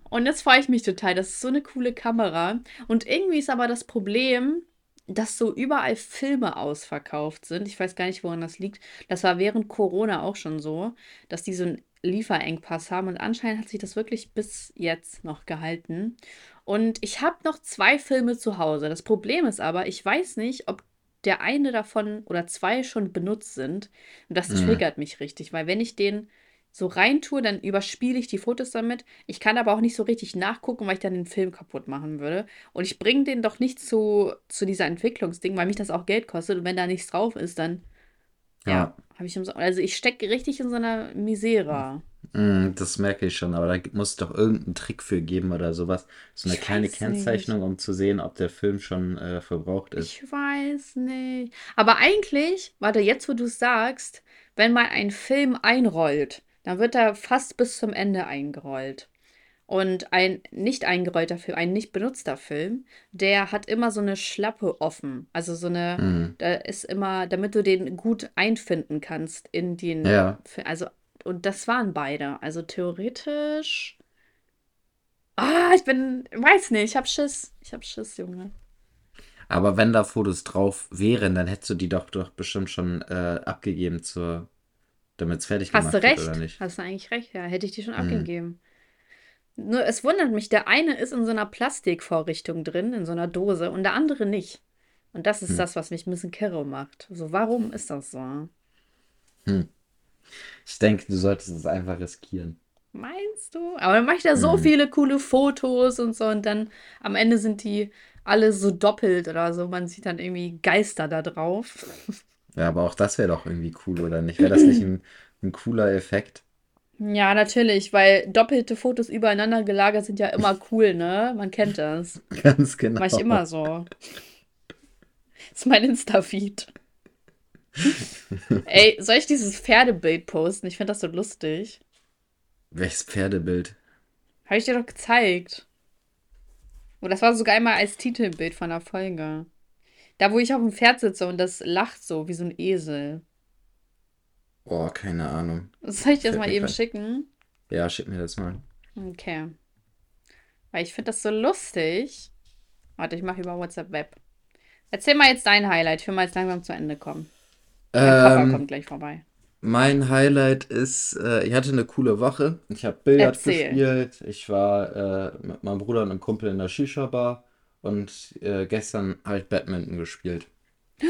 Und 0.09 0.25
jetzt 0.25 0.43
freue 0.43 0.59
ich 0.59 0.69
mich 0.69 0.83
total. 0.83 1.15
Das 1.15 1.29
ist 1.29 1.41
so 1.41 1.47
eine 1.47 1.61
coole 1.61 1.93
Kamera. 1.93 2.59
Und 2.87 3.07
irgendwie 3.07 3.39
ist 3.39 3.49
aber 3.49 3.67
das 3.67 3.83
Problem, 3.83 4.61
dass 5.07 5.37
so 5.37 5.53
überall 5.53 5.95
Filme 5.95 6.55
ausverkauft 6.57 7.45
sind. 7.45 7.67
Ich 7.67 7.79
weiß 7.79 7.95
gar 7.95 8.05
nicht, 8.05 8.23
woran 8.23 8.41
das 8.41 8.59
liegt. 8.59 8.79
Das 9.07 9.23
war 9.23 9.37
während 9.37 9.67
Corona 9.67 10.21
auch 10.23 10.35
schon 10.35 10.59
so, 10.59 10.93
dass 11.29 11.43
die 11.43 11.53
so 11.53 11.63
einen 11.65 11.81
Lieferengpass 12.03 12.91
haben. 12.91 13.07
Und 13.07 13.17
anscheinend 13.17 13.61
hat 13.61 13.69
sich 13.69 13.79
das 13.79 13.95
wirklich 13.95 14.33
bis 14.33 14.71
jetzt 14.75 15.23
noch 15.23 15.45
gehalten. 15.45 16.17
Und 16.63 16.97
ich 17.01 17.21
habe 17.21 17.37
noch 17.43 17.59
zwei 17.59 17.99
Filme 17.99 18.37
zu 18.37 18.57
Hause. 18.57 18.89
Das 18.89 19.01
Problem 19.03 19.45
ist 19.45 19.59
aber, 19.61 19.87
ich 19.87 20.03
weiß 20.03 20.37
nicht, 20.37 20.67
ob 20.67 20.83
der 21.23 21.41
eine 21.41 21.71
davon 21.71 22.23
oder 22.25 22.47
zwei 22.47 22.83
schon 22.83 23.11
benutzt 23.11 23.55
sind. 23.55 23.89
Und 24.29 24.37
das 24.37 24.49
Mhm. 24.49 24.55
triggert 24.55 24.97
mich 24.97 25.19
richtig, 25.19 25.53
weil 25.53 25.67
wenn 25.67 25.81
ich 25.81 25.95
den 25.95 26.29
so 26.75 26.87
reintue, 26.87 27.41
dann 27.41 27.61
überspiele 27.61 28.19
ich 28.19 28.27
die 28.27 28.37
Fotos 28.37 28.71
damit. 28.71 29.05
Ich 29.27 29.39
kann 29.39 29.57
aber 29.57 29.73
auch 29.73 29.79
nicht 29.81 29.95
so 29.95 30.03
richtig 30.03 30.35
nachgucken, 30.35 30.85
weil 30.87 30.95
ich 30.95 30.99
dann 30.99 31.13
den 31.13 31.25
Film 31.25 31.51
kaputt 31.51 31.87
machen 31.87 32.19
würde. 32.19 32.45
Und 32.73 32.83
ich 32.85 32.99
bringe 32.99 33.23
den 33.23 33.41
doch 33.41 33.59
nicht 33.59 33.79
zu, 33.79 34.33
zu 34.49 34.65
dieser 34.65 34.85
Entwicklungsding, 34.85 35.55
weil 35.55 35.67
mich 35.67 35.77
das 35.77 35.89
auch 35.89 36.05
Geld 36.05 36.27
kostet. 36.27 36.57
Und 36.59 36.65
wenn 36.65 36.75
da 36.77 36.85
nichts 36.87 37.07
drauf 37.07 37.35
ist, 37.37 37.59
dann, 37.59 37.83
ja, 38.65 38.87
Ja. 38.87 38.95
habe 39.17 39.27
ich 39.27 39.37
Also 39.57 39.81
ich 39.81 39.97
stecke 39.97 40.29
richtig 40.29 40.59
in 40.61 40.69
so 40.69 40.75
einer 40.77 41.13
Misere. 41.15 42.01
Mhm, 42.33 42.75
das 42.75 42.97
merke 42.99 43.25
ich 43.27 43.35
schon, 43.37 43.55
aber 43.55 43.77
da 43.77 43.89
muss 43.93 44.11
es 44.11 44.15
doch 44.17 44.31
irgendeinen 44.33 44.75
Trick 44.75 45.01
für 45.03 45.21
geben 45.21 45.51
oder 45.51 45.73
sowas. 45.73 46.05
So 46.35 46.49
eine 46.49 46.57
Ich 46.57 46.59
kleine 46.59 46.89
weiß 46.89 47.03
nicht. 47.03 47.49
Kennzeichnung, 47.49 47.61
um 47.63 47.77
zu 47.79 47.93
sehen, 47.93 48.19
ob 48.19 48.35
der 48.35 48.49
Film 48.49 48.79
schon 48.79 49.17
äh, 49.17 49.41
verbraucht 49.41 49.93
ist. 49.95 50.19
Ich 50.19 50.29
weiß 50.31 50.97
nicht. 50.97 51.53
Aber 51.75 51.97
eigentlich, 51.97 52.75
warte, 52.79 52.99
jetzt 52.99 53.27
wo 53.29 53.33
du 53.33 53.45
es 53.45 53.59
sagst, 53.59 54.23
wenn 54.55 54.73
man 54.73 54.87
einen 54.87 55.11
Film 55.11 55.57
einrollt, 55.61 56.43
dann 56.65 56.79
wird 56.79 56.95
er 56.95 57.15
fast 57.15 57.57
bis 57.57 57.77
zum 57.79 57.93
Ende 57.93 58.27
eingerollt. 58.27 59.09
Und 59.67 60.13
ein 60.13 60.43
nicht 60.51 60.85
eingerollter 60.85 61.37
Film, 61.39 61.57
ein 61.57 61.73
nicht 61.73 61.91
benutzter 61.91 62.37
Film, 62.37 62.85
der 63.11 63.51
hat 63.51 63.67
immer 63.67 63.91
so 63.91 64.01
eine 64.01 64.15
Schlappe 64.15 64.79
offen. 64.81 65.27
Also 65.33 65.55
so 65.55 65.67
eine, 65.67 66.03
Mhm. 66.03 66.35
da 66.37 66.55
ist 66.55 66.85
immer, 66.85 67.27
damit 67.27 67.55
du 67.55 67.63
den 67.63 67.97
gut 67.97 68.29
einfinden 68.35 69.01
kannst 69.01 69.49
in 69.51 69.77
den 69.77 70.11
Ja. 70.11 70.37
Film. 70.45 70.67
Also, 70.67 70.87
und 71.23 71.45
das 71.47 71.67
waren 71.67 71.93
beide. 71.93 72.41
Also 72.43 72.61
theoretisch. 72.61 73.97
Ah, 75.37 75.71
ich 75.75 75.83
bin, 75.85 76.27
weiß 76.33 76.71
nicht, 76.71 76.83
ich 76.83 76.95
hab 76.97 77.07
Schiss. 77.07 77.53
Ich 77.61 77.73
hab 77.73 77.83
Schiss, 77.85 78.17
Junge. 78.17 78.51
Aber 79.47 79.77
wenn 79.77 79.93
da 79.93 80.03
Fotos 80.03 80.43
drauf 80.43 80.87
wären, 80.91 81.35
dann 81.35 81.47
hättest 81.47 81.69
du 81.69 81.75
die 81.75 81.89
doch, 81.89 82.09
doch 82.09 82.29
bestimmt 82.31 82.69
schon 82.69 83.01
äh, 83.03 83.41
abgegeben 83.45 84.01
zur, 84.03 84.49
damit 85.17 85.39
es 85.39 85.45
fertig 85.47 85.71
Hast 85.73 85.85
gemacht 85.85 85.93
du 85.93 86.03
wird, 86.03 86.05
recht? 86.07 86.19
oder 86.19 86.35
nicht? 86.35 86.59
Hast 86.59 86.77
du 86.77 86.81
eigentlich 86.83 87.11
recht, 87.11 87.33
ja. 87.33 87.43
Hätte 87.43 87.65
ich 87.65 87.71
die 87.73 87.83
schon 87.83 87.93
Mhm. 87.93 87.99
abgegeben. 87.99 88.59
Nur 89.57 89.85
es 89.85 90.03
wundert 90.03 90.31
mich, 90.31 90.49
der 90.49 90.67
eine 90.67 90.97
ist 90.97 91.13
in 91.13 91.25
so 91.25 91.31
einer 91.31 91.45
Plastikvorrichtung 91.45 92.63
drin, 92.63 92.93
in 92.93 93.05
so 93.05 93.13
einer 93.13 93.27
Dose, 93.27 93.71
und 93.71 93.83
der 93.83 93.93
andere 93.93 94.25
nicht. 94.25 94.61
Und 95.13 95.25
das 95.27 95.41
ist 95.43 95.49
Hm. 95.51 95.59
das, 95.59 95.75
was 95.77 95.91
mich 95.91 96.07
ein 96.07 96.11
bisschen 96.11 96.31
kirre 96.31 96.65
macht. 96.65 97.07
So, 97.11 97.31
warum 97.31 97.71
ist 97.71 97.89
das 97.89 98.11
so? 98.11 98.49
Hm. 99.47 99.69
Ich 100.65 100.79
denke, 100.79 101.05
du 101.07 101.17
solltest 101.17 101.49
es 101.49 101.65
einfach 101.67 101.99
riskieren. 101.99 102.59
Meinst 102.93 103.53
du? 103.55 103.75
Aber 103.77 103.95
dann 103.95 104.05
mache 104.05 104.15
ich 104.17 104.23
da 104.23 104.37
so 104.37 104.55
Mhm. 104.55 104.57
viele 104.57 104.89
coole 104.89 105.19
Fotos 105.19 105.99
und 105.99 106.15
so, 106.15 106.25
und 106.27 106.45
dann 106.45 106.69
am 107.01 107.15
Ende 107.15 107.37
sind 107.37 107.63
die 107.63 107.91
alle 108.23 108.53
so 108.53 108.71
doppelt 108.71 109.27
oder 109.27 109.53
so. 109.53 109.67
Man 109.67 109.87
sieht 109.87 110.05
dann 110.05 110.17
irgendwie 110.19 110.59
Geister 110.61 111.07
da 111.07 111.21
drauf. 111.21 111.85
Ja, 112.55 112.67
aber 112.69 112.83
auch 112.83 112.95
das 112.95 113.17
wäre 113.17 113.27
doch 113.29 113.45
irgendwie 113.45 113.73
cool, 113.85 114.01
oder 114.01 114.21
nicht? 114.21 114.39
Wäre 114.39 114.49
das 114.49 114.65
nicht 114.65 114.81
ein, 114.81 115.03
ein 115.43 115.51
cooler 115.51 115.91
Effekt? 115.93 116.43
Ja, 116.97 117.33
natürlich, 117.33 117.91
weil 117.91 118.27
doppelte 118.31 118.75
Fotos 118.77 119.09
übereinander 119.09 119.63
gelagert 119.63 120.05
sind 120.05 120.19
ja 120.19 120.27
immer 120.29 120.57
cool, 120.71 120.93
ne? 120.93 121.33
Man 121.35 121.51
kennt 121.51 121.77
das. 121.77 122.21
Ganz 122.43 122.77
genau. 122.77 123.01
Mach 123.01 123.07
ich 123.07 123.17
immer 123.17 123.45
so. 123.45 123.85
Das 125.49 125.61
ist 125.61 125.65
mein 125.65 125.83
Insta-Feed. 125.83 126.67
Ey, 128.65 128.97
soll 128.99 129.15
ich 129.15 129.25
dieses 129.27 129.59
Pferdebild 129.59 130.25
posten? 130.27 130.67
Ich 130.67 130.77
finde 130.77 130.91
das 130.91 130.99
so 131.01 131.07
lustig. 131.07 131.81
Welches 132.69 133.01
Pferdebild? 133.01 133.75
Habe 134.45 134.57
ich 134.57 134.65
dir 134.65 134.73
doch 134.75 134.85
gezeigt. 134.85 135.67
Und 136.99 137.09
das 137.11 137.21
war 137.21 137.33
sogar 137.35 137.55
einmal 137.55 137.75
als 137.75 137.95
Titelbild 137.97 138.53
von 138.55 138.69
der 138.69 138.81
Folge. 138.81 139.45
Da, 140.17 140.31
wo 140.31 140.39
ich 140.39 140.53
auf 140.53 140.61
dem 140.61 140.71
Pferd 140.71 140.99
sitze 140.99 141.27
und 141.27 141.37
das 141.37 141.61
lacht 141.65 142.03
so 142.03 142.27
wie 142.27 142.33
so 142.33 142.45
ein 142.45 142.53
Esel. 142.57 143.21
Oh, 144.63 144.87
keine 144.87 145.27
Ahnung. 145.29 145.69
Soll 145.81 146.13
ich 146.13 146.21
das 146.21 146.37
mal 146.37 146.49
eben 146.49 146.65
grad- 146.65 146.75
schicken? 146.75 147.27
Ja, 147.69 147.89
schick 147.89 148.07
mir 148.07 148.17
das 148.19 148.37
mal. 148.37 148.55
Okay. 148.95 149.49
Weil 150.71 150.83
ich 150.83 150.93
finde 150.93 151.09
das 151.09 151.21
so 151.21 151.29
lustig. 151.29 152.31
Warte, 152.95 153.15
ich 153.15 153.23
mache 153.23 153.41
über 153.41 153.57
WhatsApp 153.57 153.91
Web. 153.91 154.15
Erzähl 154.91 155.15
mal 155.15 155.27
jetzt 155.29 155.45
dein 155.45 155.67
Highlight. 155.67 156.05
Will 156.07 156.13
mal 156.15 156.25
jetzt 156.25 156.35
langsam 156.35 156.63
zu 156.63 156.73
Ende 156.73 156.95
kommen. 156.95 157.29
Mein 157.93 158.03
Papa 158.05 158.41
Ähm, 158.43 158.51
kommt 158.51 158.67
gleich 158.69 158.85
vorbei. 158.85 159.25
Mein 159.61 160.09
Highlight 160.09 160.65
ist, 160.65 161.17
äh, 161.17 161.43
ich 161.45 161.53
hatte 161.53 161.71
eine 161.71 161.85
coole 161.85 162.19
Woche. 162.19 162.59
Ich 162.69 162.85
habe 162.85 162.97
Billard 163.03 163.35
Erzähl. 163.35 163.69
gespielt. 163.69 164.21
Ich 164.27 164.47
war 164.49 164.95
äh, 164.95 165.31
mit 165.41 165.63
meinem 165.63 165.79
Bruder 165.79 166.03
und 166.03 166.11
einem 166.11 166.19
Kumpel 166.19 166.49
in 166.51 166.59
der 166.59 166.67
Shisha-Bar. 166.69 167.43
Und 167.85 168.35
äh, 168.41 168.65
gestern 168.65 169.19
habe 169.23 169.37
ich 169.37 169.47
Badminton 169.47 169.97
gespielt. 169.97 170.47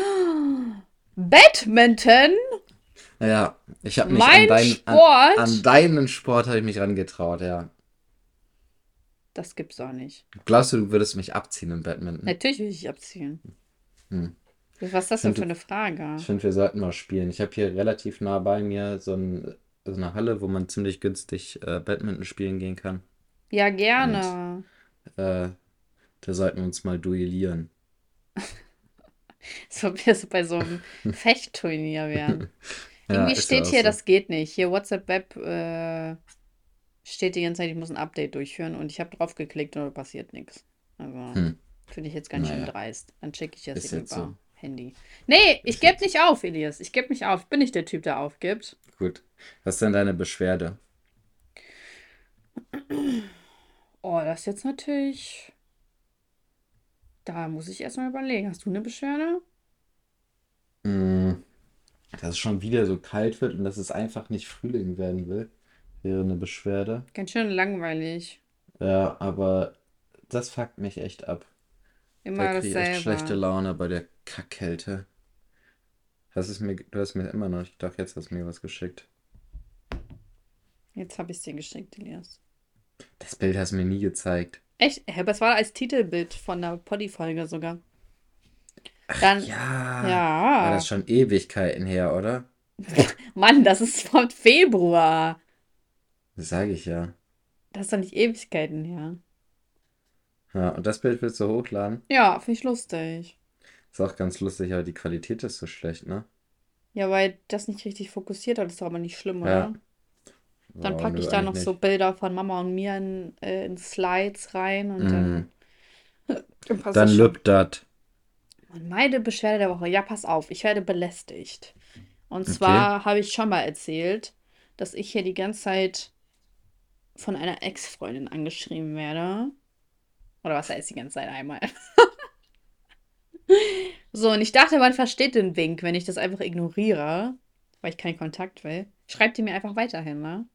Badminton? 1.15 2.31
Naja, 3.17 3.55
ich 3.81 3.97
habe 3.97 4.11
mich 4.11 4.19
Mein 4.19 4.41
an, 4.41 4.47
dein, 4.49 4.65
Sport? 4.65 5.37
An, 5.37 5.43
an 5.43 5.61
deinen 5.61 6.07
Sport 6.09 6.47
habe 6.47 6.57
ich 6.57 6.65
mich 6.65 6.77
rangetraut, 6.77 7.39
ja. 7.39 7.69
Das 9.33 9.55
gibt's 9.55 9.77
doch 9.77 9.93
nicht. 9.93 10.25
Glaubst 10.43 10.73
du, 10.73 10.77
du 10.77 10.91
würdest 10.91 11.15
mich 11.15 11.33
abziehen 11.33 11.71
im 11.71 11.81
Badminton? 11.81 12.25
Natürlich 12.25 12.59
will 12.59 12.67
ich 12.67 12.89
abziehen. 12.89 13.39
Hm. 14.09 14.35
Was 14.81 15.05
ist 15.05 15.11
das 15.11 15.21
denn 15.21 15.33
Find 15.33 15.37
für 15.37 15.43
eine 15.43 15.55
Frage? 15.55 16.17
Ich 16.19 16.25
finde, 16.25 16.43
wir 16.43 16.51
sollten 16.51 16.81
mal 16.81 16.91
spielen. 16.91 17.29
Ich 17.29 17.39
habe 17.39 17.51
hier 17.53 17.73
relativ 17.73 18.19
nah 18.19 18.39
bei 18.39 18.61
mir 18.61 18.99
so, 18.99 19.13
ein, 19.13 19.55
so 19.85 19.93
eine 19.93 20.13
Halle, 20.13 20.41
wo 20.41 20.49
man 20.49 20.67
ziemlich 20.67 20.99
günstig 20.99 21.61
äh, 21.65 21.79
Badminton 21.79 22.25
spielen 22.25 22.59
gehen 22.59 22.75
kann. 22.75 23.01
Ja, 23.49 23.69
gerne. 23.69 24.65
Äh, 25.15 25.49
da 26.25 26.33
sollten 26.33 26.57
wir 26.57 26.65
uns 26.65 26.83
mal 26.83 26.99
duellieren. 26.99 27.69
So 29.69 29.93
wie 29.95 30.09
es 30.09 30.25
bei 30.27 30.43
so 30.43 30.59
einem 30.59 30.81
Fechtturnier 31.11 32.07
wären. 32.09 32.49
Ja, 33.07 33.15
Irgendwie 33.17 33.35
ja 33.35 33.41
steht 33.41 33.65
auch 33.65 33.69
hier, 33.69 33.83
so. 33.83 33.83
das 33.83 34.05
geht 34.05 34.29
nicht. 34.29 34.53
Hier 34.53 34.71
WhatsApp 34.71 35.07
Web 35.07 35.35
äh, 35.37 36.15
steht 37.03 37.35
die 37.35 37.43
ganze 37.43 37.59
Zeit, 37.61 37.69
ich 37.69 37.75
muss 37.77 37.91
ein 37.91 37.97
Update 37.97 38.35
durchführen 38.35 38.75
und 38.75 38.91
ich 38.91 38.99
habe 38.99 39.15
drauf 39.15 39.35
geklickt 39.35 39.75
und 39.77 39.83
da 39.83 39.89
passiert 39.91 40.33
nichts. 40.33 40.65
Also 40.97 41.17
Hm. 41.35 41.57
finde 41.87 42.09
ich 42.09 42.15
jetzt 42.15 42.29
ganz 42.29 42.47
schön 42.47 42.61
Naja. 42.61 42.71
dreist. 42.71 43.13
Dann 43.21 43.33
checke 43.33 43.57
ich 43.57 43.65
das 43.65 43.85
Ist 43.85 43.93
über 43.93 44.05
so. 44.07 44.35
Handy. 44.55 44.95
Nee, 45.27 45.61
ich 45.63 45.79
gebe 45.79 45.97
nicht 46.01 46.19
auf, 46.19 46.43
Elias. 46.43 46.79
Ich 46.79 46.91
gebe 46.91 47.09
nicht 47.09 47.25
auf. 47.25 47.41
Ich 47.41 47.47
bin 47.47 47.59
nicht 47.59 47.75
der 47.75 47.85
Typ, 47.85 48.03
der 48.03 48.19
aufgibt. 48.19 48.77
Gut. 48.97 49.23
Was 49.63 49.75
ist 49.75 49.81
denn 49.83 49.93
deine 49.93 50.13
Beschwerde? 50.13 50.79
Oh, 54.01 54.19
das 54.23 54.41
ist 54.41 54.45
jetzt 54.45 54.65
natürlich. 54.65 55.51
Da 57.25 57.47
muss 57.49 57.67
ich 57.67 57.81
erstmal 57.81 58.09
überlegen. 58.09 58.49
Hast 58.49 58.65
du 58.65 58.69
eine 58.69 58.81
Beschwerde? 58.81 59.41
Hm, 60.85 61.43
dass 62.11 62.31
es 62.31 62.37
schon 62.37 62.61
wieder 62.61 62.85
so 62.85 62.97
kalt 62.97 63.41
wird 63.41 63.55
und 63.55 63.63
dass 63.65 63.77
es 63.77 63.91
einfach 63.91 64.29
nicht 64.29 64.47
Frühling 64.47 64.97
werden 64.97 65.27
will, 65.29 65.49
wäre 66.03 66.21
eine 66.21 66.35
Beschwerde. 66.35 67.03
Ganz 67.13 67.31
schön 67.31 67.49
langweilig. 67.49 68.41
Ja, 68.79 69.17
aber 69.19 69.73
das 70.29 70.49
fuckt 70.49 70.77
mich 70.77 70.97
echt 70.97 71.27
ab. 71.27 71.45
Immer 72.23 72.43
Da 72.43 72.59
kriege 72.59 72.79
ich 72.81 72.89
echt 72.89 73.01
schlechte. 73.01 73.35
Laune 73.35 73.73
bei 73.73 73.87
der 73.87 74.05
Kackkälte. 74.25 75.05
Hast 76.35 76.49
es 76.49 76.59
mir, 76.59 76.75
du 76.75 76.99
hast 76.99 77.15
mir 77.15 77.29
immer 77.29 77.49
noch 77.49 77.67
doch 77.79 77.97
jetzt 77.97 78.15
hast 78.15 78.29
du 78.29 78.35
mir 78.35 78.45
was 78.45 78.61
geschickt. 78.61 79.07
Jetzt 80.93 81.19
habe 81.19 81.31
ich 81.31 81.37
es 81.37 81.43
dir 81.43 81.53
geschickt, 81.53 81.97
Elias. 81.99 82.39
Das 83.19 83.35
Bild 83.35 83.57
hast 83.57 83.73
du 83.73 83.75
mir 83.75 83.83
nie 83.85 83.99
gezeigt. 83.99 84.61
Echt? 84.77 85.03
Hä, 85.07 85.23
Das 85.25 85.41
war 85.41 85.55
als 85.55 85.73
Titelbild 85.73 86.33
von 86.33 86.61
der 86.61 86.77
Poddy-Folge 86.77 87.45
sogar. 87.47 87.79
Ach 89.07 89.19
Dann, 89.19 89.43
ja, 89.43 89.57
war 90.59 90.69
ja. 90.69 90.71
das 90.71 90.87
schon 90.87 91.07
Ewigkeiten 91.07 91.85
her, 91.85 92.15
oder? 92.15 92.45
Mann, 93.35 93.63
das 93.63 93.81
ist 93.81 94.07
von 94.07 94.29
Februar. 94.29 95.39
Das 96.37 96.47
sage 96.49 96.71
ich 96.71 96.85
ja. 96.85 97.13
Das 97.73 97.85
ist 97.85 97.93
doch 97.93 97.99
nicht 97.99 98.13
Ewigkeiten 98.15 98.85
her. 98.85 99.17
Ja, 100.55 100.69
und 100.69 100.87
das 100.87 101.01
Bild 101.01 101.21
willst 101.21 101.39
du 101.39 101.47
hochladen? 101.47 102.01
Ja, 102.09 102.39
finde 102.39 102.57
ich 102.57 102.63
lustig. 102.63 103.37
Ist 103.91 103.99
auch 103.99 104.15
ganz 104.15 104.41
lustig, 104.41 104.73
aber 104.73 104.83
die 104.83 104.93
Qualität 104.93 105.43
ist 105.43 105.57
so 105.57 105.65
schlecht, 105.65 106.05
ne? 106.05 106.25
Ja, 106.93 107.09
weil 107.11 107.37
das 107.47 107.67
nicht 107.67 107.85
richtig 107.85 108.09
fokussiert 108.11 108.57
hat, 108.57 108.67
ist 108.71 108.81
doch 108.81 108.87
aber 108.87 108.97
nicht 108.99 109.17
schlimm, 109.19 109.43
Ja. 109.43 109.69
oder? 109.69 109.73
Dann 110.81 110.95
Oh, 110.95 110.97
packe 110.97 111.19
ich 111.19 111.27
da 111.29 111.41
noch 111.41 111.55
eigentlich 111.55 111.55
so 111.55 111.73
nicht. 111.73 111.75
Bilder 111.75 112.13
von 112.15 112.33
Mama 112.33 112.59
und 112.61 112.75
mir 112.75 112.97
in, 112.97 113.35
äh, 113.41 113.65
in 113.65 113.77
Slides 113.77 114.53
rein 114.53 114.91
und 114.91 115.11
dann, 115.11 115.29
Mhm. 115.35 115.49
dann 116.93 117.09
das 117.09 117.17
lübt 117.17 117.47
dat. 117.47 117.85
Und 118.67 118.87
meine 118.89 119.19
Beschwerde 119.19 119.57
der 119.59 119.69
Woche. 119.69 119.87
Ja, 119.87 120.01
pass 120.03 120.23
auf, 120.25 120.51
ich 120.51 120.63
werde 120.63 120.81
belästigt. 120.81 121.75
Und 122.29 122.45
Okay. 122.47 122.47
zwar 122.47 123.05
habe 123.05 123.19
ich 123.19 123.33
schon 123.33 123.49
mal 123.49 123.61
erzählt, 123.61 124.33
dass 124.77 124.93
ich 124.95 125.11
hier 125.11 125.23
die 125.23 125.33
ganze 125.35 125.61
Zeit 125.61 126.11
von 127.15 127.35
einer 127.35 127.61
Ex-Freundin 127.63 128.27
angeschrieben 128.27 128.95
werde. 128.95 129.51
Oder 130.43 130.55
was 130.55 130.69
heißt 130.69 130.89
die 130.91 130.95
ganze 130.95 131.15
Zeit 131.15 131.29
einmal? 131.29 131.59
So, 134.11 134.31
und 134.31 134.41
ich 134.41 134.51
dachte, 134.51 134.79
man 134.79 134.93
versteht 134.93 135.35
den 135.35 135.55
Wink, 135.55 135.83
wenn 135.83 135.95
ich 135.95 136.05
das 136.05 136.17
einfach 136.17 136.39
ignoriere, 136.41 137.35
weil 137.81 137.91
ich 137.91 137.97
keinen 137.97 138.17
Kontakt 138.17 138.63
will. 138.63 138.87
Schreibt 139.07 139.37
die 139.37 139.43
mir 139.43 139.53
einfach 139.53 139.75
weiterhin, 139.75 140.21
ne? 140.21 140.47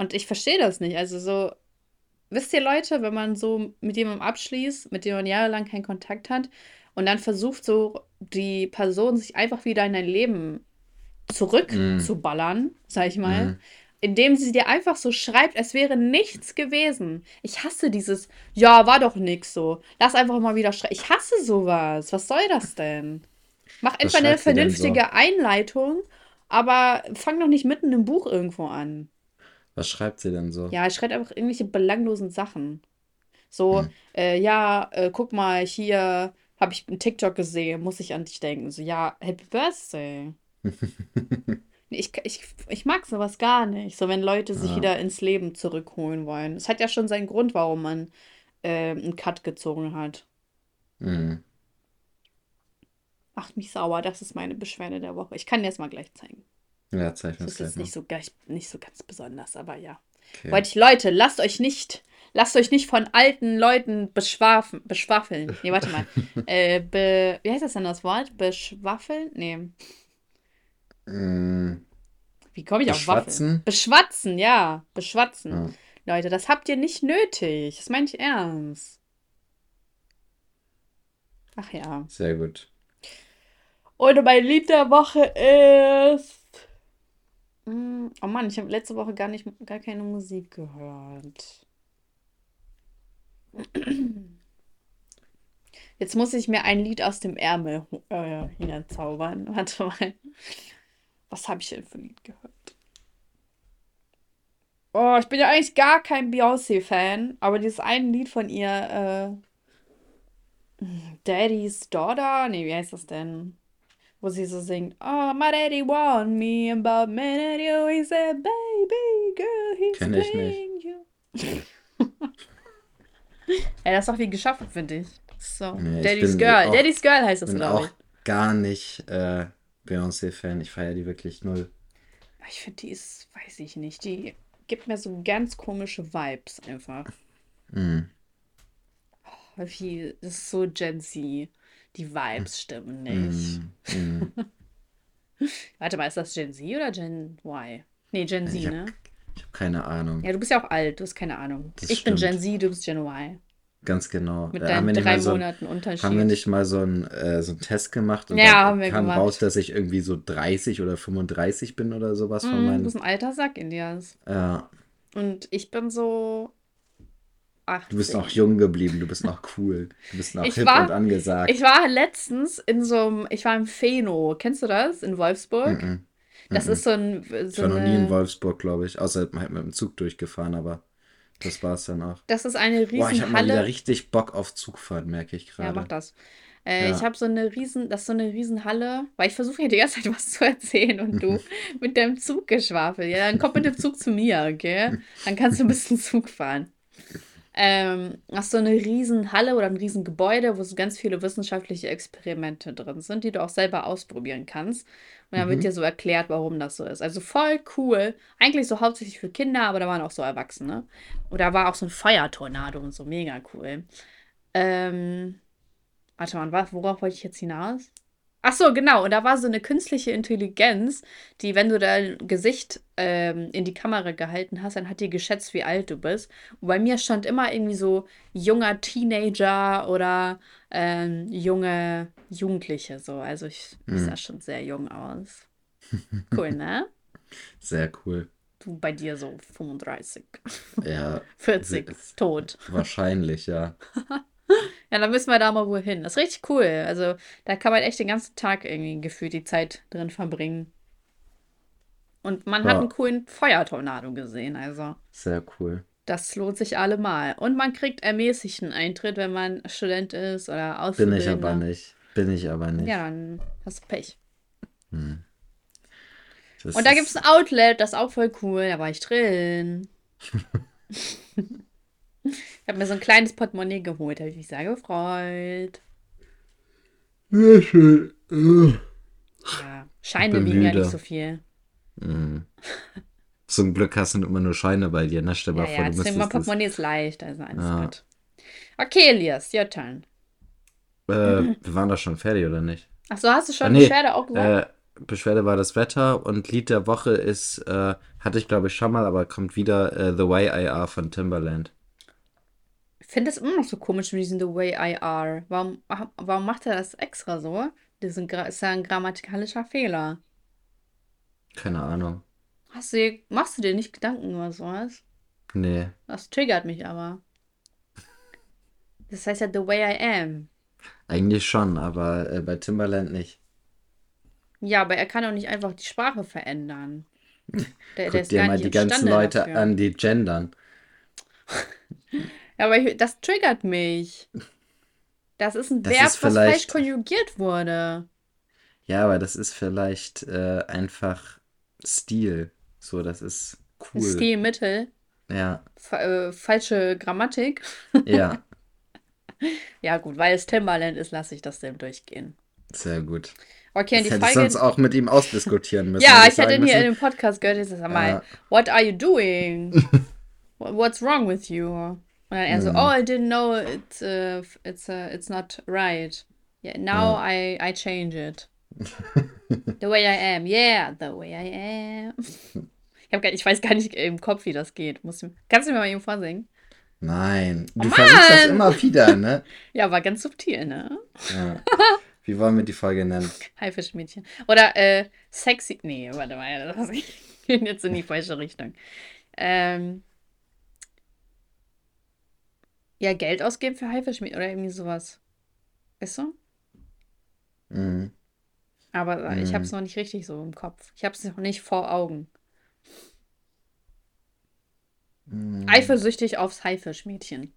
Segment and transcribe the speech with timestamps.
[0.00, 0.96] Und ich verstehe das nicht.
[0.96, 1.52] Also so,
[2.30, 6.30] wisst ihr Leute, wenn man so mit jemandem abschließt, mit dem man jahrelang keinen Kontakt
[6.30, 6.48] hat
[6.94, 10.64] und dann versucht so die Person sich einfach wieder in dein Leben
[11.32, 13.60] zurückzuballern, sag ich mal, Mhm.
[14.00, 17.24] indem sie dir einfach so schreibt, es wäre nichts gewesen.
[17.42, 19.82] Ich hasse dieses, ja, war doch nix so.
[20.00, 20.94] Lass einfach mal wieder schreiben.
[20.94, 22.12] Ich hasse sowas.
[22.12, 23.22] Was soll das denn?
[23.80, 24.42] Mach einfach eine denn so?
[24.44, 26.02] vernünftige Einleitung,
[26.48, 29.08] aber fang doch nicht mitten im Buch irgendwo an.
[29.74, 30.68] Was schreibt sie denn so?
[30.70, 32.82] Ja, ich schreibe einfach irgendwelche belanglosen Sachen.
[33.50, 33.90] So, Hm.
[34.16, 38.40] äh, ja, äh, guck mal, hier habe ich einen TikTok gesehen, muss ich an dich
[38.40, 38.70] denken.
[38.72, 40.34] So, ja, Happy Birthday.
[41.88, 44.76] Ich, ich, ich mag sowas gar nicht, so wenn Leute sich Ja.
[44.76, 46.54] wieder ins Leben zurückholen wollen.
[46.56, 48.10] Es hat ja schon seinen Grund, warum man
[48.62, 50.26] äh, einen Cut gezogen hat.
[51.00, 51.42] Mhm.
[53.34, 55.34] Macht mich sauer, das ist meine Beschwerde der Woche.
[55.34, 56.44] Ich kann dir das mal gleich zeigen.
[56.92, 58.04] Ja, mir Das ist nicht so,
[58.46, 60.00] nicht so ganz besonders, aber ja.
[60.38, 60.50] Okay.
[60.50, 65.56] Wollte ich, Leute, lasst euch nicht, lasst euch nicht von alten Leuten beschwaffeln.
[65.62, 66.06] Nee, warte mal.
[66.46, 68.36] äh, be, wie heißt das denn das Wort?
[68.36, 69.30] Beschwaffeln?
[69.34, 69.68] Nee.
[71.06, 71.86] Mhm.
[72.52, 73.62] Wie komme ich auf Waffeln?
[73.64, 73.64] Beschwatzen?
[73.64, 74.84] Beschwatzen, ja.
[74.94, 75.52] Beschwatzen.
[76.06, 76.14] Ja.
[76.16, 77.76] Leute, das habt ihr nicht nötig.
[77.76, 79.00] Das meine ich ernst.
[81.56, 82.04] Ach ja.
[82.08, 82.68] Sehr gut.
[83.96, 85.24] Und mein Lied der Woche
[86.14, 86.39] ist.
[87.70, 91.66] Mm, Oh Mann, ich habe letzte Woche gar nicht, gar keine Musik gehört.
[95.98, 99.46] Jetzt muss ich mir ein Lied aus dem Ärmel äh, hinzaubern.
[99.54, 100.14] Warte mal.
[101.30, 102.76] Was habe ich denn für ein Lied gehört?
[104.92, 109.40] Oh, ich bin ja eigentlich gar kein Beyoncé-Fan, aber dieses eine Lied von ihr,
[110.82, 110.86] äh,
[111.24, 113.56] Daddy's Daughter, nee, wie heißt das denn?
[114.20, 119.34] Wo sie so singt, Oh, my daddy want me, about minute you, he said, baby,
[119.36, 121.04] Girl, he's Kenn ich playing you.
[123.82, 125.08] Ey, das ist doch wie geschaffen, finde ich.
[125.38, 126.68] So, Nee, ich Daddy's bin Girl.
[126.68, 127.90] auch- Daddy's Girl heißt das, glaube auch ich.
[128.24, 129.46] gar nicht äh,
[129.86, 130.60] Beyoncé-Fan.
[130.60, 131.70] Ich feiere die wirklich null.
[132.48, 134.34] Ich finde, die ist, weiß ich nicht, die
[134.66, 137.06] gibt mir so ganz komische Vibes einfach.
[137.72, 138.10] Mhm.
[139.56, 141.48] Wie, das ist so Gen Z.
[141.96, 143.60] Die Vibes stimmen nicht.
[143.92, 144.32] Mhm.
[145.78, 147.84] Warte mal, ist das Gen Z oder Gen Y?
[148.12, 148.86] Nee, Gen Z, Ich hab- ne?
[149.36, 150.22] Ich habe keine Ahnung.
[150.22, 151.72] Ja, du bist ja auch alt, du hast keine Ahnung.
[151.76, 152.42] Das ich bin Gen stimmt.
[152.42, 153.40] Z, du bist Gen Y.
[153.84, 154.48] Ganz genau.
[154.52, 156.02] Mit Äh, deinen drei so, Monaten Unterschied.
[156.04, 158.80] Haben wir nicht mal so einen, äh, so einen Test gemacht und Ja, dann haben
[158.80, 159.20] wir kam gemacht.
[159.20, 162.84] raus, dass ich irgendwie so 30 oder 35 bin oder sowas von Mm, du meinen.
[162.84, 164.18] bist ein alter Sack, Indias.
[164.26, 164.70] Ja,
[165.14, 166.59] Und ich bin so 18.
[167.88, 170.84] du bist noch jung geblieben, du bist noch cool, du bist noch Ich hip war-
[170.84, 171.50] und angesagt.
[171.52, 174.36] Ich war letztens in so einem, ich war im Feno.
[174.38, 175.02] Kennst du das?
[175.02, 175.80] In Wolfsburg?
[175.82, 176.06] Mhm.
[176.50, 176.72] Das Mhm.
[176.72, 177.22] ist so ein.
[177.22, 180.54] Ich So war noch nie in Wolfsburg, glaube ich, außer halt mit dem Zug durchgefahren,
[180.54, 180.82] aber
[181.42, 182.20] das war es dann auch.
[182.26, 185.72] das ist eine Boah, ich habe mal wieder richtig Bock auf Zugfahren, merke ich Ja,
[185.72, 185.88] mach gerade.
[185.88, 186.14] das.
[186.66, 186.96] Äh, Ja.
[186.96, 189.76] Ich habe so eine riesen, das ist so eine Riesenhalle, weil ich versuche ja die
[189.78, 191.38] ganze Zeit was zu erzählen und du
[191.80, 193.10] mit deinem Zug geschwafelt.
[193.10, 194.94] Ja, dann komm mit dem Zug zu mir, okay?
[195.24, 196.70] Dann kannst du ein bisschen Zug fahren.
[197.54, 203.00] Ähm, hast so eine Riesenhalle oder ein Riesengebäude, wo so ganz viele wissenschaftliche Experimente drin
[203.00, 204.86] sind, die du auch selber ausprobieren kannst.
[205.30, 205.64] Und dann wird Mhm.
[205.64, 207.02] dir so erklärt, warum das so ist.
[207.02, 208.14] Also voll cool.
[208.38, 210.86] Eigentlich so hauptsächlich für Kinder, aber da waren auch so Erwachsene.
[211.28, 213.84] Und da war auch so ein Feuertornado und so, mega cool.
[214.54, 215.40] Ähm,
[216.18, 217.92] warte mal, worauf wollte ich jetzt hinaus?
[218.42, 219.04] Ach so, genau.
[219.04, 221.02] Und da war so eine künstliche Intelligenz,
[221.42, 225.52] die, wenn du dein Gesicht ähm, in die Kamera gehalten hast, dann hat die geschätzt,
[225.52, 226.30] wie alt du bist.
[226.60, 233.14] Und bei mir stand immer irgendwie so junger Teenager oder ähm, junge Jugendliche so.
[233.20, 233.98] Also ich, ich Mhm.
[233.98, 235.46] sah schon sehr jung aus.
[236.36, 236.86] Cool, ne?
[237.58, 238.28] Sehr cool.
[238.60, 240.24] Du bei dir so 35,
[240.84, 242.56] Ja, 40, Das- tot.
[242.68, 243.74] wahrscheinlich, ja.
[244.90, 246.02] Ja, dann müssen wir da mal wohl hin.
[246.02, 246.64] Das ist richtig cool.
[246.86, 247.14] Also,
[247.44, 250.72] da kann man echt den ganzen Tag irgendwie gefühlt die Zeit drin verbringen.
[252.22, 252.80] Und man hat Ja.
[252.80, 254.56] einen coolen Feuertornado gesehen.
[254.56, 255.84] Also, Sehr cool.
[256.06, 257.34] das lohnt sich allemal.
[257.38, 261.18] Und man kriegt ermäßigten Eintritt, wenn man Student ist oder Bin Auszubildender.
[261.18, 261.94] ich aber nicht.
[262.14, 262.88] Bin ich aber nicht.
[262.88, 264.18] Ja, dann hast du Pech.
[266.62, 268.68] Das Und da gibt es ein Outlet, das ist auch voll cool.
[268.68, 269.88] Da war ich drin.
[272.70, 274.20] ich habe mir so ein kleines Portemonnaie geholt.
[274.20, 275.82] Habe ich mich sehr gefreut.
[277.30, 278.12] Sehr schön.
[279.58, 281.40] Ja, Scheine bin wiegen ja nicht so viel.
[281.96, 282.46] Mhm.
[283.46, 285.34] Zum Glück hast du immer nur Scheine bei dir, ne?
[285.34, 286.30] Stell dir Ja, mal vor, ja, du mein müsstest das.
[286.30, 287.80] Portemonnaie ist leicht, also alles Ja.
[287.86, 288.04] gut.
[288.78, 290.04] Okay, Elias, your turn.
[291.08, 292.88] Äh, wir waren doch schon fertig, oder nicht?
[293.08, 294.68] Ach so, hast du schon Ah, nee, Beschwerde auch gesagt?
[294.68, 298.74] Äh, Beschwerde war das Wetter und Lied der Woche ist, äh, hatte ich glaube ich
[298.76, 301.72] schon mal, aber kommt wieder äh, The Way I Are von Timbaland.
[303.10, 305.44] Ich finde das immer noch so komisch mit diesem The Way I Are.
[305.48, 307.66] Warum, warum macht er das extra so?
[307.98, 310.18] Das ist, ja ein grammatikalischer Fehler.
[311.56, 312.22] Keine Ahnung.
[312.68, 315.02] Hast du, machst du dir nicht Gedanken über sowas?
[315.54, 315.88] Nee.
[316.06, 317.20] Das triggert mich aber.
[319.08, 320.48] Das heißt ja The Way I Am.
[321.08, 323.40] Eigentlich schon, aber äh, bei Timbaland nicht.
[324.60, 327.06] Ja, aber er kann doch nicht einfach die Sprache verändern.
[327.52, 327.64] Der,
[327.96, 329.56] der Guck ist dir mal die ganzen Leute dafür.
[329.58, 330.54] an, die gendern.
[332.60, 334.28] Aber ich, das triggert mich.
[335.38, 338.06] Das ist ein Das Verb, ist was falsch konjugiert wurde.
[338.84, 341.38] Ja, aber das ist vielleicht äh, einfach
[341.84, 342.50] Stil.
[342.78, 343.56] So, das ist
[343.94, 344.02] cool.
[344.02, 344.88] Stilmittel.
[345.30, 347.62] Ja, Fa äh, falsche Grammatik.
[348.04, 348.42] ja,
[349.80, 352.36] Ja, gut, weil es Timbaland ist, lasse ich das dem durchgehen.
[352.72, 353.32] sehr gut.
[353.72, 354.50] Okay, und Das die hätte ich Frage.
[354.50, 356.02] sonst auch mit ihm ausdiskutieren müssen.
[356.02, 358.22] ja, hätte ich hatte sagen ihn hier in dem Podcast gehört, ich sag mal, Ja.
[358.50, 359.72] what are you doing?
[360.58, 361.96] Wha- What's wrong with you?
[362.30, 362.62] Und dann er Mhm.
[362.62, 366.24] so, oh, I didn't know it's, uh, it's, uh, it's not right.
[366.62, 368.48] Yeah, now I, I change it.
[369.80, 370.46] the way I am.
[370.46, 372.14] Yeah, the way I am.
[373.12, 375.02] Ich, hab gar, ich weiß gar nicht im Kopf, wie das geht.
[375.02, 376.46] Muss, kannst du mir mal eben vorsingen?
[377.00, 379.42] Nein, du Oh versuchst das immer wieder, ne?
[379.72, 380.96] Ja, war ganz subtil, ne?
[381.34, 381.60] Ja.
[382.22, 383.28] Wie wollen wir die Folge nennen?
[383.60, 384.24] Haifischmädchen.
[384.46, 385.80] Oder äh, sexy.
[385.82, 387.04] Nee, warte mal, das geht
[387.66, 388.74] jetzt in die falsche Richtung.
[389.36, 390.04] Ähm,
[393.00, 395.20] ja, Geld ausgeben für Haifischmädchen oder irgendwie sowas.
[395.98, 396.34] Weißt du?
[397.70, 398.12] Mhm.
[398.92, 399.54] Aber ich Mhm.
[399.54, 400.92] habe es noch nicht richtig so im Kopf.
[400.94, 402.28] Ich habe es noch nicht vor Augen.
[405.26, 405.66] Mhm.
[405.68, 407.52] Eifersüchtig aufs Haifischmädchen.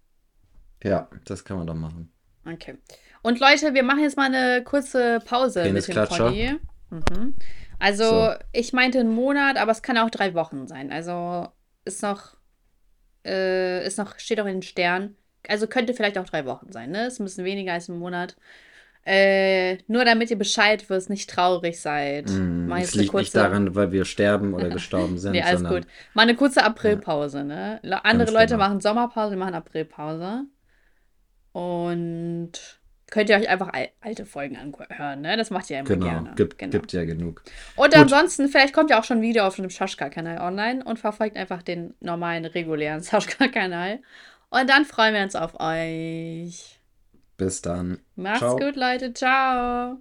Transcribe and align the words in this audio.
Ja, 0.82 1.08
das 1.24 1.44
kann 1.44 1.58
man 1.58 1.66
doch 1.66 1.74
machen. 1.74 2.12
Okay. 2.46 2.78
Und 3.22 3.40
Leute, 3.40 3.74
wir 3.74 3.82
machen 3.82 4.00
jetzt 4.00 4.16
mal 4.16 4.32
eine 4.32 4.62
kurze 4.62 5.18
Pause 5.24 5.70
mit 5.72 5.88
dem. 5.88 6.04
Poddy. 6.06 6.58
Mhm. 6.90 7.34
Also, 7.78 8.04
So. 8.04 8.34
ich 8.52 8.72
meinte 8.72 9.00
einen 9.00 9.14
Monat, 9.14 9.56
aber 9.56 9.72
es 9.72 9.82
kann 9.82 9.98
auch 9.98 10.10
drei 10.10 10.34
Wochen 10.34 10.66
sein. 10.68 10.92
Also, 10.92 11.48
ist 11.84 12.02
noch, 12.02 12.36
äh, 13.26 13.84
ist 13.86 13.98
noch, 13.98 14.18
steht 14.18 14.40
auch 14.40 14.46
in 14.46 14.56
den 14.56 14.62
Sternen. 14.62 15.16
Also 15.48 15.66
könnte 15.66 15.94
vielleicht 15.94 16.18
auch 16.18 16.24
drei 16.26 16.44
Wochen 16.46 16.72
sein, 16.72 16.90
ne? 16.90 17.08
Ein 17.08 17.24
bisschen 17.24 17.44
weniger 17.44 17.72
als 17.72 17.88
ein 17.88 17.98
Monat. 17.98 18.36
Äh, 19.06 19.76
nur 19.86 20.06
damit 20.06 20.30
ihr 20.30 20.38
Bescheid 20.38 20.88
wisst, 20.88 21.10
nicht 21.10 21.28
traurig 21.28 21.78
seid. 21.78 22.30
Mm, 22.30 22.72
es 22.72 22.94
liegt 22.94 23.12
nicht 23.12 23.32
kurze- 23.32 23.38
daran, 23.38 23.74
weil 23.74 23.92
wir 23.92 24.06
sterben 24.06 24.54
oder 24.54 24.68
gestorben 24.70 25.18
sind, 25.18 25.32
Nee, 25.32 25.42
alles 25.42 25.60
sondern 25.60 25.82
gut. 25.82 25.86
Mal 26.14 26.22
eine 26.22 26.34
kurze 26.34 26.64
Aprilpause, 26.64 27.44
ne? 27.44 27.80
Andere 28.02 28.24
Ganz 28.26 28.32
Leute 28.32 28.54
genau. 28.54 28.64
machen 28.66 28.80
Sommerpause, 28.80 29.32
wir 29.32 29.38
machen 29.38 29.54
Aprilpause. 29.54 30.44
Und 31.52 32.52
könnt 33.10 33.30
ihr 33.30 33.36
euch 33.36 33.48
einfach 33.48 33.68
al 33.72 33.88
alte 34.00 34.26
Folgen 34.26 34.56
anhören, 34.56 35.20
ne? 35.20 35.36
Das 35.36 35.50
macht 35.50 35.70
ihr 35.70 35.78
immer 35.80 35.88
genau, 35.88 36.06
gerne. 36.06 36.32
gibt, 36.34 36.58
genau. 36.58 36.72
gibt 36.72 36.92
ja 36.92 37.04
genug. 37.04 37.42
Und 37.76 37.92
Gut. 37.92 38.00
ansonsten, 38.00 38.48
vielleicht 38.48 38.74
kommt 38.74 38.90
ja 38.90 38.98
auch 38.98 39.04
schon 39.04 39.18
ein 39.18 39.22
Video 39.22 39.44
auf 39.46 39.56
dem 39.56 39.70
Schaschka-Kanal 39.70 40.38
online 40.38 40.82
und 40.82 40.98
verfolgt 40.98 41.36
einfach 41.36 41.62
den 41.62 41.94
normalen, 42.00 42.44
regulären 42.44 43.02
Schaschka-Kanal. 43.04 44.00
Und 44.54 44.70
dann 44.70 44.84
freuen 44.84 45.14
wir 45.14 45.22
uns 45.24 45.34
auf 45.34 45.58
euch. 45.58 46.78
Bis 47.36 47.60
dann. 47.60 47.98
Macht's 48.14 48.38
Ciao. 48.38 48.56
gut, 48.56 48.76
Leute. 48.76 49.12
Ciao. 49.12 50.00